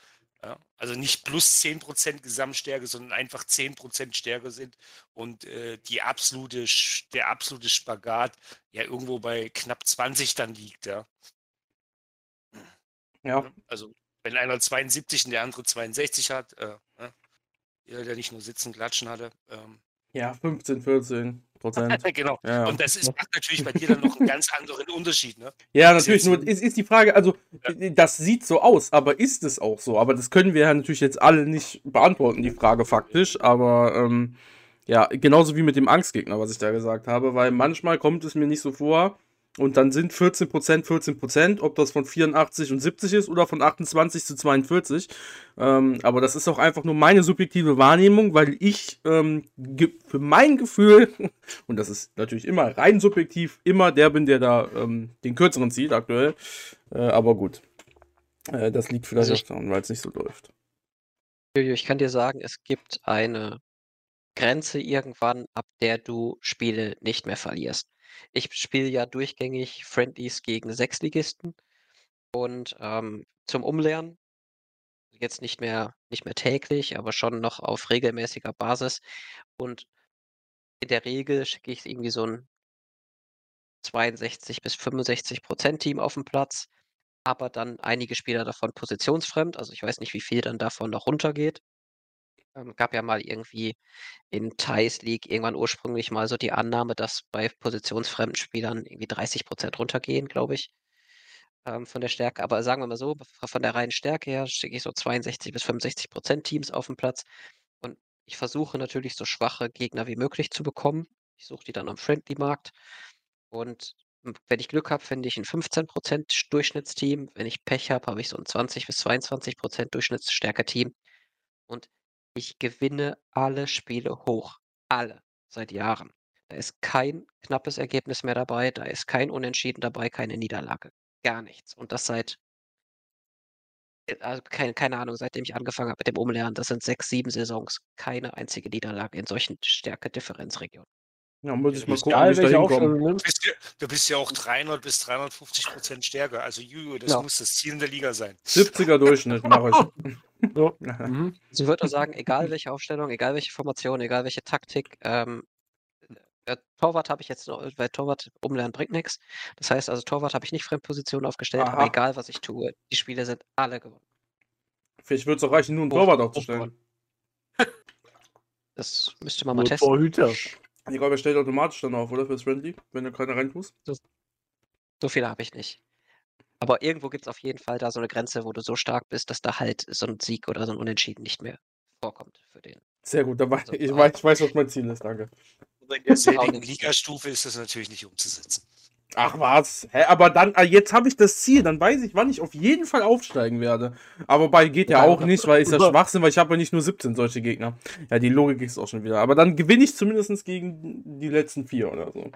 [0.42, 0.58] ja.
[0.76, 4.76] Also nicht plus 10 Prozent Gesamtstärke, sondern einfach 10 Prozent stärker sind
[5.14, 6.64] und äh, die absolute,
[7.12, 8.36] der absolute Spagat
[8.72, 11.06] ja irgendwo bei knapp 20 dann liegt, ja.
[13.24, 13.52] Ja.
[13.66, 16.80] Also wenn einer 72 und der andere 62 hat, äh, ne?
[17.86, 19.30] Der nicht nur sitzen, klatschen hatte.
[19.50, 19.78] Ähm,
[20.12, 22.02] Ja, 15, 14 Prozent.
[22.14, 22.38] genau.
[22.46, 22.66] Ja.
[22.66, 25.38] Und das ist, macht natürlich bei dir dann noch einen ganz anderen Unterschied.
[25.38, 25.52] Ne?
[25.72, 27.36] Ja, natürlich, nur ist, ist die Frage, also
[27.90, 29.98] das sieht so aus, aber ist es auch so?
[29.98, 34.36] Aber das können wir ja natürlich jetzt alle nicht beantworten, die Frage faktisch, aber ähm,
[34.86, 38.34] ja, genauso wie mit dem Angstgegner, was ich da gesagt habe, weil manchmal kommt es
[38.34, 39.18] mir nicht so vor
[39.58, 44.24] und dann sind 14% 14%, ob das von 84 und 70 ist oder von 28
[44.24, 45.08] zu 42.
[45.56, 49.44] Ähm, aber das ist auch einfach nur meine subjektive Wahrnehmung, weil ich ähm,
[50.06, 51.12] für mein Gefühl,
[51.66, 55.70] und das ist natürlich immer rein subjektiv, immer der bin, der da ähm, den kürzeren
[55.70, 56.34] zieht aktuell.
[56.90, 57.62] Äh, aber gut.
[58.50, 60.50] Äh, das liegt vielleicht Also ich- auch daran, weil es nicht so läuft.
[61.56, 63.60] Jojo, ich kann dir sagen, es gibt eine
[64.36, 67.86] Grenze irgendwann, ab der du Spiele nicht mehr verlierst.
[68.32, 71.54] Ich spiele ja durchgängig Friendlies gegen Sechsligisten
[72.32, 74.18] und ähm, zum Umlernen,
[75.12, 79.00] jetzt nicht mehr, nicht mehr täglich, aber schon noch auf regelmäßiger Basis.
[79.56, 79.86] Und
[80.80, 82.48] in der Regel schicke ich irgendwie so ein
[83.82, 86.68] 62 bis 65% Team auf den Platz,
[87.24, 89.56] aber dann einige Spieler davon positionsfremd.
[89.56, 91.60] Also, ich weiß nicht, wie viel dann davon noch runtergeht.
[92.56, 93.76] Ähm, gab ja mal irgendwie
[94.30, 99.76] in Thais League irgendwann ursprünglich mal so die Annahme, dass bei positionsfremden Spielern irgendwie 30%
[99.78, 100.70] runtergehen, glaube ich,
[101.66, 102.42] ähm, von der Stärke.
[102.42, 103.16] Aber sagen wir mal so,
[103.46, 107.24] von der reinen Stärke her schicke ich so 62 bis 65% Teams auf den Platz
[107.82, 111.06] und ich versuche natürlich so schwache Gegner wie möglich zu bekommen.
[111.36, 112.70] Ich suche die dann am Friendly-Markt
[113.50, 113.94] und
[114.48, 117.28] wenn ich Glück habe, finde ich ein 15% Durchschnittsteam.
[117.34, 120.94] Wenn ich Pech habe, habe ich so ein 20 bis 22% Durchschnittsstärke-Team
[121.66, 121.88] und
[122.34, 124.58] ich gewinne alle Spiele hoch.
[124.88, 125.22] Alle.
[125.48, 126.12] Seit Jahren.
[126.48, 130.90] Da ist kein knappes Ergebnis mehr dabei, da ist kein Unentschieden dabei, keine Niederlage.
[131.22, 131.74] Gar nichts.
[131.74, 132.38] Und das seit
[134.06, 137.08] äh, also keine keine Ahnung, seitdem ich angefangen habe mit dem Umlernen, das sind 6,
[137.08, 137.78] 7 Saisons.
[137.96, 140.88] Keine einzige Niederlage in solchen Stärke-Differenzregionen.
[141.44, 142.86] Ja, muss ich mal gucken, Egal, wie ich da welche hinkomme.
[142.86, 146.42] Aufstellung du bist, ja, du bist ja auch 300 bis 350 Prozent stärker.
[146.42, 147.20] Also Juju, das Ja.
[147.20, 148.38] muss das Ziel in der Liga sein.
[148.46, 149.76] 70er Durchschnitt mache ich.
[150.54, 150.76] So.
[150.80, 151.34] Mhm.
[151.50, 155.42] Also ich würde sagen, egal welche Aufstellung, egal welche Formation, egal welche Taktik, ähm,
[156.44, 159.20] äh, Torwart habe ich jetzt noch, weil Torwart umlernen bringt nichts.
[159.56, 161.86] Das heißt also, Torwart habe ich nicht Fremdposition aufgestellt, aber Aha.
[161.86, 164.04] egal was ich tue, die Spiele sind alle gewonnen.
[165.02, 166.76] Vielleicht wird es auch reichen, nur einen Torwart aufzustellen.
[168.76, 169.86] Das müsste man mal Nur testen.
[169.86, 170.32] Torhüter.
[170.90, 172.26] Ich glaube, er stellt automatisch dann auf, oder?
[172.26, 173.74] Fürs Friendly, wenn du keiner reintust.
[175.00, 175.80] So viele habe ich nicht.
[176.60, 179.08] Aber irgendwo gibt es auf jeden Fall da so eine Grenze, wo du so stark
[179.08, 181.58] bist, dass da halt so ein Sieg oder so ein Unentschieden nicht mehr
[182.00, 182.80] vorkommt für den.
[183.02, 185.28] Sehr gut, da weiß, Also, ich, weiß, ich weiß, was mein Ziel ist, danke.
[185.90, 188.62] In der Ligastufe ist das natürlich nicht umzusetzen.
[189.16, 192.30] Ach was, hä, aber dann, ah, jetzt habe ich das Ziel, dann weiß ich, wann
[192.30, 193.94] ich auf jeden Fall aufsteigen werde.
[194.26, 196.56] Aber bei geht ja Ja, auch nicht, weil ist ja Schwachsinn, weil ich habe ja
[196.56, 197.78] nicht nur 17 solche Gegner.
[198.10, 199.20] Ja, die Logik ist auch schon wieder.
[199.20, 202.30] Aber dann gewinne ich zumindest gegen die letzten vier oder so.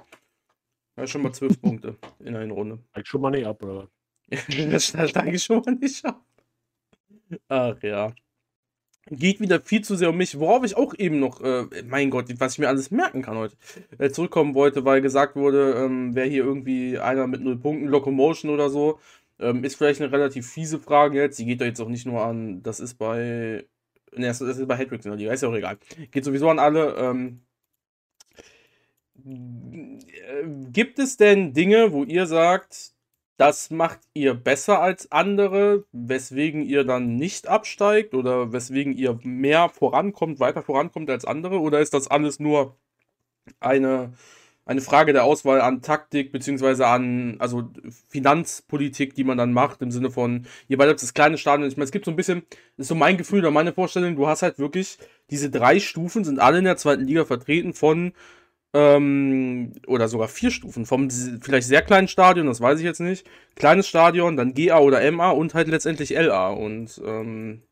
[0.97, 2.79] Ja, schon mal zwölf Punkte in einer Runde.
[2.91, 3.89] Steigt schon mal nicht ab, oder?
[4.71, 6.25] das steige ich schon mal nicht ab.
[7.49, 8.13] Ach ja.
[9.11, 12.27] Geht wieder viel zu sehr um mich, worauf ich auch eben noch, äh, mein Gott,
[12.39, 13.57] was ich mir alles merken kann heute,
[13.99, 18.51] äh, zurückkommen wollte, weil gesagt wurde, ähm, wer hier irgendwie einer mit null Punkten, Locomotion
[18.51, 18.99] oder so,
[19.41, 21.39] ähm, ist vielleicht eine relativ fiese Frage jetzt.
[21.39, 23.67] Die geht doch jetzt auch nicht nur an, das ist bei,
[24.15, 25.79] ne, das ist bei Hedrix in der Liga, ist ja auch egal.
[26.11, 26.95] Geht sowieso an alle.
[26.97, 27.41] Ähm,
[29.25, 32.93] äh, gibt es denn Dinge, wo ihr sagt,
[33.39, 39.69] das macht ihr besser als andere, weswegen ihr dann nicht absteigt oder weswegen ihr mehr
[39.69, 41.61] vorankommt, weiter vorankommt als andere?
[41.61, 42.77] Oder ist das alles nur
[43.61, 44.13] eine,
[44.67, 47.71] eine Frage der Auswahl an Taktik beziehungsweise an also
[48.09, 51.69] Finanzpolitik, die man dann macht, im Sinne von, ihr beide habt das kleine Stadion.
[51.69, 52.43] Ich meine, es gibt so ein bisschen,
[52.77, 54.99] das ist so mein Gefühl oder meine Vorstellung, du hast halt wirklich,
[55.31, 58.13] diese drei Stufen sind alle in der zweiten Liga vertreten von
[58.75, 60.87] ähm, oder sogar vier Stufen.
[60.87, 63.27] Vom vielleicht sehr kleinen Stadion, das weiß ich jetzt nicht.
[63.57, 66.51] Kleines Stadion, dann GA oder MA und halt letztendlich LA.
[66.51, 67.63] Und ähm,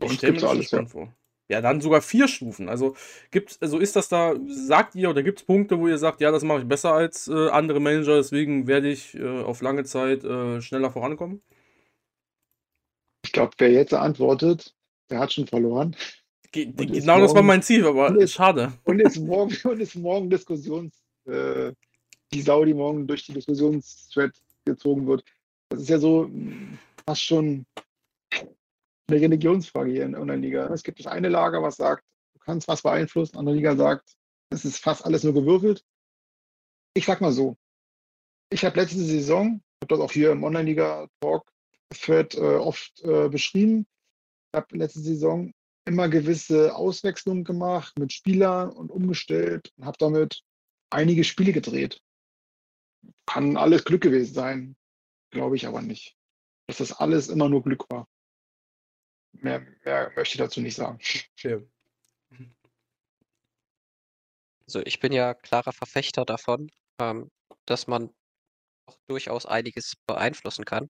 [0.00, 1.14] ich mir gibt's alles, spannend vor.
[1.48, 2.68] Ja, dann sogar vier Stufen.
[2.68, 2.96] Also
[3.30, 6.30] gibt's, also ist das da, sagt ihr oder gibt es Punkte, wo ihr sagt, ja,
[6.30, 10.24] das mache ich besser als äh, andere Manager, deswegen werde ich äh, auf lange Zeit
[10.24, 11.42] äh, schneller vorankommen?
[13.24, 14.74] Ich glaube, wer jetzt antwortet,
[15.10, 15.96] der hat schon verloren.
[16.54, 18.72] Ge Und genau das war mein Ziel, aber ist- schade.
[18.84, 21.72] Und ist morgen, und ist morgen Diskussions, äh,
[22.32, 24.32] die Sau, die morgen durch die Diskussionsthread
[24.64, 25.24] gezogen wird.
[25.70, 26.30] Das ist ja so
[27.04, 27.66] fast schon
[29.08, 30.72] eine Religionsfrage hier in der Liga.
[30.72, 32.04] Es gibt das eine Lager, was sagt,
[32.34, 34.14] du kannst was beeinflussen, andere Liga sagt,
[34.50, 35.84] es ist fast alles nur gewürfelt.
[36.94, 37.56] Ich sag mal so,
[38.50, 43.86] ich habe letzte Saison, ich habe das auch hier im Online-Liga-Talk-Thread äh, oft äh, beschrieben,
[44.52, 45.52] ich habe letzte Saison
[45.84, 50.42] immer gewisse Auswechslungen gemacht mit Spielern und umgestellt und habe damit
[50.90, 52.00] einige Spiele gedreht.
[53.26, 54.76] Kann alles Glück gewesen sein,
[55.30, 56.16] glaube ich aber nicht.
[56.66, 58.08] Dass das alles immer nur Glück war.
[59.32, 60.98] Mehr, mehr möchte ich dazu nicht sagen.
[61.38, 61.66] Okay.
[64.66, 67.30] Also ich bin ja klarer Verfechter davon, ähm,
[67.66, 68.10] dass man
[68.86, 70.88] auch durchaus einiges beeinflussen kann.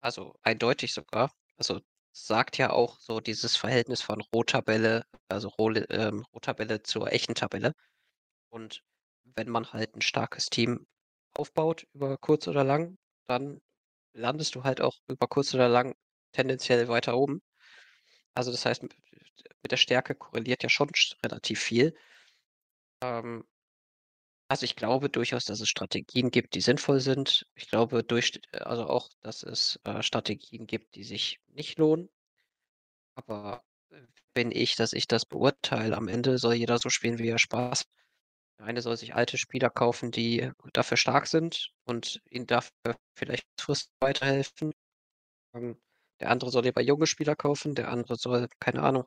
[0.00, 1.32] Also eindeutig sogar.
[1.56, 1.80] Also
[2.24, 7.72] sagt ja auch so dieses Verhältnis von Rohtabelle, also Rohle, ähm, Rohtabelle zur echten Tabelle.
[8.50, 8.82] Und
[9.24, 10.86] wenn man halt ein starkes Team
[11.34, 12.96] aufbaut über kurz oder lang,
[13.28, 13.60] dann
[14.14, 15.94] landest du halt auch über kurz oder lang
[16.32, 17.42] tendenziell weiter oben.
[18.34, 21.94] Also das heißt, mit der Stärke korreliert ja schon sch- relativ viel.
[23.02, 23.44] Ähm,
[24.48, 27.46] also ich glaube durchaus, dass es Strategien gibt, die sinnvoll sind.
[27.54, 32.08] Ich glaube durch, also auch, dass es äh, Strategien gibt, die sich nicht lohnen.
[33.14, 33.62] Aber
[34.34, 35.96] bin ich, dass ich das beurteile.
[35.96, 37.84] Am Ende soll jeder so spielen, wie er Spaß
[38.60, 42.72] Der eine soll sich alte Spieler kaufen, die dafür stark sind und ihnen dafür
[43.16, 44.72] vielleicht kurzfristig weiterhelfen.
[45.54, 45.78] Ähm,
[46.20, 49.04] der andere soll lieber junge Spieler kaufen, der andere soll, keine Ahnung,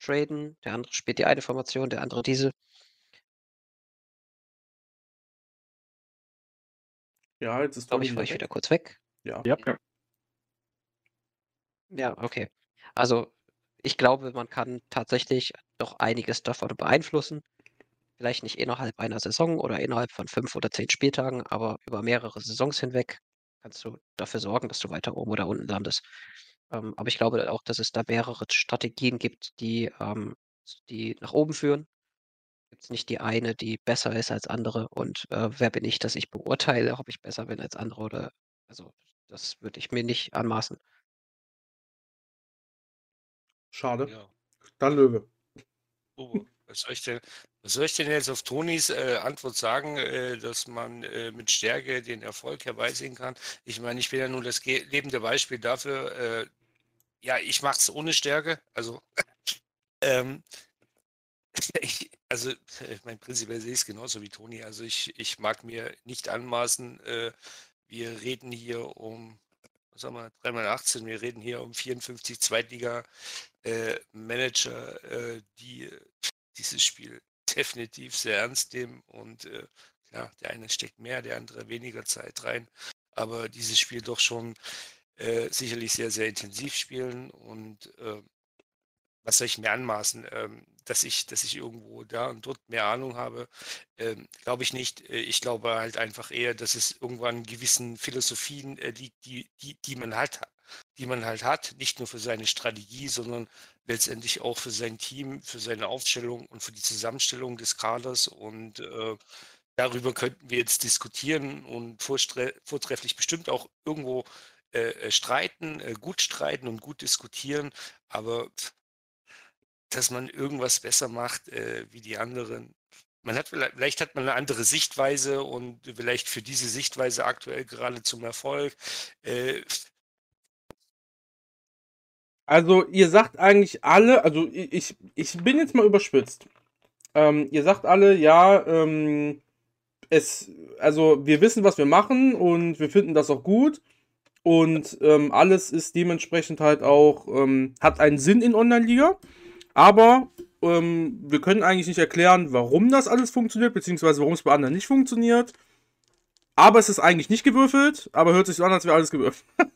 [0.00, 2.52] traden, der andere spielt die eine Formation, der andere diese.
[7.40, 8.98] Ja, jetzt ist Glaube ich, war ich wieder kurz weg.
[9.24, 9.42] Ja.
[9.44, 9.56] Ja.
[11.90, 12.48] Ja, okay.
[12.94, 13.32] Also,
[13.82, 17.40] ich glaube, man kann tatsächlich doch einiges davon beeinflussen.
[18.18, 22.40] Vielleicht nicht innerhalb einer Saison oder innerhalb von fünf oder zehn Spieltagen, aber über mehrere
[22.40, 23.18] Saisons hinweg
[23.62, 26.02] kannst du dafür sorgen, dass du weiter oben oder unten landest.
[26.72, 30.34] Ähm, aber ich glaube auch, dass es da mehrere Strategien gibt, die, ähm,
[30.90, 31.86] die nach oben führen.
[32.70, 35.98] Gibt es nicht die eine, die besser ist als andere und äh, wer bin ich,
[35.98, 38.32] dass ich beurteile, ob ich besser bin als andere oder
[38.68, 38.92] also
[39.28, 40.78] das würde ich mir nicht anmaßen.
[43.70, 44.08] Schade.
[44.10, 44.28] Ja.
[44.78, 45.28] Dann Löwe.
[46.16, 47.20] Oh, was soll ich denn,
[47.62, 51.50] was soll ich denn jetzt auf Tonis äh, Antwort sagen, äh, dass man äh, mit
[51.50, 53.36] Stärke den Erfolg herbeisehen kann?
[53.64, 56.12] Ich meine, ich bin ja nun das lebende Beispiel dafür.
[56.16, 56.46] Äh,
[57.22, 58.60] ja, ich mache es ohne Stärke.
[58.74, 59.00] Also,
[60.02, 60.42] ähm,
[61.80, 64.62] ich, also, ich mein, prinzipiell sehe ich es genauso wie Toni.
[64.62, 67.32] Also, ich, ich mag mir nicht anmaßen, äh,
[67.88, 69.38] wir reden hier um,
[69.92, 73.04] was haben wir, 3x18, wir reden hier um 54 Zweitliga
[73.64, 76.00] äh, äh, die äh,
[76.56, 77.20] dieses Spiel
[77.56, 79.66] definitiv sehr ernst nehmen und äh,
[80.08, 82.68] klar, der eine steckt mehr, der andere weniger Zeit rein,
[83.12, 84.54] aber dieses Spiel doch schon
[85.16, 88.22] äh, sicherlich sehr, sehr intensiv spielen und äh,
[89.28, 92.86] was soll ich mir anmaßen, ähm, dass ich, dass ich irgendwo da und dort mehr
[92.86, 93.46] Ahnung habe,
[93.98, 95.02] ähm, glaube ich nicht.
[95.10, 99.74] Äh, Ich glaube halt einfach eher, dass es irgendwann gewissen Philosophien äh, liegt, die, die,
[99.84, 100.40] die man halt,
[100.98, 103.48] die man halt hat, nicht nur für seine Strategie, sondern
[103.86, 108.28] letztendlich auch für sein Team, für seine Aufstellung und für die Zusammenstellung des Kaders.
[108.28, 109.16] Und äh,
[109.76, 114.24] darüber könnten wir jetzt diskutieren und vortrefflich bestimmt auch irgendwo
[114.72, 117.70] äh, äh, streiten, äh, gut streiten und gut diskutieren,
[118.08, 118.50] aber
[119.90, 122.74] dass man irgendwas besser macht äh, wie die anderen.
[123.22, 127.64] Man hat vielleicht, vielleicht hat man eine andere Sichtweise und vielleicht für diese Sichtweise aktuell
[127.64, 128.76] gerade zum Erfolg.
[129.22, 129.62] Äh,
[132.48, 136.46] Also, ihr sagt eigentlich alle, also ich, ich bin jetzt mal überspitzt.
[137.14, 139.42] Ähm, ihr sagt alle, ja, ähm,
[140.08, 143.82] es, also wir wissen, was wir machen und wir finden das auch gut.
[144.42, 149.18] Und ähm, alles ist dementsprechend halt auch, ähm, hat einen Sinn in Online-Liga.
[149.78, 150.26] Aber
[150.60, 154.74] ähm, wir können eigentlich nicht erklären, warum das alles funktioniert, beziehungsweise warum es bei anderen
[154.74, 155.52] nicht funktioniert.
[156.56, 159.44] Aber es ist eigentlich nicht gewürfelt, aber hört sich so an, als wäre alles gewürfelt.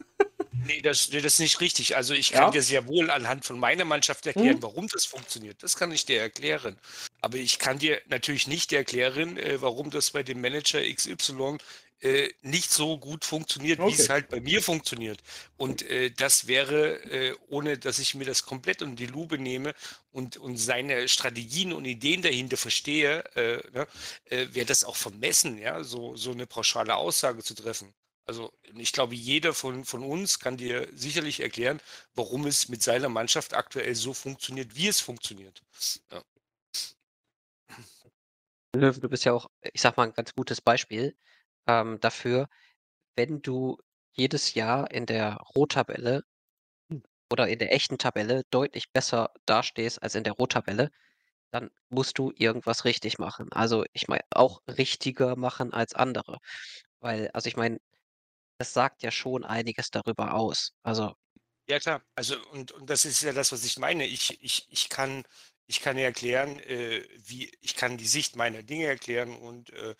[0.66, 1.94] nee, das, nee, das ist nicht richtig.
[1.94, 2.40] Also ich Ja?
[2.40, 4.62] kann dir sehr wohl anhand von meiner Mannschaft erklären, Mhm.
[4.64, 5.62] warum das funktioniert.
[5.62, 6.76] Das kann ich dir erklären.
[7.20, 11.58] Aber ich kann dir natürlich nicht erklären, äh, warum das bei dem Manager XY
[12.02, 14.08] äh, nicht so gut funktioniert, wie es Okay.
[14.08, 15.22] halt bei mir funktioniert.
[15.56, 19.74] Und äh, das wäre, äh, ohne dass ich mir das komplett unter die Lupe nehme
[20.10, 23.86] und, und seine Strategien und Ideen dahinter verstehe, äh, ne,
[24.24, 27.94] äh, wäre das auch vermessen, ja, so, so eine pauschale Aussage zu treffen.
[28.24, 31.80] Also ich glaube, jeder von, von uns kann dir sicherlich erklären,
[32.14, 35.62] warum es mit seiner Mannschaft aktuell so funktioniert, wie es funktioniert.
[36.10, 36.22] Ja.
[38.74, 41.14] Löwe, du bist ja auch, ich sag mal, ein ganz gutes Beispiel
[41.66, 42.48] ähm, dafür,
[43.16, 43.78] wenn du
[44.12, 46.24] jedes Jahr in der Rottabelle
[47.30, 50.90] oder in der echten Tabelle deutlich besser dastehst als in der Rottabelle,
[51.52, 53.52] dann musst du irgendwas richtig machen.
[53.52, 56.38] Also ich meine, auch richtiger machen als andere.
[57.00, 57.80] Weil, also ich meine,
[58.58, 60.72] das sagt ja schon einiges darüber aus.
[60.82, 61.14] Also,
[61.68, 62.02] Ja, klar.
[62.14, 64.06] Also, und, und das ist ja das, was ich meine.
[64.06, 65.24] Ich, ich, ich kann,
[65.66, 69.94] ich kann erklären, äh, wie, ich kann die Sicht meiner Dinge erklären und äh,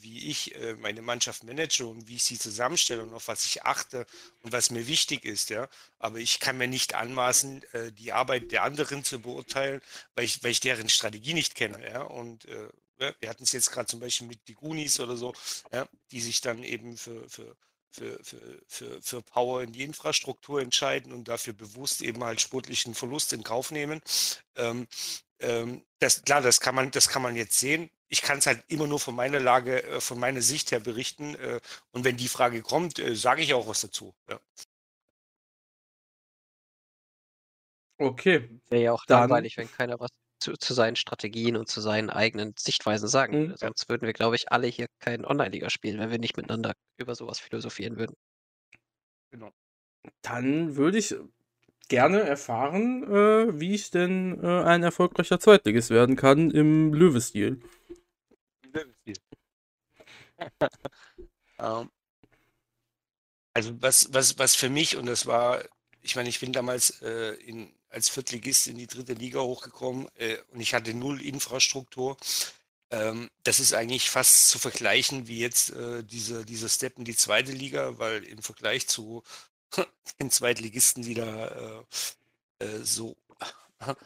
[0.00, 3.64] wie ich äh, meine Mannschaft manage und wie ich sie zusammenstelle und auf was ich
[3.64, 4.06] achte
[4.42, 5.68] und was mir wichtig ist, ja.
[5.98, 9.80] Aber ich kann mir nicht anmaßen, äh, die Arbeit der anderen zu beurteilen,
[10.14, 12.02] weil ich, weil ich deren Strategie nicht kenne, ja.
[12.02, 12.68] Und äh,
[13.20, 15.34] wir hatten es jetzt gerade zum Beispiel mit die Goonies oder so,
[15.72, 17.56] ja, die sich dann eben für, für
[17.90, 22.94] für, für, für, für Power in die Infrastruktur entscheiden und dafür bewusst eben halt sportlichen
[22.94, 24.00] Verlust in Kauf nehmen.
[24.56, 24.86] Ähm,
[25.40, 27.90] ähm, das, klar, das kann man, das kann man jetzt sehen.
[28.08, 31.34] Ich kann es halt immer nur von meiner Lage, äh, von meiner Sicht her berichten.
[31.36, 31.60] Äh,
[31.92, 34.14] und wenn die Frage kommt, äh, sage ich auch was dazu.
[34.28, 34.40] Ja.
[37.98, 38.48] Okay.
[38.70, 40.08] wäre ja auch Dann- langweilig, wenn keiner was
[40.42, 43.40] zu, zu seinen Strategien und zu seinen eigenen Sichtweisen sagen Mhm.
[43.48, 43.58] würde.
[43.58, 47.14] Sonst würden wir, glaube ich, alle hier kein Online-Liga spielen, wenn wir nicht miteinander über
[47.14, 48.14] sowas philosophieren würden.
[50.22, 51.14] Dann würde ich
[51.90, 57.60] gerne erfahren, äh, wie ich denn äh, ein erfolgreicher Zweitligist werden kann im Löwestil.
[61.58, 61.90] ähm,
[63.52, 65.62] also was, was, was für mich, und das war,
[66.00, 70.38] ich meine, ich bin damals äh, in, als Viertligist in die dritte Liga hochgekommen äh,
[70.52, 72.16] und ich hatte null Infrastruktur.
[72.92, 77.16] Ähm, das ist eigentlich fast zu vergleichen wie jetzt äh, diese, diese Step in die
[77.16, 79.24] zweite Liga, weil im Vergleich zu
[80.20, 81.84] den Zweitligisten, die da
[82.60, 83.16] äh, äh so,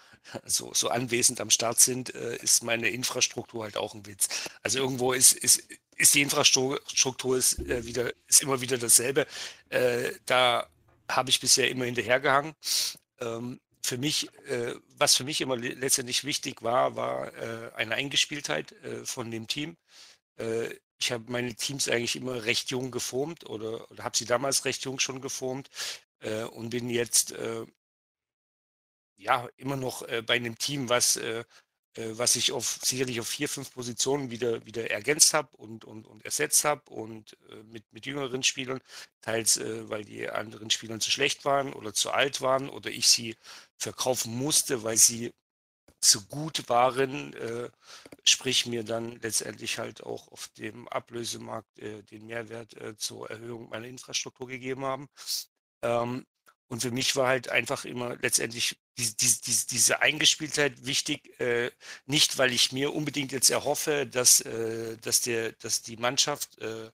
[0.45, 4.29] so, so anwesend am Start sind, äh, ist meine Infrastruktur halt auch ein Witz.
[4.63, 5.63] Also irgendwo ist, ist,
[5.97, 9.27] ist die Infrastruktur ist, äh, wieder, ist immer wieder dasselbe.
[9.69, 10.69] Äh, da
[11.11, 12.55] habe ich bisher immer hinterhergehangen.
[13.21, 17.31] Ähm, für mich, äh, was für mich immer letztendlich wichtig war, war
[17.77, 18.75] eine Eingespieltheit
[19.05, 19.77] von dem Team.
[21.01, 24.65] Äh, ich habe meine Teams eigentlich immer recht jung geformt oder, oder habe sie damals
[24.65, 25.71] recht jung schon geformt
[26.21, 27.67] äh, und bin jetzt äh,
[29.17, 31.45] ja immer noch bei einem Team, was äh,
[32.19, 36.25] was ich auf, sicherlich auf vier, fünf Positionen wieder, wieder ergänzt habe und, und, und
[36.25, 38.81] ersetzt habe und äh, mit, mit jüngeren Spielern,
[39.23, 43.09] teils äh, weil die anderen Spielern zu schlecht waren oder zu alt waren oder ich
[43.09, 43.37] sie
[43.79, 45.33] verkaufen musste, weil sie
[46.05, 47.71] zu gut waren, äh,
[48.25, 53.69] sprich mir dann letztendlich halt auch auf dem Ablösemarkt äh, den Mehrwert äh, zur Erhöhung
[53.71, 55.09] meiner Infrastruktur gegeben haben.
[55.83, 56.27] Ähm,
[56.69, 61.71] und für mich war halt einfach immer letztendlich die, die, die, diese Eingespieltheit wichtig, äh,
[62.07, 66.91] nicht weil ich mir unbedingt jetzt erhoffe, dass, äh, dass, der, dass die Mannschaft äh,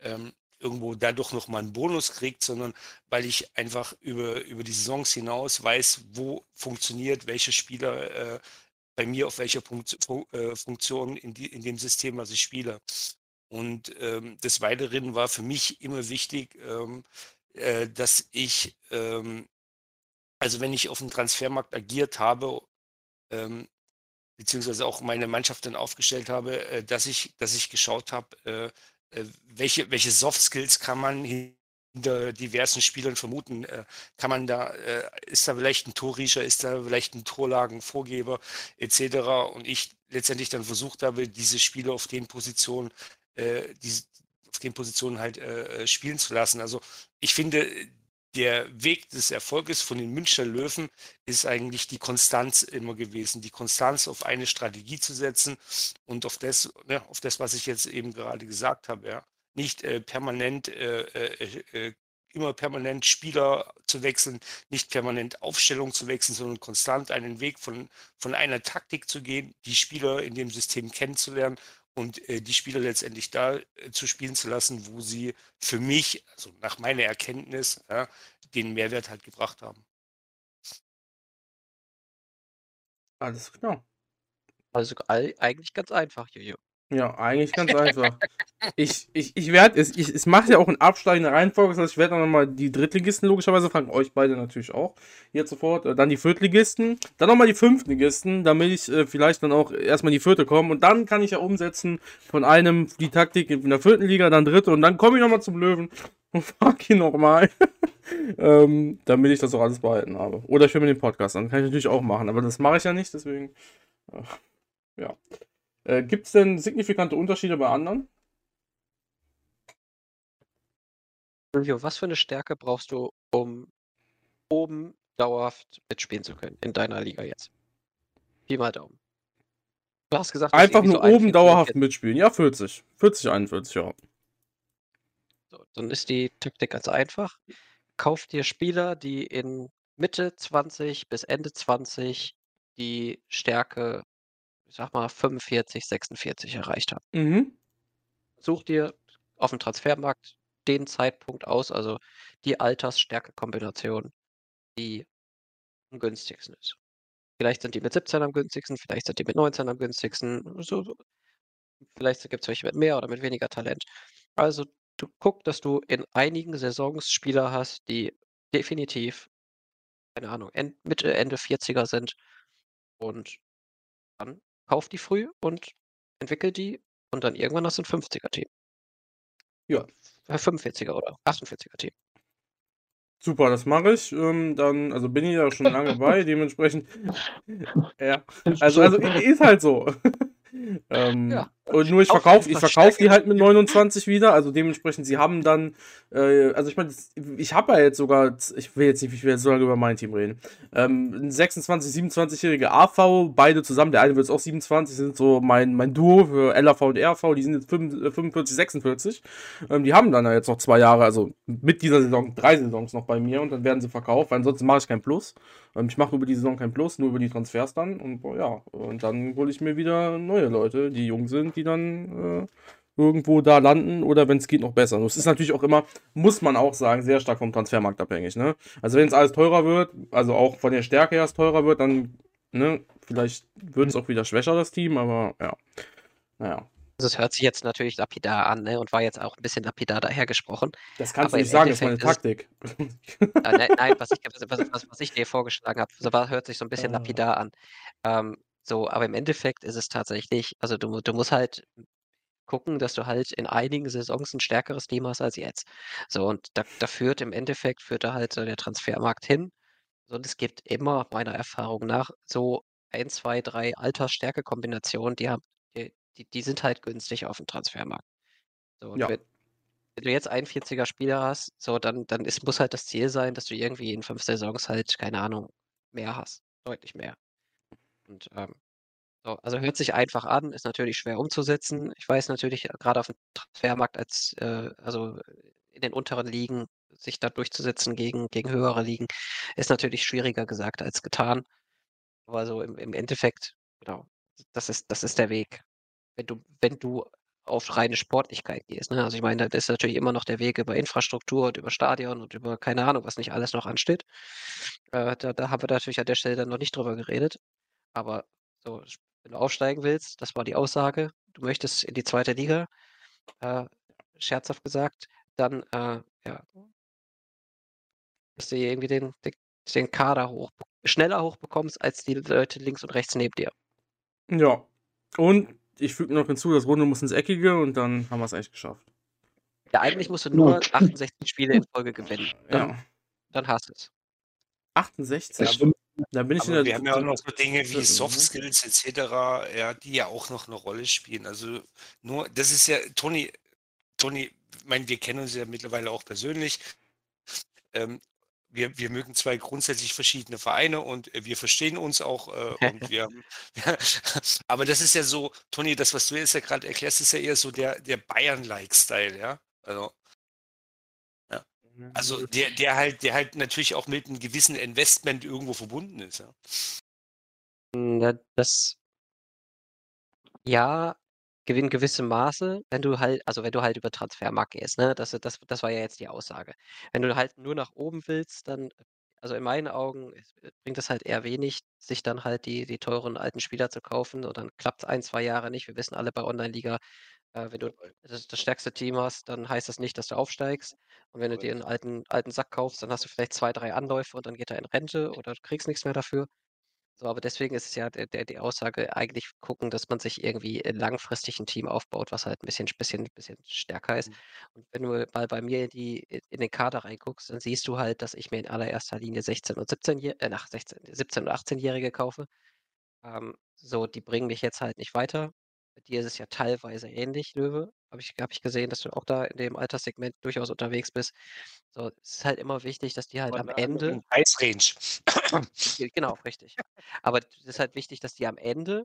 [0.00, 0.32] ähm,
[0.64, 2.74] irgendwo dadurch nochmal einen Bonus kriegt, sondern
[3.10, 8.40] weil ich einfach über, über die Saisons hinaus weiß, wo funktioniert, welche Spieler äh,
[8.96, 9.96] bei mir auf welcher Punkt,
[10.32, 12.80] äh, Funktion in, die, in dem System, was ich spiele.
[13.48, 17.04] Und ähm, des Weiteren war für mich immer wichtig, ähm,
[17.52, 19.48] äh, dass ich, ähm,
[20.38, 22.62] also wenn ich auf dem Transfermarkt agiert habe,
[23.30, 23.68] ähm,
[24.36, 28.70] beziehungsweise auch meine Mannschaft dann aufgestellt habe, äh, dass ich, dass ich geschaut habe, äh,
[29.54, 33.64] welche, welche Soft Skills kann man hinter diversen Spielern vermuten?
[33.64, 33.84] Äh,
[34.16, 38.40] kann man da, äh, ist da vielleicht ein Torriecher, ist da vielleicht ein Torlagenvorgeber
[38.78, 39.16] etc.
[39.54, 42.90] Und ich letztendlich dann versucht habe, diese Spieler auf den Positionen,
[43.82, 44.04] diese,
[44.54, 46.60] auf den Positionen halt äh, äh, spielen zu lassen.
[46.60, 46.80] Also
[47.18, 47.68] ich finde,
[48.34, 50.90] der Weg des Erfolges von den Münchner Löwen
[51.26, 55.56] ist eigentlich die Konstanz immer gewesen, die Konstanz auf eine Strategie zu setzen
[56.06, 59.26] und auf das, ja, auf das, was ich jetzt eben gerade gesagt habe, ja.
[59.56, 61.94] Nicht äh, permanent äh, äh, äh
[62.34, 67.88] immer permanent Spieler zu wechseln, nicht permanent Aufstellung zu wechseln, sondern konstant einen Weg von,
[68.18, 71.58] von einer Taktik zu gehen, die Spieler in dem System kennenzulernen
[71.94, 76.24] und äh, die Spieler letztendlich da äh, zu spielen zu lassen, wo sie für mich,
[76.36, 78.08] also nach meiner Erkenntnis, ja,
[78.54, 79.84] den Mehrwert halt gebracht haben.
[83.18, 83.84] Alles klar.
[84.72, 86.56] Also eigentlich ganz einfach, Jojo.
[86.90, 88.16] Ja, eigentlich ganz einfach.
[88.76, 91.92] Ich, ich, ich werde, es, ich, es macht ja auch in absteigender Reihenfolge, das heißt,
[91.92, 94.94] ich werde dann nochmal die Drittligisten logischerweise fragen, euch beide natürlich auch,
[95.32, 99.52] jetzt sofort, äh, dann die Viertligisten, dann nochmal die Fünftligisten, damit ich äh, vielleicht dann
[99.52, 103.08] auch erstmal in die Vierte komme und dann kann ich ja umsetzen von einem die
[103.08, 105.90] Taktik in der vierten Liga, dann dritte und dann komme ich nochmal zum Löwen
[106.32, 107.50] und frage ihn nochmal,
[108.38, 110.42] ähm, damit ich das auch alles behalten habe.
[110.46, 112.76] Oder ich höre mir den Podcast an, kann ich natürlich auch machen, aber das mache
[112.76, 113.50] ich ja nicht, deswegen,
[114.12, 114.22] äh,
[115.02, 115.14] ja.
[115.84, 118.08] Äh, Gibt es denn signifikante Unterschiede bei anderen?
[121.54, 123.68] Silvio, was für eine Stärke brauchst du, um
[124.48, 127.50] oben dauerhaft mitspielen zu können in deiner Liga jetzt?
[128.46, 128.98] Pi mal Daumen.
[130.10, 132.16] Du hast gesagt, einfach nur so oben dauerhaft mitspielen.
[132.16, 132.84] Ja, 40.
[132.96, 133.94] 40, 41, ja.
[135.50, 137.38] So, dann ist die Taktik ganz einfach.
[137.96, 142.36] Kauf dir Spieler, die in Mitte 20 bis Ende 20
[142.76, 144.04] die Stärke
[144.74, 147.04] ich sag mal, 45, 46 erreicht haben.
[147.12, 147.56] Mhm.
[148.40, 148.92] Such dir
[149.36, 150.34] auf dem Transfermarkt
[150.66, 151.98] den Zeitpunkt aus, also
[152.44, 154.12] die Alters-Stärke-Kombination,
[154.76, 155.06] die
[155.92, 156.74] am günstigsten ist.
[157.38, 160.42] Vielleicht sind die mit 17 am günstigsten, vielleicht sind die mit 19 am günstigsten.
[160.60, 160.96] So, so.
[161.96, 163.84] Vielleicht gibt es welche mit mehr oder mit weniger Talent.
[164.34, 164.64] Also
[164.96, 168.12] du guck, dass du in einigen Saisons Spieler hast, die
[168.52, 169.28] definitiv,
[170.16, 170.50] keine Ahnung,
[170.82, 172.16] Mitte, Ende 40er sind
[172.98, 173.36] und
[174.18, 175.72] dann kauf die früh und
[176.20, 176.80] entwickel die
[177.10, 178.46] und dann irgendwann hast du ein 50er-Team.
[179.68, 179.86] Ja.
[180.28, 181.92] 45er oder 48er-Team.
[183.18, 184.12] Super, das mache ich.
[184.12, 186.88] Ähm, dann, also bin ich ja schon lange bei, dementsprechend.
[187.98, 188.22] ja.
[188.60, 189.86] Also, also ist halt so.
[190.90, 191.50] ähm, ja.
[191.66, 194.34] Und nur ich Auf verkaufe ich verkauf die halt mit 29 wieder.
[194.34, 195.74] Also dementsprechend, sie haben dann,
[196.12, 196.90] äh, also ich meine,
[197.38, 199.76] ich habe ja jetzt sogar, ich will jetzt nicht, ich will jetzt so lange über
[199.76, 200.38] mein Team reden.
[200.74, 205.40] Ähm, ein 26, 27-jähriger AV, beide zusammen, der eine wird jetzt auch 27, sind so
[205.40, 209.22] mein, mein Duo für LAV und RV, die sind jetzt 45, 46.
[209.70, 212.56] Äh, Ähm, die haben dann ja jetzt noch zwei Jahre, also mit dieser Saison drei
[212.56, 215.34] Saisons noch bei mir und dann werden sie verkauft, weil ansonsten mache ich kein Plus.
[215.74, 218.36] Ähm, ich mache über die Saison kein Plus, nur über die Transfers dann und boah,
[218.36, 222.46] ja, und dann hole ich mir wieder neue Leute, die jung sind, die dann äh,
[222.96, 224.96] irgendwo da landen oder wenn es geht noch besser.
[224.98, 228.36] Und es ist natürlich auch immer, muss man auch sagen, sehr stark vom Transfermarkt abhängig.
[228.36, 228.54] Ne?
[228.82, 231.80] Also wenn es alles teurer wird, also auch von der Stärke her es teurer wird,
[231.80, 232.16] dann
[232.52, 235.56] ne, vielleicht wird es auch wieder schwächer, das Team, aber ja.
[236.38, 236.68] Naja.
[236.98, 239.64] Also es hört sich jetzt natürlich lapidar an ne, und war jetzt auch ein bisschen
[239.64, 240.70] lapidar dahergesprochen.
[240.96, 242.48] Das kannst Aber du nicht sagen, das ist meine Endeffekt Taktik.
[243.42, 246.46] Äh, nein, nein, was ich, was, was, was ich dir vorgeschlagen habe, so war, hört
[246.46, 246.98] sich so ein bisschen Ah.
[246.98, 247.50] lapidar an.
[248.04, 251.62] Ähm, so, aber im Endeffekt ist es tatsächlich, also du, du musst halt
[252.46, 255.66] gucken, dass du halt in einigen Saisons ein stärkeres Team hast als jetzt.
[256.08, 259.50] So, und da, da führt im Endeffekt, führt da halt so der Transfermarkt hin.
[260.08, 265.42] So, und es gibt immer, meiner Erfahrung nach, so ein, zwei, drei Altersstärke-Kombinationen, die haben,
[265.76, 268.04] die, die, sind halt günstig auf dem Transfermarkt.
[268.82, 269.08] So, und Ja.
[269.08, 269.20] wenn,
[269.96, 273.08] wenn du jetzt einen 40er Spieler hast, so, dann, dann ist, muss halt das Ziel
[273.08, 275.48] sein, dass du irgendwie in fünf Saisons halt, keine Ahnung,
[275.92, 276.42] mehr hast.
[276.64, 277.14] Deutlich mehr.
[278.06, 278.54] Und ähm,
[279.24, 281.92] so, also hört sich einfach an, ist natürlich schwer umzusetzen.
[281.96, 285.18] Ich weiß natürlich, äh, gerade auf dem Transfermarkt als, äh, also
[285.72, 289.06] in den unteren Ligen, sich da durchzusetzen gegen, gegen höhere Ligen,
[289.56, 291.44] ist natürlich schwieriger gesagt als getan.
[292.26, 294.06] Aber so im, im Endeffekt, genau,
[294.52, 295.62] das ist, das ist der Weg.
[296.16, 297.04] Wenn du, wenn du
[297.46, 298.90] auf reine Sportlichkeit gehst.
[298.90, 299.04] Ne?
[299.04, 302.22] Also ich meine, das ist natürlich immer noch der Weg über Infrastruktur und über Stadion
[302.22, 304.04] und über keine Ahnung, was nicht alles noch ansteht.
[304.92, 307.38] Äh, da, da haben wir natürlich an der Stelle dann noch nicht drüber geredet.
[307.94, 308.24] Aber
[308.62, 308.82] so,
[309.22, 312.66] wenn du aufsteigen willst, das war die Aussage, du möchtest in die zweite Liga,
[313.40, 313.64] äh,
[314.18, 316.42] scherzhaft gesagt, dann äh, ja,
[318.36, 319.32] dass du irgendwie den, den,
[319.74, 320.50] den Kader hoch,
[320.84, 323.50] schneller hochbekommst als die Leute links und rechts neben dir.
[324.30, 324.66] Ja.
[325.16, 328.34] Und ich füge noch hinzu, das Runde muss ins Eckige und dann haben wir es
[328.34, 328.84] eigentlich geschafft.
[329.72, 330.74] Ja, eigentlich musst du nur Gut.
[330.74, 332.32] 68 Spiele in Folge gewinnen.
[332.48, 332.84] Dann, Ja.
[333.30, 333.90] dann hast du es.
[334.74, 335.36] 68.
[335.36, 335.74] Das stimmt.
[336.10, 338.22] Da bin ich wir haben ja auch noch so Dinge wie Soft ne?
[338.22, 338.98] Skills etc.,
[339.56, 341.26] ja, die ja auch noch eine Rolle spielen.
[341.26, 341.62] Also
[342.02, 343.32] nur, das ist ja, Toni,
[343.96, 344.24] Toni,
[344.56, 346.58] ich meine, wir kennen uns ja mittlerweile auch persönlich.
[347.74, 348.00] Ähm,
[348.50, 352.88] wir, wir mögen zwei grundsätzlich verschiedene Vereine und äh, wir verstehen uns auch äh, und
[352.88, 353.08] wir
[354.48, 357.18] aber das ist ja so, Toni, das, was du jetzt ja gerade erklärst, ist ja
[357.20, 359.40] eher so der, der Bayern-like-Style, ja.
[359.62, 359.92] Also,
[361.94, 366.18] also der, der halt, der halt natürlich auch mit einem gewissen Investment irgendwo verbunden ist,
[366.18, 366.32] ja.
[367.76, 368.76] Ja, das
[370.46, 370.96] ja,
[371.46, 374.94] in gewissem Maße, wenn du halt, also wenn du halt über Transfermarkt gehst, ne?
[374.94, 376.54] Das, das, das war ja jetzt die Aussage.
[376.92, 378.70] Wenn du halt nur nach oben willst, dann,
[379.24, 382.78] also in meinen Augen äh, bringt es halt eher wenig, sich dann halt die, die
[382.78, 385.66] teuren alten Spieler zu kaufen und dann klappt es ein, zwei Jahre nicht.
[385.66, 386.78] Wir wissen alle bei Online-Liga,
[387.34, 387.72] äh, wenn du
[388.02, 390.76] das, das stärkste Team hast, dann heißt das nicht, dass du aufsteigst.
[391.12, 393.74] Und wenn du dir einen alten, alten Sack kaufst, dann hast du vielleicht zwei, drei
[393.74, 396.26] Anläufe und dann geht er in Rente oder du kriegst nichts mehr dafür.
[396.96, 400.22] So, aber deswegen ist es ja der, der, die Aussage, eigentlich gucken, dass man sich
[400.22, 404.10] irgendwie äh, langfristig ein Team aufbaut, was halt ein bisschen, bisschen, bisschen stärker ist.
[404.52, 407.78] Und wenn du mal bei mir in, die, in den Kader reinguckst, dann siehst du
[407.78, 411.30] halt, dass ich mir in allererster Linie 16 und 17, äh, nach 16, 17 und
[411.30, 412.26] 18-Jährige kaufe.
[413.04, 415.32] Ähm, so, die bringen mich jetzt halt nicht weiter.
[415.74, 417.72] Bei dir ist es ja teilweise ähnlich, Löwe.
[417.90, 421.12] Habe ich, hab ich gesehen, dass du auch da in dem Alterssegment durchaus unterwegs bist.
[421.72, 424.00] So, es ist halt immer wichtig, dass die halt am Ende.
[424.08, 425.42] Preisrange.
[425.76, 426.56] Ge- Genau, richtig.
[427.02, 428.84] Aber es ist halt wichtig, dass die am Ende,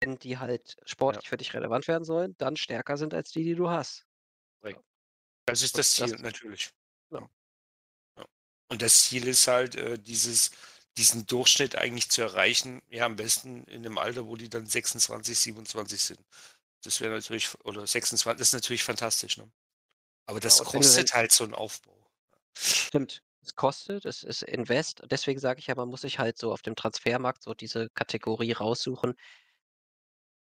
[0.00, 3.54] wenn die halt sportlich für dich relevant werden sollen, dann stärker sind als die, die
[3.54, 4.04] du hast.
[5.46, 6.70] Das ist das Das- Ziel, natürlich.
[7.10, 7.26] Ja.
[8.18, 8.26] Ja.
[8.68, 10.50] Und das Ziel ist halt, äh, dieses,
[10.98, 15.38] diesen Durchschnitt eigentlich zu erreichen, ja, am besten in dem Alter, wo die dann 26,
[15.38, 16.20] 27 sind.
[16.82, 19.50] Das wäre natürlich, oder 26, das ist natürlich fantastisch, ne?
[20.26, 21.96] Aber das du kostet halt so einen Aufbau.
[22.54, 23.22] Stimmt.
[23.40, 25.02] Es kostet, es ist Invest.
[25.10, 28.52] Deswegen sage ich ja, man muss sich halt so auf dem Transfermarkt so diese Kategorie
[28.52, 29.14] raussuchen.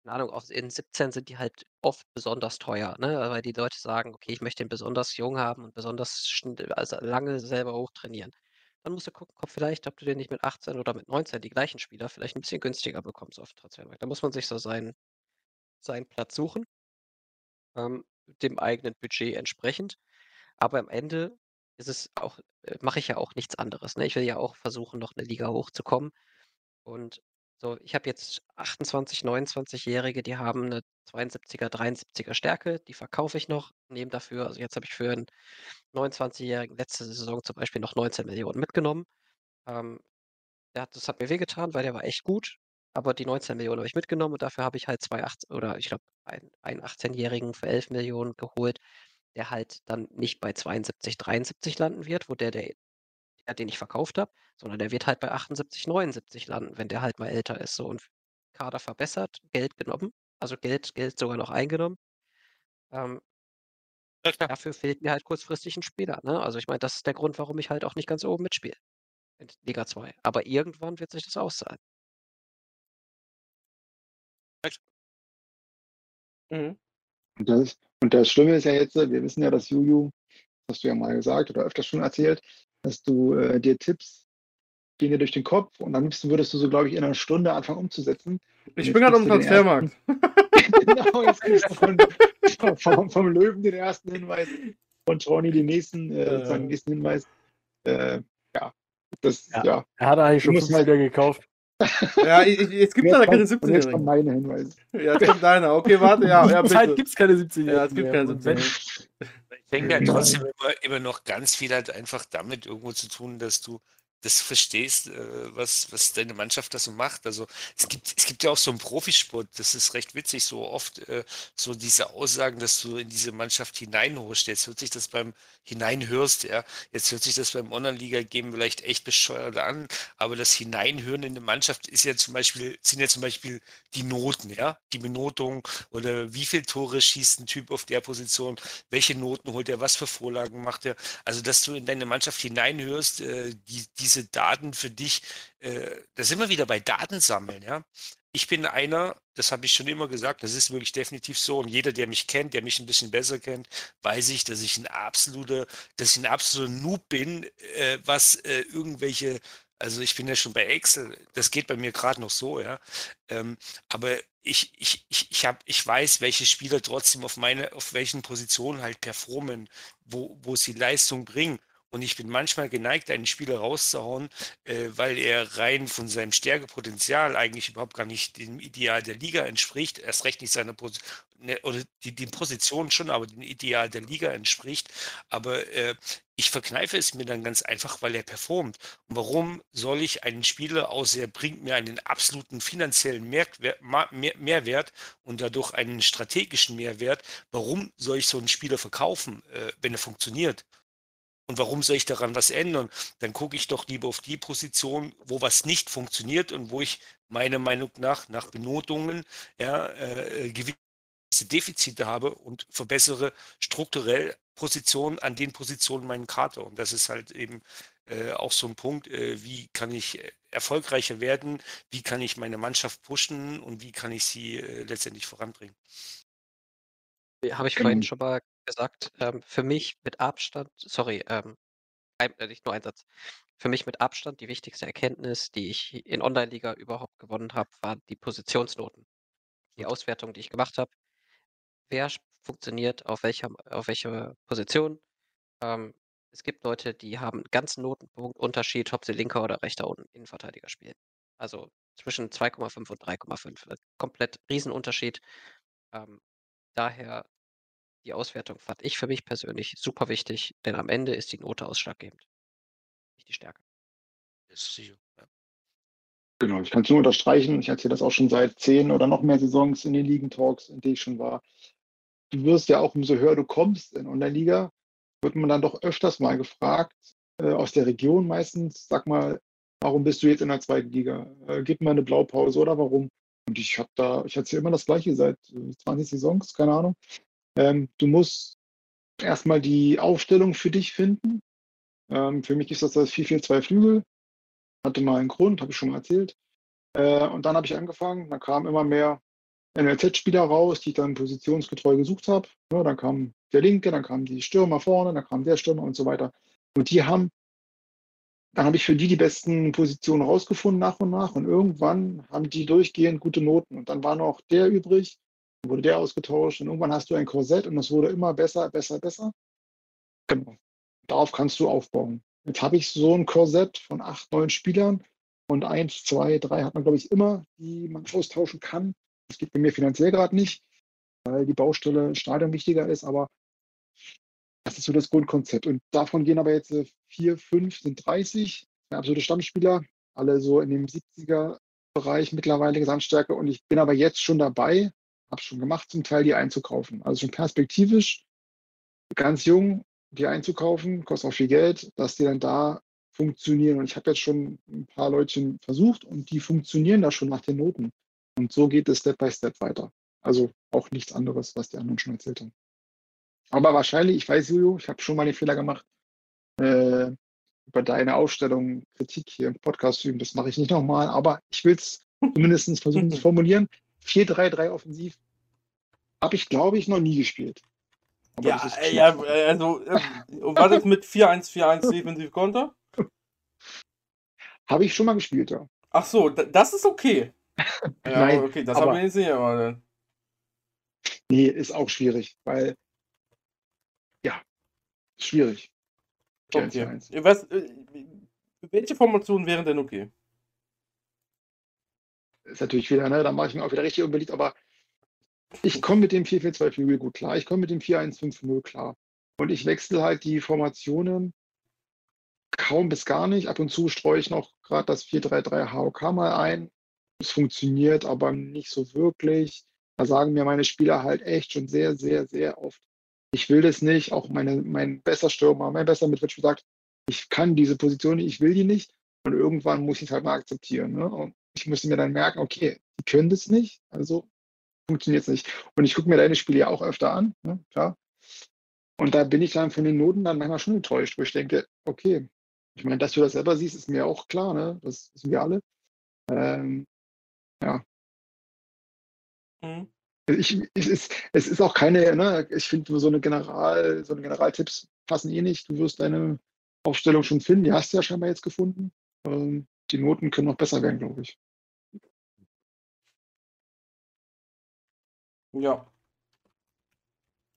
[0.03, 3.29] Keine Ahnung, in 17 sind die halt oft besonders teuer, ne?
[3.29, 6.41] Weil die Leute sagen, okay, ich möchte den besonders jung haben und besonders
[6.71, 8.31] also lange selber hochtrainieren.
[8.85, 11.41] Dann musst du gucken, ob vielleicht, ob du den nicht mit 18 oder mit 19
[11.41, 14.03] die gleichen Spieler vielleicht ein bisschen günstiger bekommst auf dem Transfermarkt.
[14.03, 14.93] Da muss man sich so seinen,
[15.81, 16.67] seinen Platz suchen,
[17.75, 18.05] ähm,
[18.43, 19.97] dem eigenen Budget entsprechend.
[20.57, 21.35] Aber am Ende
[21.77, 23.97] ist es auch, äh, mache ich ja auch nichts anderes.
[23.97, 24.05] Ne?
[24.05, 26.11] Ich will ja auch versuchen, noch eine Liga hochzukommen.
[26.83, 27.23] Und
[27.61, 33.47] So, ich habe jetzt 28, 29-Jährige, die haben eine 72er, 73er Stärke, die verkaufe ich
[33.47, 35.25] noch, nehme dafür also jetzt habe ich für einen
[35.93, 39.05] 29-Jährigen letzte Saison zum Beispiel noch 19 Millionen mitgenommen.
[39.67, 39.99] Ähm,
[40.75, 42.57] der hat das hat mir wehgetan, weil der war echt gut,
[42.93, 45.77] aber die 19 Millionen habe ich mitgenommen und dafür habe ich halt zwei acht oder
[45.77, 48.79] ich glaube, ein einen 18-Jährigen für 11 Millionen geholt,
[49.35, 52.73] der halt dann nicht bei 72, 73 landen wird, wo der der,
[53.53, 57.19] den ich verkauft habe, sondern der wird halt bei 78, 79 landen, wenn der halt
[57.19, 58.07] mal älter ist, so und
[58.53, 61.97] Kader verbessert, Geld genommen, also Geld Geld sogar noch eingenommen.
[62.91, 63.21] Ähm
[64.25, 66.39] Ja dafür fehlt mir halt kurzfristig 'n Spieler, ne?
[66.41, 68.75] Also, ich meine, das ist der Grund, warum ich halt auch nicht ganz oben mitspiele
[69.39, 70.13] in Liga 2.
[70.23, 71.79] Aber irgendwann wird sich das auszahlen.
[76.51, 76.77] Mhm.
[77.39, 80.09] Und das und das Schlimme ist ja jetzt, wir wissen ja, dass Juju,
[80.67, 82.41] das hast du ja mal gesagt oder öfters schon erzählt,
[82.85, 84.27] dass du, äh, dir Tipps
[84.97, 87.13] gehen dir durch den Kopf und am liebsten würdest du so, glaube ich, in 'ner
[87.13, 88.39] Stunde anfangen umzusetzen.
[88.65, 89.91] Und Ich bin den ersten Transfermarkt.
[90.85, 91.97] genau, jetzt kriegst du von
[92.77, 94.47] vom vom Löwen den ersten Hinweis,
[95.07, 96.59] von Tronny den nächsten äh, Äh.
[96.59, 97.27] nächsten Hinweis.
[97.85, 98.21] Äh,
[98.55, 98.73] ja,
[99.21, 99.63] das Ja.
[99.65, 99.85] ja.
[99.97, 101.43] Er hat eigentlich schon musst 5 mal Spieler gekauft.
[102.15, 104.05] Ja, jetzt gibt Und leider keine kommt und jetzt kommen 17-Jährigen.
[104.05, 104.71] meine Hinweise.
[104.93, 105.75] Ja, jetzt kommt deiner.
[105.75, 106.95] Okay, warte, ja, ja, Zurzeit bitte.
[106.95, 108.69] gibt's keine 17 Ja, es gibt keine Und wenn 17-Jährigen.
[109.65, 110.05] Ich denke Nein.
[110.05, 113.81] trotzdem immer, immer noch ganz viel hat einfach damit irgendwo zu tun, dass du
[114.25, 117.25] das verstehst, äh, was, was deine Mannschaft da so macht.
[117.25, 117.47] Also
[117.77, 120.99] es gibt, es gibt ja auch so im Profisport, das ist recht witzig, so oft
[121.07, 121.23] äh,
[121.55, 124.47] so diese Aussagen, dass du in diese Mannschaft hineinhorchst.
[124.47, 125.33] Jetzt hört sich das beim
[125.63, 126.63] Hineinhörst, ja.
[126.91, 129.87] Jetzt hört sich das beim Online-Liga-Game vielleicht echt bescheuert an,
[130.17, 133.61] aber das Hineinhören in eine Mannschaft ist ja zum Beispiel, sind ja zum Beispiel
[133.93, 138.59] die Noten, ja, die Benotung oder wie viele Tore schießt ein Typ auf der Position,
[138.89, 140.95] welche Noten holt er, was für Vorlagen macht er.
[141.25, 145.21] Also, dass du in deine Mannschaft hineinhörst, äh, die, diese Daten für dich,
[145.59, 147.83] äh, da sind wir wieder bei Datensammeln, ja.
[148.31, 151.59] Ich bin einer, das habe ich schon immer gesagt, das ist wirklich definitiv so.
[151.59, 153.67] Und jeder, der mich kennt, der mich ein bisschen besser kennt,
[154.01, 155.67] weiß ich, dass ich ein absoluter,
[155.97, 159.39] dass ich ein absoluter Noob bin, äh, was äh, irgendwelche,
[159.79, 162.79] also ich bin ja schon bei Excel, das geht bei mir gerade noch so, ja.
[163.29, 163.57] Ähm,
[163.89, 168.21] aber ich, ich, ich, ich, hab, ich weiß, welche Spieler trotzdem auf meine, auf welchen
[168.21, 169.69] Positionen halt performen,
[170.05, 171.59] wo, wo sie Leistung bringen.
[171.95, 174.27] Und ich bin manchmal geneigt, einen Spieler rauszuhauen,
[174.65, 179.45] äh, weil er rein von seinem Stärkepotenzial eigentlich überhaupt gar nicht dem Ideal der Liga
[179.45, 181.09] entspricht, erst recht nicht seiner Position,
[181.39, 184.89] ne, oder die, die Position schon, aber dem Ideal der Liga entspricht.
[185.29, 185.95] Aber äh,
[186.35, 188.77] ich verkneife es mir dann ganz einfach, weil er performt.
[189.07, 193.81] Und warum soll ich einen Spieler, außer er bringt mir einen absoluten finanziellen Mehrwert,
[194.11, 194.91] mehr, Mehrwert
[195.23, 199.99] und dadurch einen strategischen Mehrwert, warum soll ich so einen Spieler verkaufen, äh, wenn er
[199.99, 200.65] funktioniert?
[201.47, 202.89] Und warum soll ich daran was ändern?
[203.19, 206.99] Dann gucke ich doch lieber auf die Position, wo was nicht funktioniert und wo ich
[207.29, 209.23] meiner Meinung nach, nach Benotungen,
[209.59, 210.75] ja, äh, gewisse
[211.45, 216.65] Defizite habe und verbessere strukturell Positionen an den Positionen meinen Kader.
[216.65, 217.61] Und das ist halt eben
[218.07, 220.19] äh, auch so ein Punkt, äh, wie kann ich
[220.51, 221.61] erfolgreicher werden,
[221.91, 225.75] wie kann ich meine Mannschaft pushen und wie kann ich sie äh, letztendlich voranbringen.
[227.51, 228.07] Habe ich vorhin Genau.
[228.07, 231.55] schon mal gesagt, ähm, für mich mit Abstand sorry, ähm,
[232.19, 233.05] ein äh, nicht nur ein Satz.
[233.57, 238.01] Für mich mit Abstand die wichtigste Erkenntnis, die ich in Online-Liga überhaupt gewonnen habe, waren
[238.09, 239.05] die Positionsnoten.
[239.79, 240.91] Die Auswertung, die ich gemacht habe.
[241.91, 242.09] Wer
[242.43, 244.99] funktioniert auf welcher auf welcher Position.
[245.61, 245.93] Ähm,
[246.31, 250.95] es gibt Leute, die haben 'n ganzen Notenpunktunterschied, ob sie linker oder rechter Innenverteidiger spielen.
[251.39, 253.65] Also, zwischen 2,5 und 3,5.
[253.67, 255.21] Äh, komplett Riesenunterschied.
[255.93, 256.21] Ähm,
[256.75, 257.25] daher
[258.05, 261.67] die Auswertung fand ich für mich persönlich super wichtig, denn am Ende ist die Note
[261.67, 262.21] ausschlaggebend.
[263.17, 263.59] Nicht die Stärke.
[266.41, 267.59] Genau, ich kann's nur unterstreichen.
[267.61, 270.81] Ich erzähle das auch schon seit 10 oder noch mehr Saisons in den Ligen-Talks, in
[270.81, 271.41] denen ich schon war.
[272.31, 274.71] Du wirst ja auch, umso höher du kommst in Online-Liga,
[275.23, 276.95] wird man dann doch öfters mal gefragt,
[277.41, 279.41] äh, aus der Region meistens: „Sag mal,
[279.81, 280.89] warum bist du jetzt in der 2.
[280.91, 281.27] Liga?
[281.47, 283.09] Äh, gib mal 'ne Blaupause oder warum?“
[283.47, 286.95] Und ich habe da ich erzähle immer das Gleiche seit, äh, 20 Saisons, keine Ahnung.
[287.57, 288.57] Ähm, du musst
[289.21, 291.41] erst mal die Aufstellung für dich finden.
[292.09, 294.03] Ähm, für mich ist das das 4-4-2 Flügel.
[294.85, 296.35] Hatte mal 'n Grund, habe ich schon mal erzählt.
[296.93, 299.21] Äh, und dann habe ich angefangen, dann kamen immer mehr
[299.75, 302.83] NLZ-Spieler raus, die ich dann positionsgetreu gesucht habe, ne?
[302.83, 306.05] Dann kam der Linke, dann kamen die Stürmer vorne, dann kam der Stürmer und so
[306.05, 306.31] weiter.
[306.77, 307.29] Und die haben
[308.53, 312.49] dann habe ich für die die besten Positionen rausgefunden nach und nach und irgendwann haben
[312.49, 315.17] die durchgehend gute Noten und dann war noch der übrig,
[315.69, 318.99] wurde der ausgetauscht und irgendwann hast du ein Korsett und es wurde immer besser, besser,
[318.99, 319.31] besser.
[320.27, 320.55] Genau.
[321.07, 322.23] Darauf kannst du aufbauen.
[322.45, 325.03] Jetzt habe ich so 'n Korsett von 8, 9 Spielern
[325.47, 328.95] Und eins, zwei, drei hat man, glaube ich, immer, die man austauschen kann.
[329.27, 330.63] Das geht bei mir finanziell gerade nicht,
[331.25, 333.27] weil die Baustelle Stadion wichtiger ist, aber
[334.65, 335.67] das ist so das Grundkonzept.
[335.67, 339.83] Und davon gehen aber jetzt äh, vier, fünf, sind 30, absolute Stammspieler,
[340.15, 343.35] alle so in dem 70er-Bereich mittlerweile Gesamtstärke.
[343.35, 344.91] Und ich bin aber jetzt schon dabei,
[345.31, 347.03] habe schon gemacht, zum Teil die einzukaufen.
[347.03, 348.25] Also schon perspektivisch,
[349.15, 352.81] ganz jung, die einzukaufen, kostet auch viel Geld, dass die dann da
[353.11, 353.79] funktionieren.
[353.79, 357.41] Und ich habe jetzt schon ein paar Leute versucht und die funktionieren da schon nach
[357.41, 357.91] den Noten.
[358.37, 359.91] Und so geht es Step by Step weiter.
[360.21, 362.53] Also auch nichts anderes, was die anderen schon erzählt haben.
[363.51, 365.85] Aber wahrscheinlich, ich weiß, Julio, ich habe schon mal den Fehler gemacht,
[366.59, 367.11] äh,
[367.67, 370.19] über deine Aufstellung Kritik hier im Podcast zu üben.
[370.19, 373.67] Das mache ich nicht nochmal, aber ich will es zumindest versuchen zu formulieren.
[374.05, 375.17] 4-3-3 offensiv
[376.23, 377.61] habe ich, glaube ich, noch nie gespielt.
[378.37, 379.17] Aber ja, ja,
[379.47, 382.75] also, äh, war das mit 4-1-4-1 defensiv Konter?
[384.67, 385.67] Habe ich schon mal gespielt, ja.
[385.91, 387.33] Ach so, das ist okay.
[388.05, 389.81] Ja, Nein, okay, das haben wir jetzt nicht erwartet.
[391.29, 392.75] Nee, ist auch schwierig, weil,
[394.25, 394.41] ja,
[395.19, 395.71] schwierig.
[396.53, 396.99] Okay.
[397.23, 397.73] Was, äh,
[398.61, 400.11] welche Formation wären denn okay?
[402.45, 404.53] Ist natürlich wieder, ne, da mache ich mir auch wieder richtig unbeliebt, aber
[405.61, 407.37] ich komme mit dem 4-4-2-Flügel gut klar.
[407.37, 408.95] Ich komme mit dem 4-1-5-0 klar.
[409.37, 411.33] Und ich wechsle halt die Formationen
[412.57, 413.47] kaum bis gar nicht.
[413.47, 416.71] Ab und zu streue ich noch gerade das 4-3-3 HOK mal ein.
[417.19, 419.63] Es funktioniert aber nicht so wirklich.
[419.97, 422.81] Da sagen mir meine Spieler halt echt schon sehr, sehr, sehr oft,
[423.33, 424.11] ich will das nicht.
[424.11, 426.65] Auch meine, mein besser Stürmer, mein besser Mitwitsch sagt,
[427.07, 428.91] ich kann diese Position nicht, ich will die nicht.
[429.25, 430.93] Und irgendwann muss ich es halt mal akzeptieren.
[430.93, 431.07] Ne?
[431.07, 434.29] Und ich musste mir dann merken, okay, die können das nicht, also
[434.89, 435.47] funktioniert es nicht.
[435.75, 437.63] Und ich gucke mir deine Spiele ja auch öfter an, ne?
[437.71, 437.97] klar.
[438.97, 441.67] Und da bin ich dann von den Noten dann manchmal schon enttäuscht, wo ich denke,
[441.85, 442.29] okay,
[442.77, 444.79] ich meine, dass du das selber siehst, ist mir auch klar, ne?
[444.81, 445.61] Das wissen wir alle.
[446.29, 446.85] Ähm,
[447.63, 447.83] ja.
[449.63, 449.87] Mhm.
[450.27, 454.23] Ich, ich, es, es ist auch keine, ne, ich finde so eine General, so eine
[454.23, 455.69] Generaltipps passen eh nicht.
[455.69, 456.39] Du wirst deine
[456.83, 457.65] Aufstellung schon finden.
[457.65, 458.91] Die hast du ja scheinbar jetzt gefunden.
[459.25, 461.37] Ähm, die Noten können noch besser werden, glaube ich.
[465.55, 465.85] Ja.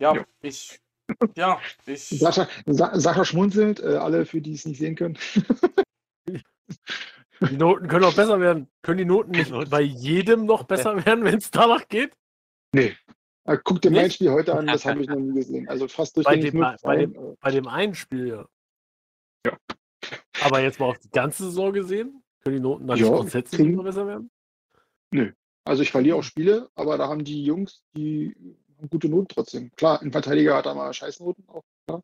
[0.01, 0.25] Ja, ja.
[0.43, 0.81] ich
[1.37, 2.09] ja, ich.
[2.09, 5.19] Sascha, Sascha schmunzelt, äh, alle, für die es nicht sehen können.
[7.41, 8.69] Die Noten können auch besser werden.
[8.83, 12.13] Können die Noten nicht bei jedem noch besser werden, wenn es danach geht?
[12.73, 12.97] Nee.
[13.45, 14.01] Äh, guck dir nicht?
[14.01, 15.69] mein Spiel heute an, das habe ich noch nie gesehen.
[15.69, 18.49] Also fast durch bei dem, bei, bei, dem, äh, bei dem einen Spiel, ja.
[19.47, 19.57] Ja.
[20.43, 23.85] Aber jetzt mal auf die ganze Saison gesehen, können die Noten dann ja, grundsätzlich immer
[23.85, 24.31] besser werden?
[25.13, 25.33] Nö.
[25.69, 28.35] Also ich verliere auch Spiele, aber da haben die Jungs, die
[28.89, 29.71] gute Noten trotzdem.
[29.77, 32.03] Klar, ein Verteidiger hat da mal Scheißnoten auch, klar.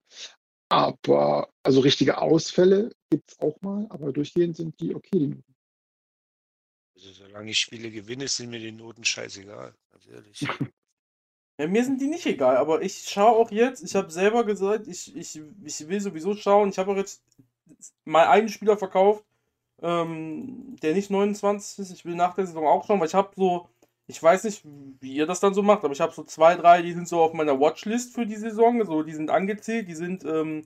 [0.68, 5.54] Aber also richtige Ausfälle gibt es auch mal, aber durchgehend sind die okay, die Noten.
[6.94, 10.46] Also solange ich Spiele gewinne, sind mir die Noten scheißegal, natürlich.
[11.56, 14.88] Ja, mir sind die nicht egal, aber ich schaue auch jetzt, ich habe selber gesagt,
[14.88, 16.70] ich, ich, ich will sowieso schauen.
[16.70, 17.22] Ich habe auch jetzt
[18.04, 19.24] mal einen Spieler verkauft,
[19.82, 21.90] ähm, der nicht 29 ist.
[21.92, 23.68] Ich will nach der Saison auch schauen, weil ich habe so
[24.06, 24.62] ich weiß nicht,
[25.00, 27.20] wie ihr das dann so macht, aber ich habe so zwei, drei, die sind so
[27.22, 28.84] auf meiner Watchlist für die Saison.
[28.84, 30.62] So, die sind angezählt, die sind ähm,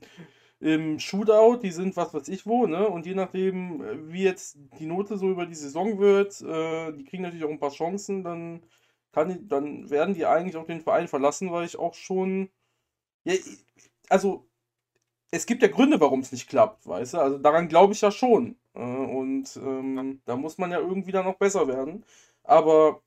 [0.59, 2.87] im Shootout, die sind was weiß ich wo, ne?
[2.89, 7.05] Und je nachdem, äh, wie jetzt die Note so über die Saison wird, äh, die
[7.05, 8.63] kriegen natürlich auch ein paar Chancen, dann
[9.13, 12.49] kann die, dann werden die eigentlich auch den Verein verlassen, weil ich auch schon.
[13.25, 13.35] Ja,
[14.09, 14.47] also,
[15.31, 17.19] es gibt ja Gründe, warum es nicht klappt, weißt du?
[17.19, 18.57] Also daran glaube ich ja schon.
[18.73, 22.05] Äh, und ähm, da muss man ja irgendwie dann noch besser werden.
[22.43, 23.01] Aber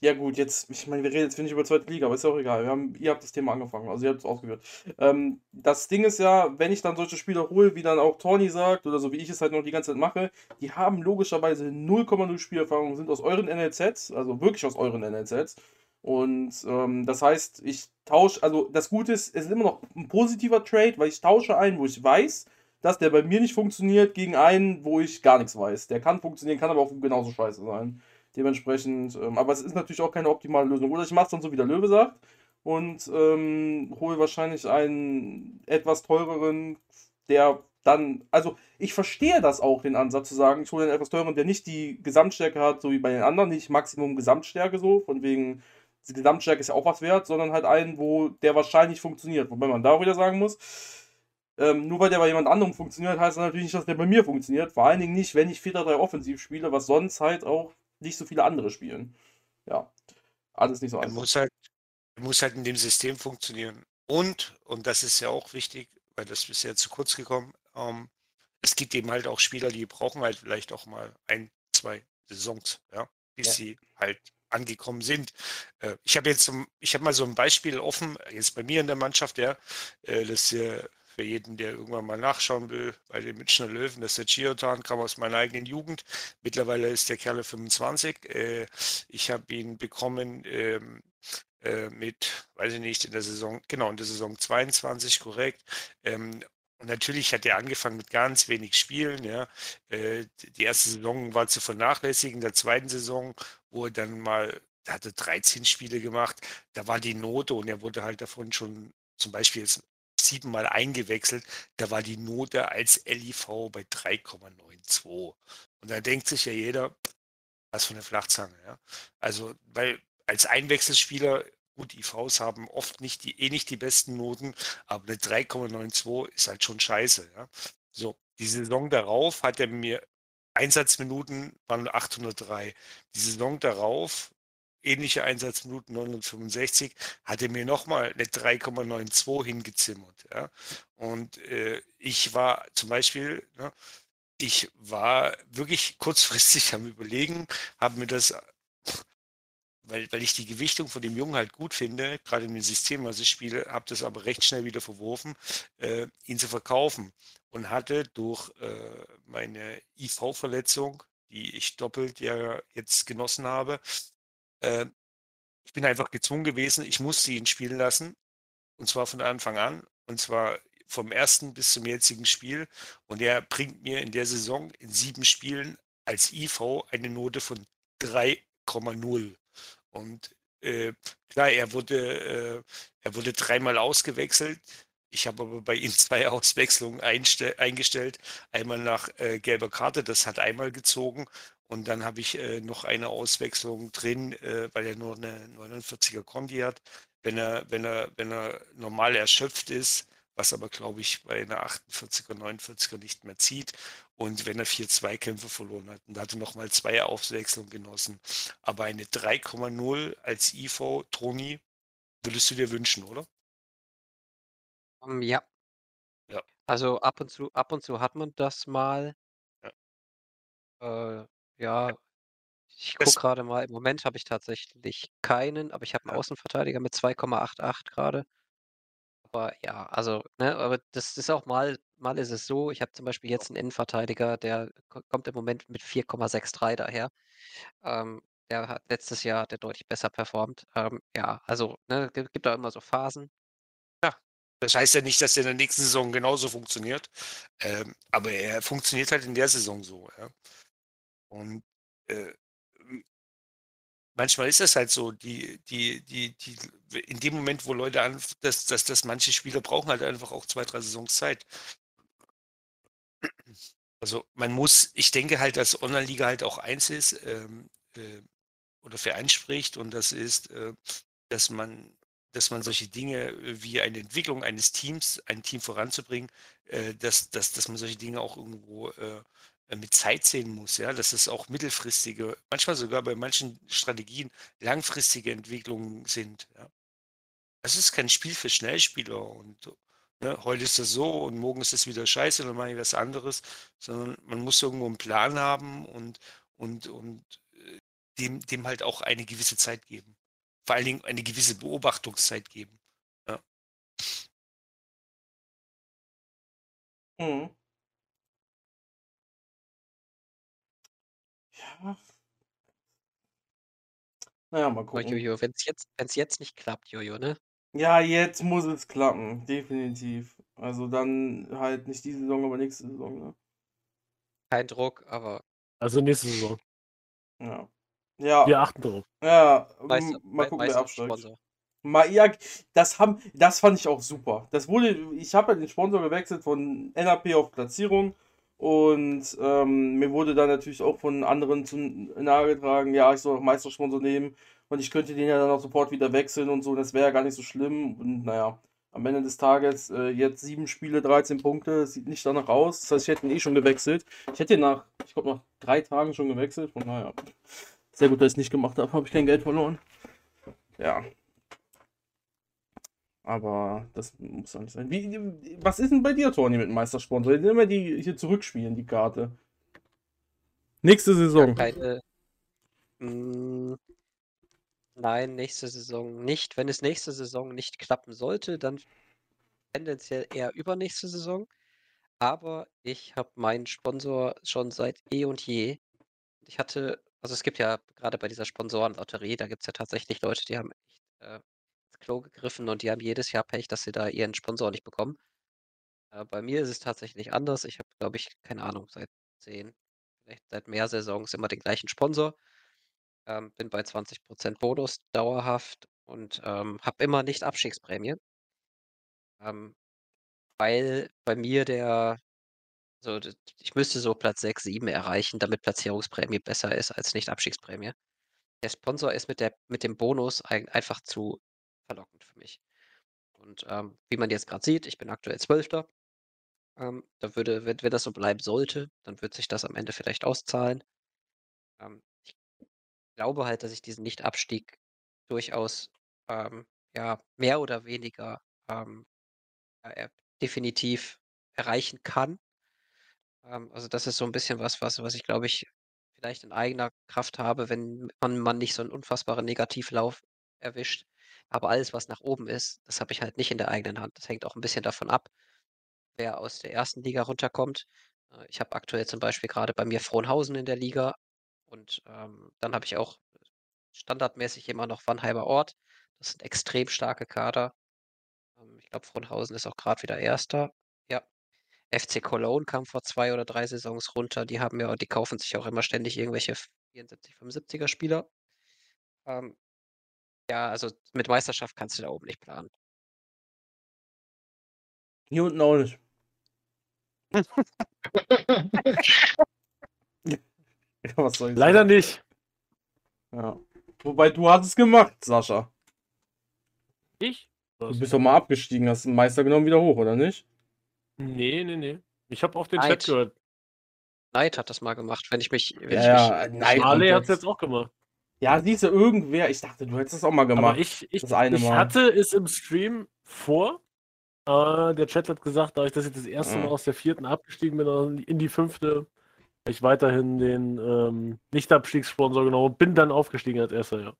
[0.00, 2.30] ja gut, jetzt, ich meine, wir reden jetzt nicht über zweite Liga, aber ist ja
[2.30, 2.66] auch egal.
[2.66, 4.62] Haben, ihr habt das Thema angefangen, also ihr habt es ausgeführt.
[4.98, 8.48] Ähm, das Ding ist ja, wenn ich dann solche Spiele hole, wie dann auch Tony
[8.48, 10.30] sagt, oder so wie ich es halt noch die ganze Zeit mache,
[10.60, 15.56] die haben logischerweise 0,0 Spielerfahrung, sind aus euren NLZs, also wirklich aus euren NLZs.
[16.02, 20.08] Und ähm, das heißt, ich tausche, also das Gute ist, es ist immer noch ein
[20.08, 22.46] positiver Trade, weil ich tausche einen, wo ich weiß,
[22.80, 25.88] dass der bei mir nicht funktioniert, gegen einen, wo ich gar nichts weiß.
[25.88, 28.00] Der kann funktionieren, kann aber auch genauso scheiße sein.
[28.36, 30.90] Dementsprechend, ähm, aber es ist natürlich auch keine optimale Lösung.
[30.92, 32.18] Oder ich mache es dann so, wie der Löwe sagt,
[32.62, 36.76] und ähm, hole wahrscheinlich einen etwas teureren,
[37.28, 41.08] der dann, also ich verstehe das auch, den Ansatz zu sagen, ich hole einen etwas
[41.08, 45.00] teureren, der nicht die Gesamtstärke hat, so wie bei den anderen, nicht Maximum Gesamtstärke so,
[45.00, 45.62] von wegen,
[46.08, 49.50] die Gesamtstärke ist ja auch was wert, sondern halt einen, wo der wahrscheinlich funktioniert.
[49.50, 50.58] Wobei man da auch wieder sagen muss,
[51.58, 54.06] ähm, nur weil der bei jemand anderem funktioniert, heißt das natürlich nicht, dass der bei
[54.06, 54.72] mir funktioniert.
[54.72, 58.26] Vor allen Dingen nicht, wenn ich 4-3 offensiv spiele, was sonst halt auch nicht so
[58.26, 59.14] viele andere spielen.
[59.66, 59.90] Ja,
[60.54, 61.24] alles nicht so einfach.
[61.24, 61.52] Muss halt,
[62.20, 63.86] muss halt in dem System funktionieren.
[64.06, 68.10] Und, und das ist ja auch wichtig, weil das bisher zu kurz gekommen, ähm,
[68.62, 72.80] es gibt eben halt auch Spieler, die brauchen halt vielleicht auch mal ein, zwei Saisons,
[72.92, 73.56] ja, bis Ja.
[73.56, 74.20] sie halt
[74.50, 75.32] angekommen sind.
[75.80, 78.80] Äh, ich habe jetzt, zum- ich habe mal so ein Beispiel offen, jetzt bei mir
[78.82, 79.58] in der Mannschaft, ja,
[80.02, 80.82] äh, das ist ja
[81.18, 84.84] für jeden, der irgendwann mal nachschauen will, bei den Münchner Löwen, das ist der Chiotan,
[84.84, 86.04] kam aus meiner eigenen Jugend.
[86.42, 88.24] Mittlerweile ist der Kerl 25.
[88.26, 88.66] Äh,
[89.08, 91.02] ich habe ihn bekommen ähm,
[91.62, 95.64] äh, mit, weiß ich nicht, in der Saison, genau, in der Saison 22, korrekt.
[96.04, 96.40] Ähm,
[96.78, 99.48] und natürlich hat er angefangen mit ganz wenig Spielen, ja.
[99.88, 100.26] Äh,
[100.56, 103.34] die erste Saison war zu vernachlässigen, in der zweiten Saison,
[103.70, 106.36] wo er dann mal, er hatte 13 Spiele gemacht,
[106.74, 109.82] da war die Note und er wurde halt davon schon zum Beispiel jetzt
[110.28, 111.44] siebenmal eingewechselt,
[111.76, 115.34] da war die Note als LIV bei 3,92.
[115.80, 116.96] Und da denkt sich ja jeder,
[117.70, 118.78] was für eine Flachzange, ja.
[119.20, 121.44] Also, weil als Einwechselspieler,
[121.76, 124.54] gut, IVs haben oft nicht die, eh nicht die besten Noten,
[124.86, 127.48] aber eine 3,92 ist halt schon scheiße, ja.
[127.92, 130.02] So, die Saison darauf hat er mir
[130.58, 132.74] Einsatzminuten waren 803.
[133.14, 134.30] Die Saison darauf,
[134.88, 136.94] ähnliche Einsatzminuten 965,
[137.24, 140.26] hat er mir nochmal eine 3,92 hingezimmert.
[140.32, 140.50] Ja.
[140.96, 143.72] Und äh, ich war zum Beispiel, ne,
[144.38, 147.46] ich war wirklich kurzfristig am Überlegen,
[147.78, 148.34] habe mir das,
[149.82, 153.04] weil, weil ich die Gewichtung von dem Jungen halt gut finde, gerade in dem System,
[153.04, 155.34] was ich spiele, habe das aber recht schnell wieder verworfen,
[155.78, 157.12] äh, ihn zu verkaufen
[157.50, 163.80] und hatte durch äh, meine IV-Verletzung, die ich doppelt ja jetzt genossen habe,
[164.60, 164.86] äh,
[165.64, 168.16] ich bin einfach gezwungen gewesen, ich musste ihn spielen lassen
[168.78, 172.66] und zwar von Anfang an und zwar vom ersten bis zum jetzigen Spiel
[173.06, 175.76] und er bringt mir in der Saison in sieben Spielen
[176.06, 177.66] als IV eine Note von
[178.02, 179.36] 3,0
[179.90, 180.30] und
[180.62, 180.92] äh,
[181.28, 182.62] klar, er wurde, äh,
[183.02, 184.60] er wurde dreimal ausgewechselt.
[185.10, 188.18] Ich habe aber bei ihm zwei Auswechslungen eingestellt.
[188.52, 191.26] Einmal nach äh, gelber Karte, das hat einmal gezogen.
[191.68, 196.22] Und dann habe ich äh, noch eine Auswechslung drin, äh, weil er nur eine 49er
[196.24, 196.80] Kondi hat.
[197.22, 201.66] Wenn er, wenn er, wenn er normal erschöpft ist, was aber, glaube ich, bei einer
[201.66, 203.72] 48er, 49er nicht mehr zieht.
[204.16, 206.00] Und wenn er vier Zweikämpfe verloren hat.
[206.06, 208.18] Und da hat er nochmal zwei Auswechslungen genossen.
[208.62, 211.60] Aber eine 3,0 als IV, Toni,
[212.22, 213.26] würdest du dir wünschen, oder?
[215.00, 215.42] Um, ja.
[216.30, 216.42] Ja.
[216.66, 219.14] Also ab und zu, ab und zu hat man das mal.
[219.62, 221.22] Ja.
[221.22, 221.26] Äh,
[221.58, 221.92] ja,
[222.68, 223.64] ich Das- gucke gerade mal.
[223.64, 226.18] Im Moment habe ich tatsächlich keinen, aber ich habe einen Ja.
[226.18, 228.24] Außenverteidiger mit 2,88 gerade.
[229.24, 232.92] Aber ja, also, ne, aber das ist auch mal, mal ist es so, ich habe
[232.92, 237.10] zum Beispiel jetzt einen Innenverteidiger, der ko- kommt im Moment mit 4,63 daher.
[237.84, 240.66] Ähm, der hat letztes Jahr hat der deutlich besser performt.
[240.74, 243.30] Ähm, ja, also, ne, gibt, gibt da immer so Phasen.
[244.60, 247.06] Das heißt ja nicht, dass er in der nächsten Saison genauso funktioniert.
[247.60, 250.08] Ähm, aber er funktioniert halt in der Saison so.
[250.18, 250.30] Ja.
[251.28, 251.62] Und
[252.08, 252.32] äh,
[254.14, 256.56] manchmal ist es halt so, die, die, die, die,
[257.06, 260.46] in dem Moment, wo Leute an, dass, dass, dass manche Spieler brauchen halt einfach auch
[260.46, 261.46] zwei, drei Saisons Zeit.
[264.00, 268.22] Also man muss, ich denke halt, dass Online-Liga halt auch eins ist, ähm, äh,
[268.82, 270.72] oder für einen spricht, und das ist, äh,
[271.30, 271.96] dass man,
[272.32, 276.30] dass man solche Dinge äh, wie eine Entwicklung eines Teams, ein Team voranzubringen,
[276.66, 279.22] äh, dass, dass, dass man solche Dinge auch irgendwo äh,
[279.76, 284.30] mit Zeit sehen muss, ja, dass es auch mittelfristige, manchmal sogar bei manchen Strategien
[284.60, 286.70] langfristige Entwicklungen sind, ja.
[287.62, 289.72] Es ist kein Spiel für Schnellspieler und
[290.20, 292.94] ne, heute ist das so und morgen ist es wieder scheiße, dann mache ich was
[292.94, 293.42] anderes,
[293.78, 296.18] sondern man muss irgendwo einen Plan haben und,
[296.56, 297.78] und, und äh,
[298.18, 300.16] dem, dem halt auch eine gewisse Zeit geben.
[300.66, 302.78] Vor allen Dingen eine gewisse Beobachtungszeit geben.
[307.18, 307.57] Mhm.
[311.82, 311.96] Ja.
[314.50, 315.08] Naja, mal Oh, gucken.
[315.08, 317.36] Jojo, wenn es jetzt, wenn's jetzt nicht klappt, Jojo, ne?
[317.74, 320.34] Ja, jetzt muss es klappen, definitiv.
[320.56, 323.34] Also dann halt nicht diese Saison, aber nächste Saison, ne?
[324.50, 325.44] Kein Druck, aber
[325.78, 326.58] Also nächste Saison.
[327.40, 327.68] Ja.
[328.20, 329.04] Ja, Wir achten drauf.
[329.22, 332.12] ja, Meister, m- mal gucken, wer Meister absteigt.
[332.12, 332.32] Ja,
[332.72, 334.48] das haben, das fand ich auch super.
[334.50, 338.16] Das wurde, ich habe ja den Sponsor gewechselt von NAP auf Platzierung
[338.58, 341.64] und ähm, mir wurde dann natürlich auch von anderen
[342.16, 344.36] nahe getragen, ja, ich soll auch Meistersponsor nehmen
[344.68, 347.10] und ich könnte den ja dann auch sofort wieder wechseln und so, das wäre ja
[347.12, 348.58] gar nicht so schlimm und naja,
[348.92, 352.90] am Ende des Tages äh, jetzt sieben Spiele, 13 Punkte, sieht nicht danach aus, das
[352.90, 354.04] heißt, ich hätte ihn eh schon gewechselt.
[354.32, 357.12] Ich hätte ihn nach, ich glaube, nach drei Tagen schon gewechselt, von naja,
[357.92, 359.78] sehr gut, dass ich es nicht gemacht habe, habe ich kein Geld verloren.
[360.78, 361.04] Ja.
[363.28, 364.90] Aber das muss doch nicht sein.
[364.90, 367.34] Wie, was ist denn bei dir, Toni, mit Meistersponsor?
[367.34, 369.30] Immer die hier zurückspielen, die Karte.
[370.80, 371.54] Nächste Saison.
[371.54, 372.00] Keine,
[373.00, 373.74] mm,
[374.94, 376.56] nein, nächste Saison nicht.
[376.56, 378.80] Wenn es nächste Saison nicht klappen sollte, dann
[379.74, 381.46] tendenziell eher übernächste Saison.
[382.20, 385.76] Aber ich habe meinen Sponsor schon seit eh und je.
[386.46, 390.22] Ich hatte, also es gibt ja gerade bei dieser Sponsorenlotterie, da gibt es ja tatsächlich
[390.22, 391.40] Leute, die haben echt äh,
[392.00, 395.16] Klo gegriffen und die haben jedes Jahr Pech, dass sie da ihren Sponsor nicht bekommen.
[396.12, 397.64] Äh, bei mir ist es tatsächlich anders.
[397.64, 399.08] Ich habe, glaube ich, keine Ahnung, seit
[399.40, 399.74] zehn,
[400.24, 402.34] vielleicht seit mehr Saisons immer den gleichen Sponsor.
[403.26, 408.16] Ähm, bin bei 20% Bonus dauerhaft und ähm, habe immer nicht Abstiegsprämie.
[409.40, 409.74] Ähm,
[410.58, 412.18] weil bei mir der,
[413.00, 413.20] so,
[413.58, 417.92] ich müsste so Platz 6, 7 erreichen, damit Platzierungsprämie besser ist als Nicht-Abstiegsprämie.
[418.62, 421.38] Der Sponsor ist mit, der, mit dem Bonus ein, einfach zu
[421.88, 422.60] verlockend für mich.
[423.32, 425.88] Und ähm, wie man jetzt gerade sieht, ich bin aktuell Zwölfter.
[426.78, 429.92] Ähm, da würde, wenn, wenn das so bleiben sollte, dann wird sich das am Ende
[429.92, 430.84] vielleicht auszahlen.
[431.80, 432.36] Ähm, ich
[433.16, 434.78] glaube halt, dass ich diesen Nicht-Abstieg
[435.28, 435.90] durchaus
[436.28, 436.66] ähm,
[436.96, 438.40] ja, mehr oder weniger
[439.82, 440.10] er-
[440.40, 441.18] definitiv
[441.54, 442.38] erreichen kann.
[443.44, 445.66] Ähm, also das ist so ein bisschen was, was, was ich glaube ich
[446.16, 450.22] vielleicht in eigener Kraft habe, wenn man, man nicht so einen unfassbaren Negativlauf
[450.60, 451.04] erwischt.
[451.50, 454.12] Aber alles, was nach oben ist, das habe ich halt nicht in der eigenen Hand.
[454.18, 455.28] Das hängt auch ein bisschen davon ab,
[456.16, 457.86] wer aus der ersten Liga runterkommt.
[458.32, 461.14] Äh, Ich habe aktuell zum Beispiel gerade bei mir Frohnhausen in der Liga
[461.66, 463.16] und ähm, dann habe ich auch
[463.92, 465.74] standardmäßig immer noch Wannheimer Ort.
[466.18, 467.74] Das sind extrem starke Kader.
[468.58, 470.70] Ähm, Ich glaube, Frohnhausen ist auch gerade wieder Erster.
[471.10, 471.22] Ja.
[471.90, 474.44] FC Cologne kam vor zwei oder drei Saisons runter.
[474.46, 476.54] Die haben ja, die kaufen sich auch immer ständig irgendwelche
[476.92, 478.28] 74, 75er Spieler.
[479.26, 479.56] Ähm,
[480.50, 482.70] ja, also mit Meisterschaft kannst du da oben nicht planen.
[485.30, 485.98] Hier unten auch nicht.
[491.04, 491.90] Ja, was soll ich Leider sagen?
[491.90, 492.24] nicht.
[493.32, 493.58] Ja.
[494.02, 495.72] Wobei du hast es gemacht, Sascha.
[497.20, 497.48] Ich?
[497.78, 500.46] Du bist doch mal abgestiegen, hast den Meister genommen wieder hoch, oder nicht?
[501.16, 501.98] Nee, nee, nee.
[502.28, 503.00] Ich habe auf den Neid.
[503.00, 503.36] Chat gehört.
[504.32, 506.78] Neid hat das mal gemacht, wenn ich mich, wenn Ja, ich ja, mich, Neid.
[506.80, 507.90] Marley und hat es jetzt auch gemacht.
[508.40, 510.64] Ja, siehst du, irgendwer, ich dachte, du hättest das auch mal gemacht.
[510.64, 511.76] Aber ich, ich, das eine ich Mal.
[511.76, 513.80] hatte es im Stream vor.
[514.46, 516.64] Äh, der Chat hat gesagt, dadurch, dass ich das erste Ja.
[516.64, 519.06] Mal aus der vierten abgestiegen bin in die fünfte,
[519.68, 524.12] ich weiterhin den ähm, Nicht-Abstiegssponsor genommen und bin dann aufgestiegen als erster, ja.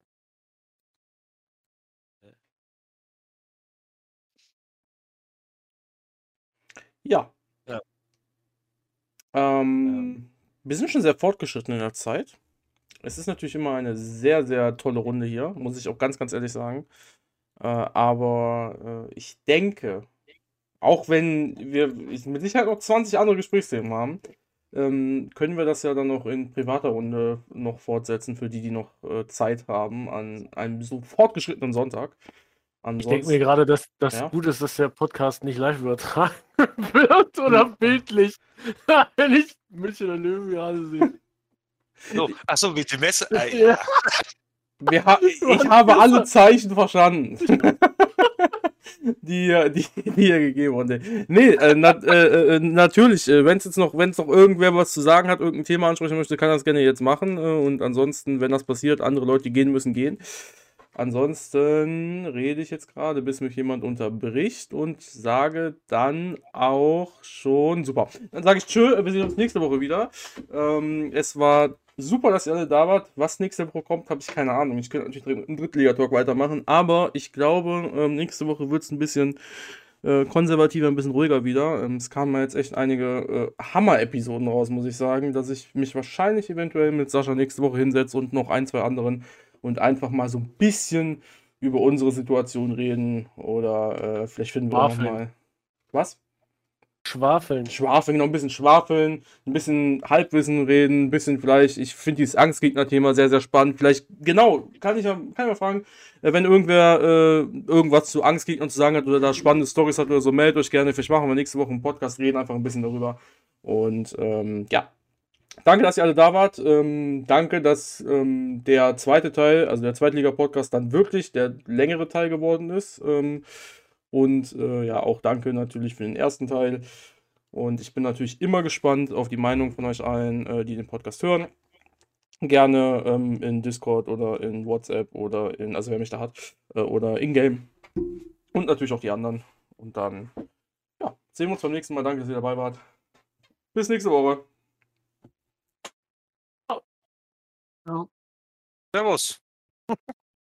[7.04, 7.32] Ja.
[7.66, 7.80] Ja.
[9.32, 10.30] Ähm,
[10.64, 12.38] wir sind schon sehr fortgeschritten in der Zeit.
[13.02, 16.32] Es ist natürlich immer eine sehr, sehr tolle Runde hier, muss ich auch ganz, ganz
[16.32, 16.86] ehrlich sagen.
[17.60, 20.02] Äh, aber äh, ich denke,
[20.80, 24.20] auch wenn wir mit Sicherheit noch 20 andere Gesprächsthemen haben,
[24.74, 28.70] ähm, können wir das ja dann noch in privater Runde noch fortsetzen, für die, die
[28.70, 32.16] noch äh, Zeit haben, an einem so fortgeschrittenen Sonntag.
[32.98, 34.28] Ich denke mir gerade, dass das Ja.
[34.28, 36.34] gut ist, dass der Podcast nicht live übertragen
[36.92, 38.36] wird oder bildlich.
[39.16, 41.12] Wenn ich Münchner Löwen gerade sehe.
[42.14, 43.26] So, achso, mit dem Messer.
[43.32, 43.78] Ah, Ja.
[45.04, 47.38] ha ich habe alle Zeichen verstanden.
[49.22, 51.26] die, äh, die, die hier gegeben wurden.
[51.28, 54.74] Nee, äh, nat äh, äh, natürlich, äh, wenn es jetzt noch, wenn es noch irgendwer
[54.74, 57.38] was zu sagen hat, irgendein Thema ansprechen möchte, kann er das gerne jetzt machen.
[57.38, 60.18] Äh, und ansonsten, wenn das passiert, andere Leute, die gehen müssen, gehen.
[60.94, 68.08] Ansonsten rede ich jetzt gerade, bis mich jemand unterbricht und sage dann auch schon, super.
[68.32, 70.10] Dann sage ich tschö, wir sehen uns nächste Woche wieder.
[70.52, 73.12] Ähm, es war super, dass ihr alle da wart.
[73.16, 74.78] Was nächste Woche kommt, habe ich keine Ahnung.
[74.78, 78.98] Ich könnte natürlich dem Drittliga-Talk weitermachen, aber ich glaube, ähm, nächste Woche wird es ein
[78.98, 79.38] bisschen
[80.02, 81.82] äh, konservativer, ein bisschen ruhiger wieder.
[81.82, 85.94] Ähm, es kamen jetzt echt einige äh, Hammer-Episoden raus, muss ich sagen, dass ich mich
[85.94, 89.24] wahrscheinlich eventuell mit Sascha nächste Woche hinsetze und noch ein, zwei anderen
[89.60, 91.22] und einfach mal so ein bisschen
[91.60, 95.30] über unsere Situation reden oder äh, vielleicht finden wir auch mal.
[95.92, 96.18] Was?
[97.08, 97.66] Schwafeln.
[97.70, 102.36] Schwafeln, noch ein bisschen schwafeln, ein bisschen Halbwissen reden, ein bisschen vielleicht, ich finde dieses
[102.36, 103.78] Angstgegner-Thema sehr, sehr spannend.
[103.78, 105.84] Vielleicht, genau, kann ich ja, kann ich mal fragen,
[106.20, 110.08] äh, wenn irgendwer äh, irgendwas zu Angstgegnern zu sagen hat oder da spannende Stories hat
[110.08, 110.92] oder so, meldet euch gerne.
[110.92, 113.18] Vielleicht machen wir nächste Woche einen Podcast, reden einfach ein bisschen darüber.
[113.62, 114.92] Und ähm, ja,
[115.64, 116.58] danke, dass ihr alle da wart.
[116.58, 122.28] Ähm, danke, dass ähm, der zweite Teil, also der Zweitliga-Podcast, dann wirklich der längere Teil
[122.28, 123.00] geworden ist.
[123.04, 123.44] Ähm,
[124.10, 126.82] und äh, ja, auch danke natürlich für den ersten Teil.
[127.50, 130.86] Und ich bin natürlich immer gespannt auf die Meinung von euch allen, äh, die den
[130.86, 131.48] Podcast hören.
[132.40, 136.80] Gerne ähm, in Discord oder in WhatsApp oder in, also wer mich da hat, äh,
[136.80, 137.68] oder in-game.
[138.52, 139.44] Und natürlich auch die anderen.
[139.76, 140.30] Und dann,
[141.00, 142.04] ja, sehen wir uns beim nächsten Mal.
[142.04, 142.78] Danke, dass ihr dabei wart.
[143.74, 144.44] Bis nächste Woche.
[148.94, 149.40] Servus.